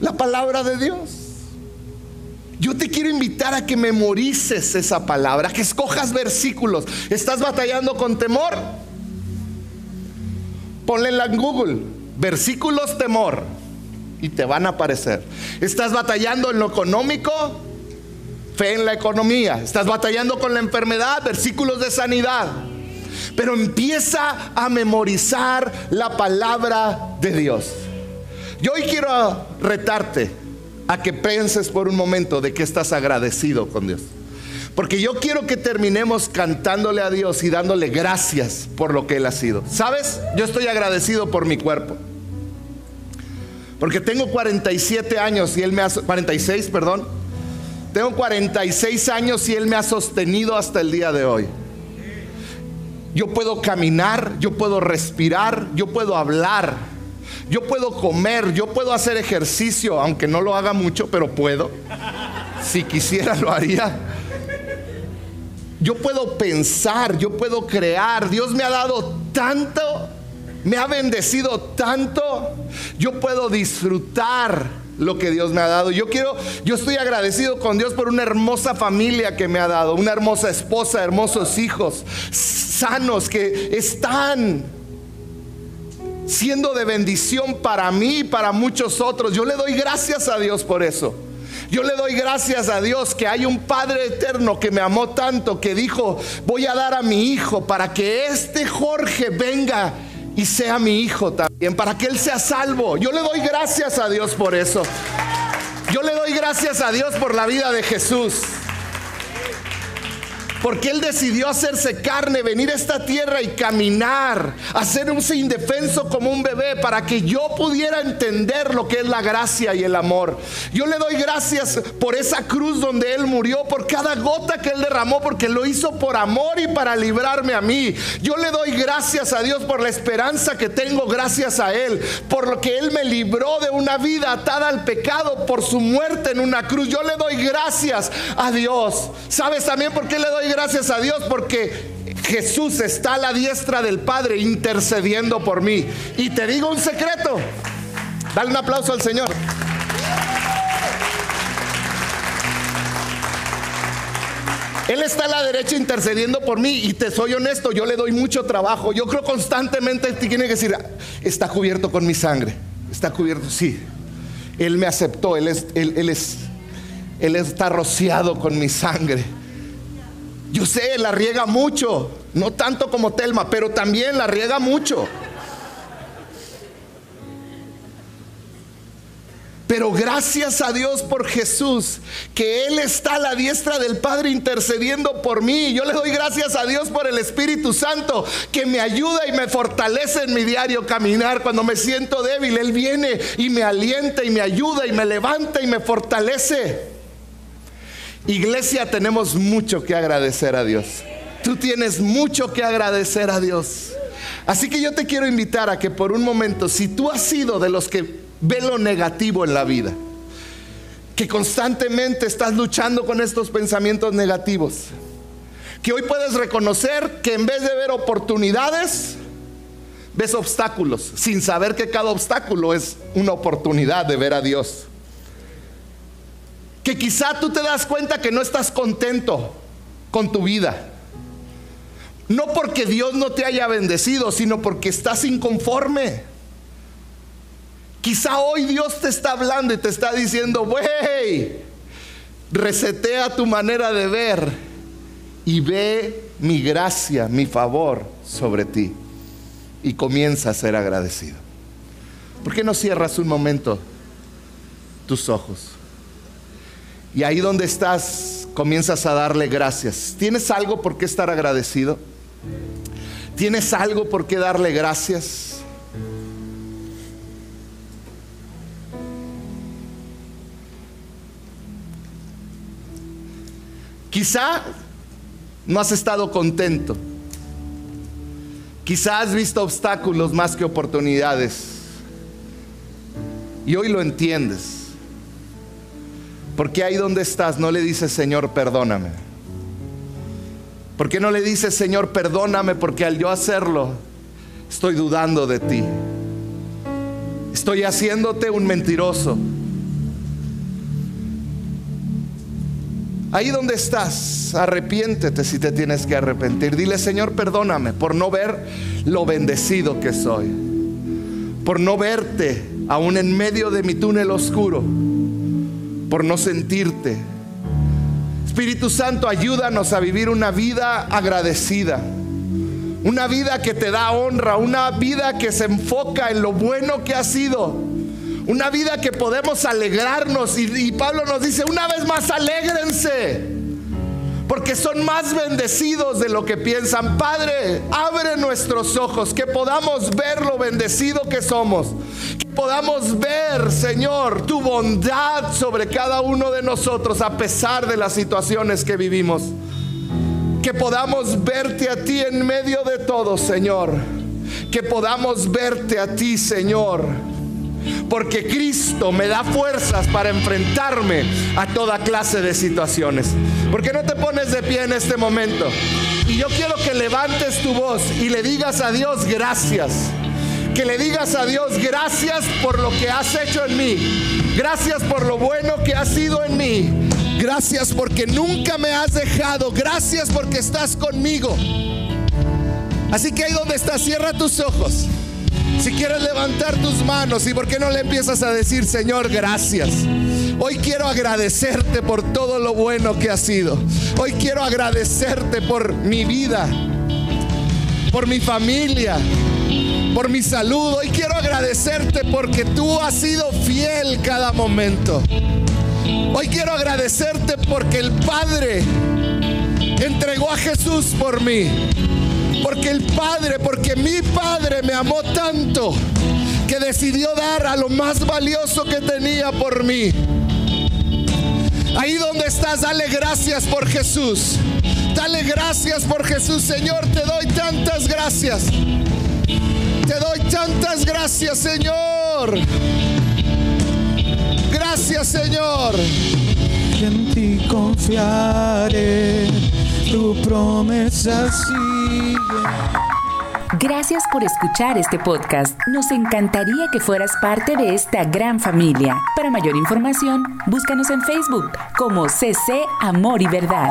La 0.00 0.12
palabra 0.12 0.62
de 0.62 0.76
Dios. 0.76 1.20
Yo 2.60 2.76
te 2.76 2.88
quiero 2.88 3.10
invitar 3.10 3.52
a 3.54 3.66
que 3.66 3.76
memorices 3.76 4.74
esa 4.74 5.06
palabra, 5.06 5.50
que 5.50 5.62
escojas 5.62 6.12
versículos. 6.12 6.84
¿Estás 7.10 7.40
batallando 7.40 7.94
con 7.94 8.18
temor? 8.18 8.54
Ponle 10.86 11.10
en 11.10 11.36
Google, 11.36 11.78
versículos 12.18 12.96
temor, 12.98 13.42
y 14.20 14.28
te 14.28 14.44
van 14.44 14.66
a 14.66 14.70
aparecer. 14.70 15.22
¿Estás 15.60 15.92
batallando 15.92 16.50
en 16.50 16.58
lo 16.58 16.68
económico? 16.68 17.32
Fe 18.56 18.74
en 18.74 18.84
la 18.84 18.92
economía. 18.92 19.60
¿Estás 19.62 19.86
batallando 19.86 20.38
con 20.38 20.54
la 20.54 20.60
enfermedad? 20.60 21.24
Versículos 21.24 21.80
de 21.80 21.90
sanidad 21.90 22.46
pero 23.36 23.54
empieza 23.54 24.52
a 24.54 24.68
memorizar 24.68 25.72
la 25.90 26.16
palabra 26.16 27.16
de 27.20 27.32
Dios. 27.32 27.72
Yo 28.60 28.72
hoy 28.72 28.82
quiero 28.82 29.46
retarte 29.60 30.30
a 30.88 31.02
que 31.02 31.12
pienses 31.12 31.68
por 31.68 31.88
un 31.88 31.96
momento 31.96 32.40
de 32.40 32.54
que 32.54 32.62
estás 32.62 32.92
agradecido 32.92 33.68
con 33.68 33.86
Dios. 33.86 34.00
Porque 34.74 35.00
yo 35.00 35.14
quiero 35.14 35.46
que 35.46 35.56
terminemos 35.56 36.28
cantándole 36.28 37.00
a 37.00 37.10
Dios 37.10 37.42
y 37.44 37.50
dándole 37.50 37.88
gracias 37.88 38.68
por 38.76 38.92
lo 38.92 39.06
que 39.06 39.16
Él 39.16 39.26
ha 39.26 39.32
sido. 39.32 39.62
¿Sabes? 39.70 40.20
Yo 40.36 40.44
estoy 40.44 40.66
agradecido 40.66 41.30
por 41.30 41.46
mi 41.46 41.56
cuerpo. 41.56 41.96
Porque 43.78 44.00
tengo 44.00 44.28
47 44.30 45.18
años 45.18 45.56
y 45.56 45.62
Él 45.62 45.72
me 45.72 45.82
ha... 45.82 45.90
46, 45.90 46.68
perdón. 46.68 47.06
Tengo 47.92 48.12
46 48.12 49.08
años 49.10 49.48
y 49.48 49.54
Él 49.54 49.66
me 49.66 49.76
ha 49.76 49.82
sostenido 49.82 50.56
hasta 50.56 50.80
el 50.80 50.90
día 50.90 51.12
de 51.12 51.24
hoy. 51.24 51.46
Yo 53.14 53.28
puedo 53.28 53.60
caminar, 53.62 54.32
yo 54.40 54.52
puedo 54.52 54.80
respirar, 54.80 55.68
yo 55.74 55.86
puedo 55.86 56.16
hablar, 56.16 56.74
yo 57.48 57.62
puedo 57.62 57.92
comer, 57.92 58.52
yo 58.52 58.72
puedo 58.72 58.92
hacer 58.92 59.16
ejercicio, 59.16 60.00
aunque 60.00 60.26
no 60.26 60.40
lo 60.40 60.54
haga 60.54 60.72
mucho, 60.72 61.06
pero 61.06 61.30
puedo. 61.30 61.70
Si 62.62 62.82
quisiera 62.82 63.36
lo 63.36 63.52
haría. 63.52 63.96
Yo 65.80 65.94
puedo 65.96 66.38
pensar, 66.38 67.18
yo 67.18 67.36
puedo 67.36 67.66
crear. 67.66 68.30
Dios 68.30 68.52
me 68.52 68.64
ha 68.64 68.70
dado 68.70 69.16
tanto, 69.32 70.08
me 70.64 70.76
ha 70.76 70.86
bendecido 70.86 71.60
tanto. 71.60 72.56
Yo 72.98 73.20
puedo 73.20 73.48
disfrutar 73.48 74.83
lo 74.98 75.18
que 75.18 75.30
Dios 75.30 75.52
me 75.52 75.60
ha 75.60 75.68
dado. 75.68 75.90
Yo 75.90 76.08
quiero, 76.08 76.36
yo 76.64 76.74
estoy 76.74 76.96
agradecido 76.96 77.58
con 77.58 77.78
Dios 77.78 77.94
por 77.94 78.08
una 78.08 78.22
hermosa 78.22 78.74
familia 78.74 79.36
que 79.36 79.48
me 79.48 79.58
ha 79.58 79.68
dado, 79.68 79.94
una 79.94 80.12
hermosa 80.12 80.50
esposa, 80.50 81.02
hermosos 81.02 81.58
hijos, 81.58 82.04
sanos 82.30 83.28
que 83.28 83.76
están 83.76 84.64
siendo 86.26 86.74
de 86.74 86.84
bendición 86.84 87.58
para 87.62 87.90
mí 87.90 88.20
y 88.20 88.24
para 88.24 88.52
muchos 88.52 89.00
otros. 89.00 89.34
Yo 89.34 89.44
le 89.44 89.54
doy 89.54 89.74
gracias 89.74 90.28
a 90.28 90.38
Dios 90.38 90.64
por 90.64 90.82
eso. 90.82 91.14
Yo 91.70 91.82
le 91.82 91.94
doy 91.96 92.14
gracias 92.14 92.68
a 92.68 92.80
Dios 92.80 93.14
que 93.14 93.26
hay 93.26 93.46
un 93.46 93.60
Padre 93.60 94.06
eterno 94.06 94.60
que 94.60 94.70
me 94.70 94.80
amó 94.80 95.10
tanto, 95.10 95.60
que 95.60 95.74
dijo, 95.74 96.20
voy 96.46 96.66
a 96.66 96.74
dar 96.74 96.94
a 96.94 97.02
mi 97.02 97.32
hijo 97.32 97.66
para 97.66 97.92
que 97.92 98.26
este 98.26 98.66
Jorge 98.66 99.30
venga 99.30 99.92
y 100.36 100.46
sea 100.46 100.78
mi 100.78 101.00
hijo 101.00 101.32
también, 101.32 101.76
para 101.76 101.96
que 101.96 102.06
él 102.06 102.18
sea 102.18 102.38
salvo. 102.38 102.96
Yo 102.96 103.12
le 103.12 103.20
doy 103.20 103.40
gracias 103.40 103.98
a 103.98 104.08
Dios 104.08 104.34
por 104.34 104.54
eso. 104.54 104.82
Yo 105.92 106.02
le 106.02 106.12
doy 106.12 106.32
gracias 106.32 106.80
a 106.80 106.90
Dios 106.90 107.14
por 107.16 107.34
la 107.34 107.46
vida 107.46 107.70
de 107.72 107.82
Jesús. 107.82 108.42
Porque 110.64 110.88
Él 110.88 111.02
decidió 111.02 111.46
hacerse 111.46 112.00
carne, 112.00 112.40
venir 112.40 112.70
a 112.70 112.74
esta 112.74 113.04
tierra 113.04 113.42
y 113.42 113.48
caminar, 113.48 114.54
hacerse 114.72 115.36
indefenso 115.36 116.08
como 116.08 116.30
un 116.30 116.42
bebé 116.42 116.76
para 116.76 117.04
que 117.04 117.20
yo 117.20 117.54
pudiera 117.54 118.00
entender 118.00 118.74
lo 118.74 118.88
que 118.88 119.00
es 119.00 119.06
la 119.06 119.20
gracia 119.20 119.74
y 119.74 119.84
el 119.84 119.94
amor. 119.94 120.38
Yo 120.72 120.86
le 120.86 120.96
doy 120.96 121.16
gracias 121.16 121.78
por 122.00 122.14
esa 122.14 122.44
cruz 122.46 122.80
donde 122.80 123.14
Él 123.14 123.26
murió, 123.26 123.64
por 123.64 123.86
cada 123.86 124.14
gota 124.14 124.56
que 124.56 124.70
Él 124.70 124.80
derramó, 124.80 125.20
porque 125.20 125.50
lo 125.50 125.66
hizo 125.66 125.98
por 125.98 126.16
amor 126.16 126.58
y 126.58 126.68
para 126.68 126.96
librarme 126.96 127.52
a 127.52 127.60
mí. 127.60 127.94
Yo 128.22 128.38
le 128.38 128.50
doy 128.50 128.70
gracias 128.70 129.34
a 129.34 129.42
Dios 129.42 129.64
por 129.64 129.82
la 129.82 129.90
esperanza 129.90 130.56
que 130.56 130.70
tengo 130.70 131.06
gracias 131.06 131.60
a 131.60 131.74
Él, 131.74 132.00
por 132.30 132.48
lo 132.48 132.62
que 132.62 132.78
Él 132.78 132.90
me 132.90 133.04
libró 133.04 133.60
de 133.60 133.68
una 133.68 133.98
vida 133.98 134.32
atada 134.32 134.68
al 134.68 134.84
pecado, 134.84 135.44
por 135.44 135.62
su 135.62 135.78
muerte 135.78 136.30
en 136.30 136.40
una 136.40 136.66
cruz. 136.66 136.88
Yo 136.88 137.02
le 137.02 137.16
doy 137.16 137.36
gracias 137.36 138.10
a 138.38 138.50
Dios. 138.50 139.10
¿Sabes 139.28 139.66
también 139.66 139.92
por 139.92 140.08
qué 140.08 140.18
le 140.18 140.30
doy 140.30 140.53
gracias 140.54 140.88
a 140.90 141.00
Dios 141.00 141.24
porque 141.28 141.72
Jesús 142.26 142.80
está 142.80 143.14
a 143.14 143.18
la 143.18 143.32
diestra 143.32 143.82
del 143.82 143.98
Padre 143.98 144.38
intercediendo 144.38 145.42
por 145.42 145.60
mí. 145.60 145.84
Y 146.16 146.30
te 146.30 146.46
digo 146.46 146.70
un 146.70 146.78
secreto. 146.78 147.38
Dale 148.34 148.50
un 148.50 148.56
aplauso 148.56 148.92
al 148.92 149.02
Señor. 149.02 149.28
Él 154.86 155.02
está 155.02 155.24
a 155.24 155.28
la 155.28 155.42
derecha 155.42 155.76
intercediendo 155.76 156.40
por 156.40 156.60
mí 156.60 156.82
y 156.84 156.92
te 156.92 157.10
soy 157.10 157.32
honesto, 157.32 157.72
yo 157.72 157.86
le 157.86 157.96
doy 157.96 158.12
mucho 158.12 158.44
trabajo. 158.44 158.92
Yo 158.92 159.06
creo 159.06 159.22
constantemente 159.24 160.12
te 160.12 160.28
tiene 160.28 160.44
que 160.44 160.50
decir, 160.50 160.76
está 161.22 161.48
cubierto 161.48 161.90
con 161.90 162.06
mi 162.06 162.14
sangre. 162.14 162.54
Está 162.92 163.10
cubierto, 163.10 163.50
sí. 163.50 163.80
Él 164.58 164.78
me 164.78 164.86
aceptó, 164.86 165.36
él 165.36 165.48
es, 165.48 165.66
él 165.74 166.08
es, 166.08 166.36
él 167.18 167.34
está 167.34 167.70
rociado 167.70 168.38
con 168.38 168.58
mi 168.58 168.68
sangre. 168.68 169.24
Yo 170.54 170.64
sé, 170.64 170.98
la 170.98 171.10
riega 171.10 171.46
mucho, 171.46 172.12
no 172.32 172.52
tanto 172.52 172.88
como 172.88 173.12
Telma, 173.12 173.50
pero 173.50 173.72
también 173.72 174.16
la 174.16 174.28
riega 174.28 174.60
mucho. 174.60 175.08
Pero 179.66 179.90
gracias 179.90 180.60
a 180.60 180.72
Dios 180.72 181.02
por 181.02 181.26
Jesús, 181.26 181.98
que 182.36 182.66
Él 182.66 182.78
está 182.78 183.16
a 183.16 183.18
la 183.18 183.34
diestra 183.34 183.80
del 183.80 183.96
Padre 183.96 184.30
intercediendo 184.30 185.22
por 185.22 185.42
mí. 185.42 185.74
Yo 185.74 185.84
le 185.84 185.92
doy 185.92 186.12
gracias 186.12 186.54
a 186.54 186.66
Dios 186.66 186.88
por 186.88 187.08
el 187.08 187.18
Espíritu 187.18 187.72
Santo, 187.72 188.24
que 188.52 188.64
me 188.64 188.78
ayuda 188.78 189.26
y 189.26 189.32
me 189.32 189.48
fortalece 189.48 190.22
en 190.22 190.34
mi 190.34 190.44
diario 190.44 190.86
caminar. 190.86 191.42
Cuando 191.42 191.64
me 191.64 191.74
siento 191.74 192.22
débil, 192.22 192.56
Él 192.58 192.70
viene 192.70 193.18
y 193.38 193.50
me 193.50 193.64
alienta 193.64 194.22
y 194.22 194.30
me 194.30 194.40
ayuda 194.40 194.86
y 194.86 194.92
me 194.92 195.04
levanta 195.04 195.60
y 195.60 195.66
me 195.66 195.80
fortalece. 195.80 196.93
Iglesia, 198.26 198.90
tenemos 198.90 199.34
mucho 199.34 199.84
que 199.84 199.94
agradecer 199.94 200.56
a 200.56 200.64
Dios. 200.64 201.02
Tú 201.42 201.56
tienes 201.56 202.00
mucho 202.00 202.54
que 202.54 202.64
agradecer 202.64 203.30
a 203.30 203.38
Dios. 203.38 203.92
Así 204.46 204.70
que 204.70 204.80
yo 204.80 204.94
te 204.94 205.04
quiero 205.04 205.26
invitar 205.26 205.68
a 205.68 205.78
que 205.78 205.90
por 205.90 206.10
un 206.10 206.22
momento, 206.22 206.70
si 206.70 206.88
tú 206.88 207.10
has 207.10 207.20
sido 207.20 207.58
de 207.58 207.68
los 207.68 207.88
que 207.88 208.20
ve 208.40 208.62
lo 208.62 208.78
negativo 208.78 209.44
en 209.44 209.52
la 209.52 209.64
vida, 209.64 209.92
que 211.14 211.28
constantemente 211.28 212.26
estás 212.26 212.54
luchando 212.54 213.04
con 213.04 213.20
estos 213.20 213.50
pensamientos 213.50 214.14
negativos, 214.14 214.86
que 215.82 215.92
hoy 215.92 216.02
puedes 216.02 216.32
reconocer 216.32 217.20
que 217.22 217.34
en 217.34 217.44
vez 217.44 217.60
de 217.60 217.74
ver 217.74 217.90
oportunidades, 217.90 219.16
ves 220.14 220.34
obstáculos, 220.34 221.12
sin 221.14 221.42
saber 221.42 221.74
que 221.74 221.90
cada 221.90 222.08
obstáculo 222.08 222.72
es 222.72 222.96
una 223.14 223.32
oportunidad 223.32 224.06
de 224.06 224.16
ver 224.16 224.32
a 224.32 224.40
Dios 224.40 224.86
que 226.84 226.98
quizá 226.98 227.40
tú 227.40 227.50
te 227.50 227.62
das 227.62 227.86
cuenta 227.86 228.20
que 228.20 228.30
no 228.30 228.42
estás 228.42 228.70
contento 228.70 229.54
con 230.10 230.30
tu 230.30 230.42
vida. 230.42 230.90
No 232.28 232.52
porque 232.52 232.84
Dios 232.84 233.14
no 233.14 233.32
te 233.32 233.44
haya 233.44 233.66
bendecido, 233.66 234.30
sino 234.30 234.60
porque 234.60 234.90
estás 234.90 235.24
inconforme. 235.24 236.22
Quizá 238.02 238.38
hoy 238.38 238.66
Dios 238.66 239.00
te 239.00 239.08
está 239.08 239.32
hablando 239.32 239.72
y 239.72 239.78
te 239.78 239.88
está 239.88 240.12
diciendo, 240.12 240.62
wey, 240.62 241.62
resetea 242.52 243.34
tu 243.34 243.46
manera 243.46 243.92
de 243.92 244.06
ver 244.06 244.52
y 245.46 245.60
ve 245.60 246.28
mi 246.38 246.60
gracia, 246.60 247.28
mi 247.28 247.46
favor 247.46 248.04
sobre 248.26 248.66
ti. 248.66 248.92
Y 249.82 249.94
comienza 249.94 250.50
a 250.50 250.54
ser 250.54 250.76
agradecido. 250.76 251.36
¿Por 252.42 252.54
qué 252.54 252.62
no 252.62 252.74
cierras 252.74 253.18
un 253.18 253.26
momento 253.26 253.78
tus 255.06 255.30
ojos? 255.30 255.73
Y 257.14 257.22
ahí 257.22 257.40
donde 257.40 257.64
estás, 257.64 258.48
comienzas 258.54 259.06
a 259.06 259.14
darle 259.14 259.46
gracias. 259.46 260.16
¿Tienes 260.18 260.50
algo 260.50 260.82
por 260.82 260.98
qué 260.98 261.04
estar 261.04 261.30
agradecido? 261.30 261.98
¿Tienes 263.36 263.72
algo 263.72 264.08
por 264.08 264.26
qué 264.26 264.36
darle 264.36 264.72
gracias? 264.72 265.60
Quizá 274.10 274.62
no 275.66 275.80
has 275.80 275.92
estado 275.92 276.30
contento. 276.30 276.96
Quizá 278.84 279.20
has 279.20 279.34
visto 279.34 279.62
obstáculos 279.62 280.32
más 280.32 280.54
que 280.54 280.64
oportunidades. 280.64 281.64
Y 283.66 283.76
hoy 283.76 283.88
lo 283.88 284.00
entiendes. 284.00 284.83
¿Por 286.56 286.70
qué 286.70 286.84
ahí 286.84 286.96
donde 286.96 287.22
estás 287.22 287.58
no 287.58 287.70
le 287.72 287.80
dices, 287.80 288.12
Señor, 288.12 288.50
perdóname? 288.50 289.10
¿Por 290.96 291.08
qué 291.08 291.18
no 291.18 291.32
le 291.32 291.40
dices, 291.40 291.74
Señor, 291.74 292.10
perdóname? 292.10 292.76
Porque 292.76 293.04
al 293.04 293.18
yo 293.18 293.28
hacerlo, 293.28 293.90
estoy 294.70 294.94
dudando 294.94 295.48
de 295.48 295.58
ti. 295.58 295.82
Estoy 297.52 297.82
haciéndote 297.82 298.50
un 298.50 298.66
mentiroso. 298.66 299.36
Ahí 303.32 303.50
donde 303.50 303.74
estás, 303.74 304.54
arrepiéntete 304.54 305.42
si 305.42 305.58
te 305.58 305.72
tienes 305.72 306.06
que 306.06 306.14
arrepentir. 306.14 306.76
Dile, 306.76 306.98
Señor, 306.98 307.32
perdóname 307.32 307.92
por 307.92 308.14
no 308.14 308.30
ver 308.30 308.64
lo 309.04 309.26
bendecido 309.26 309.98
que 309.98 310.12
soy. 310.12 310.52
Por 311.64 311.80
no 311.80 311.96
verte 311.96 312.62
aún 312.86 313.16
en 313.16 313.36
medio 313.36 313.72
de 313.72 313.82
mi 313.82 313.96
túnel 313.96 314.30
oscuro 314.30 314.84
por 316.14 316.22
no 316.22 316.38
sentirte. 316.38 317.16
Espíritu 318.46 318.88
Santo, 318.88 319.26
ayúdanos 319.26 319.92
a 319.92 319.98
vivir 319.98 320.28
una 320.28 320.52
vida 320.52 321.08
agradecida. 321.10 322.00
Una 323.02 323.26
vida 323.26 323.60
que 323.60 323.74
te 323.74 323.90
da 323.90 324.12
honra, 324.12 324.56
una 324.56 324.92
vida 324.92 325.38
que 325.38 325.50
se 325.50 325.64
enfoca 325.64 326.28
en 326.28 326.40
lo 326.40 326.52
bueno 326.52 327.02
que 327.02 327.16
ha 327.16 327.24
sido. 327.24 327.66
Una 328.46 328.70
vida 328.70 329.00
que 329.00 329.10
podemos 329.10 329.64
alegrarnos. 329.64 330.56
Y, 330.56 330.66
y 330.86 330.92
Pablo 330.92 331.24
nos 331.24 331.42
dice, 331.42 331.64
una 331.68 331.88
vez 331.88 332.06
más, 332.06 332.30
alégrense 332.30 333.64
porque 334.48 334.76
son 334.76 335.04
más 335.04 335.34
bendecidos 335.34 336.20
de 336.20 336.28
lo 336.28 336.44
que 336.44 336.56
piensan. 336.56 337.18
Padre, 337.18 337.82
abre 337.90 338.36
nuestros 338.36 338.96
ojos, 338.96 339.34
que 339.34 339.46
podamos 339.46 340.14
ver 340.14 340.42
lo 340.42 340.58
bendecido 340.58 341.22
que 341.28 341.42
somos, 341.42 341.88
podamos 342.54 343.18
ver, 343.18 343.70
Señor, 343.70 344.46
tu 344.46 344.60
bondad 344.60 345.52
sobre 345.52 345.86
cada 345.88 346.20
uno 346.20 346.50
de 346.50 346.62
nosotros 346.62 347.20
a 347.20 347.36
pesar 347.36 347.86
de 347.86 347.96
las 347.96 348.12
situaciones 348.12 348.84
que 348.84 348.96
vivimos. 348.96 349.42
Que 350.62 350.72
podamos 350.72 351.44
verte 351.44 351.90
a 351.90 352.02
ti 352.02 352.20
en 352.20 352.46
medio 352.46 352.82
de 352.84 352.98
todo, 353.04 353.36
Señor. 353.36 353.92
Que 354.70 354.82
podamos 354.82 355.50
verte 355.50 355.98
a 355.98 356.14
ti, 356.14 356.38
Señor. 356.38 357.04
Porque 358.08 358.46
Cristo 358.46 359.12
me 359.12 359.26
da 359.26 359.44
fuerzas 359.44 360.06
para 360.08 360.30
enfrentarme 360.30 361.24
a 361.56 361.66
toda 361.66 361.98
clase 361.98 362.40
de 362.40 362.54
situaciones. 362.54 363.28
¿Por 363.70 363.82
qué 363.82 363.92
no 363.92 364.02
te 364.02 364.14
pones 364.14 364.52
de 364.52 364.62
pie 364.62 364.84
en 364.84 364.92
este 364.92 365.16
momento? 365.16 365.68
Y 366.26 366.38
yo 366.38 366.46
quiero 366.48 366.76
que 366.76 366.94
levantes 366.94 367.60
tu 367.62 367.74
voz 367.74 368.02
y 368.20 368.30
le 368.30 368.42
digas 368.42 368.80
a 368.80 368.90
Dios 368.90 369.26
gracias. 369.26 369.92
Que 370.74 370.84
le 370.84 370.98
digas 370.98 371.36
a 371.36 371.46
Dios 371.46 371.78
gracias 371.80 372.44
por 372.60 372.80
lo 372.80 372.90
que 372.90 373.08
has 373.08 373.32
hecho 373.36 373.64
en 373.64 373.76
mí. 373.76 373.96
Gracias 374.56 375.02
por 375.04 375.24
lo 375.24 375.38
bueno 375.38 375.82
que 375.84 375.94
has 375.94 376.08
sido 376.08 376.42
en 376.42 376.56
mí. 376.56 376.90
Gracias 377.38 377.92
porque 377.92 378.26
nunca 378.26 378.76
me 378.76 378.90
has 378.90 379.12
dejado. 379.12 379.70
Gracias 379.70 380.30
porque 380.30 380.58
estás 380.58 380.96
conmigo. 380.96 381.56
Así 383.12 383.30
que 383.30 383.44
ahí 383.44 383.52
donde 383.52 383.76
estás, 383.76 384.02
cierra 384.02 384.32
tus 384.32 384.58
ojos. 384.58 385.06
Si 385.80 385.92
quieres 385.92 386.20
levantar 386.22 386.74
tus 386.76 387.04
manos 387.04 387.46
y 387.46 387.54
por 387.54 387.68
qué 387.68 387.78
no 387.78 387.90
le 387.90 388.00
empiezas 388.00 388.42
a 388.42 388.50
decir, 388.50 388.84
Señor, 388.84 389.28
gracias. 389.28 389.90
Hoy 390.58 390.78
quiero 390.78 391.06
agradecerte 391.06 392.02
por 392.02 392.32
todo 392.32 392.58
lo 392.58 392.74
bueno 392.74 393.16
que 393.16 393.30
has 393.30 393.40
sido. 393.40 393.78
Hoy 394.18 394.32
quiero 394.32 394.64
agradecerte 394.64 395.62
por 395.62 395.92
mi 395.92 396.24
vida, 396.24 396.68
por 398.10 398.26
mi 398.26 398.40
familia, 398.40 399.18
por 400.14 400.28
mi 400.28 400.42
salud. 400.42 400.94
Hoy 400.94 401.08
quiero 401.08 401.34
agradecerte 401.34 402.20
porque 402.30 402.64
tú 402.64 403.00
has 403.00 403.14
sido 403.14 403.50
fiel 403.52 404.20
cada 404.22 404.52
momento. 404.52 405.20
Hoy 406.32 406.46
quiero 406.48 406.72
agradecerte 406.72 407.58
porque 407.68 407.98
el 407.98 408.12
Padre 408.12 408.84
entregó 410.00 410.50
a 410.50 410.56
Jesús 410.56 411.06
por 411.18 411.42
mí. 411.42 411.68
Porque 412.62 412.90
el 412.90 413.02
Padre, 413.02 413.58
porque 413.58 413.96
mi 413.96 414.22
Padre 414.22 414.82
me 414.82 414.92
amó 414.92 415.22
tanto 415.22 415.92
que 416.68 416.78
decidió 416.78 417.34
dar 417.34 417.66
a 417.66 417.76
lo 417.76 417.88
más 417.88 418.24
valioso 418.24 418.84
que 418.84 419.00
tenía 419.00 419.50
por 419.50 419.82
mí. 419.82 420.12
Ahí 421.98 422.14
donde 422.14 422.46
estás, 422.46 422.82
dale 422.82 423.08
gracias 423.08 423.64
por 423.64 423.86
Jesús. 423.88 424.56
Dale 425.14 425.42
gracias 425.42 426.04
por 426.04 426.24
Jesús, 426.24 426.62
Señor. 426.62 427.04
Te 427.12 427.20
doy 427.20 427.46
tantas 427.46 428.06
gracias. 428.06 428.64
Te 430.14 430.20
doy 430.20 430.38
tantas 430.48 431.04
gracias, 431.04 431.58
Señor. 431.58 432.54
Gracias, 434.70 435.26
Señor. 435.26 435.94
En 437.02 437.34
ti 437.34 437.66
confiaré, 437.68 439.48
tu 440.12 440.40
promesa 440.42 441.50
sigue. 441.50 442.36
Gracias 443.80 444.22
por 444.30 444.44
escuchar 444.44 444.96
este 444.98 445.18
podcast. 445.18 445.76
Nos 445.88 446.08
encantaría 446.12 446.86
que 446.92 447.00
fueras 447.00 447.32
parte 447.42 447.76
de 447.76 447.94
esta 447.94 448.22
gran 448.22 448.60
familia. 448.60 449.16
Para 449.34 449.50
mayor 449.50 449.74
información, 449.74 450.44
búscanos 450.66 451.10
en 451.10 451.22
Facebook 451.22 451.72
como 451.98 452.28
CC 452.28 452.84
Amor 453.00 453.42
y 453.42 453.48
Verdad. 453.48 453.90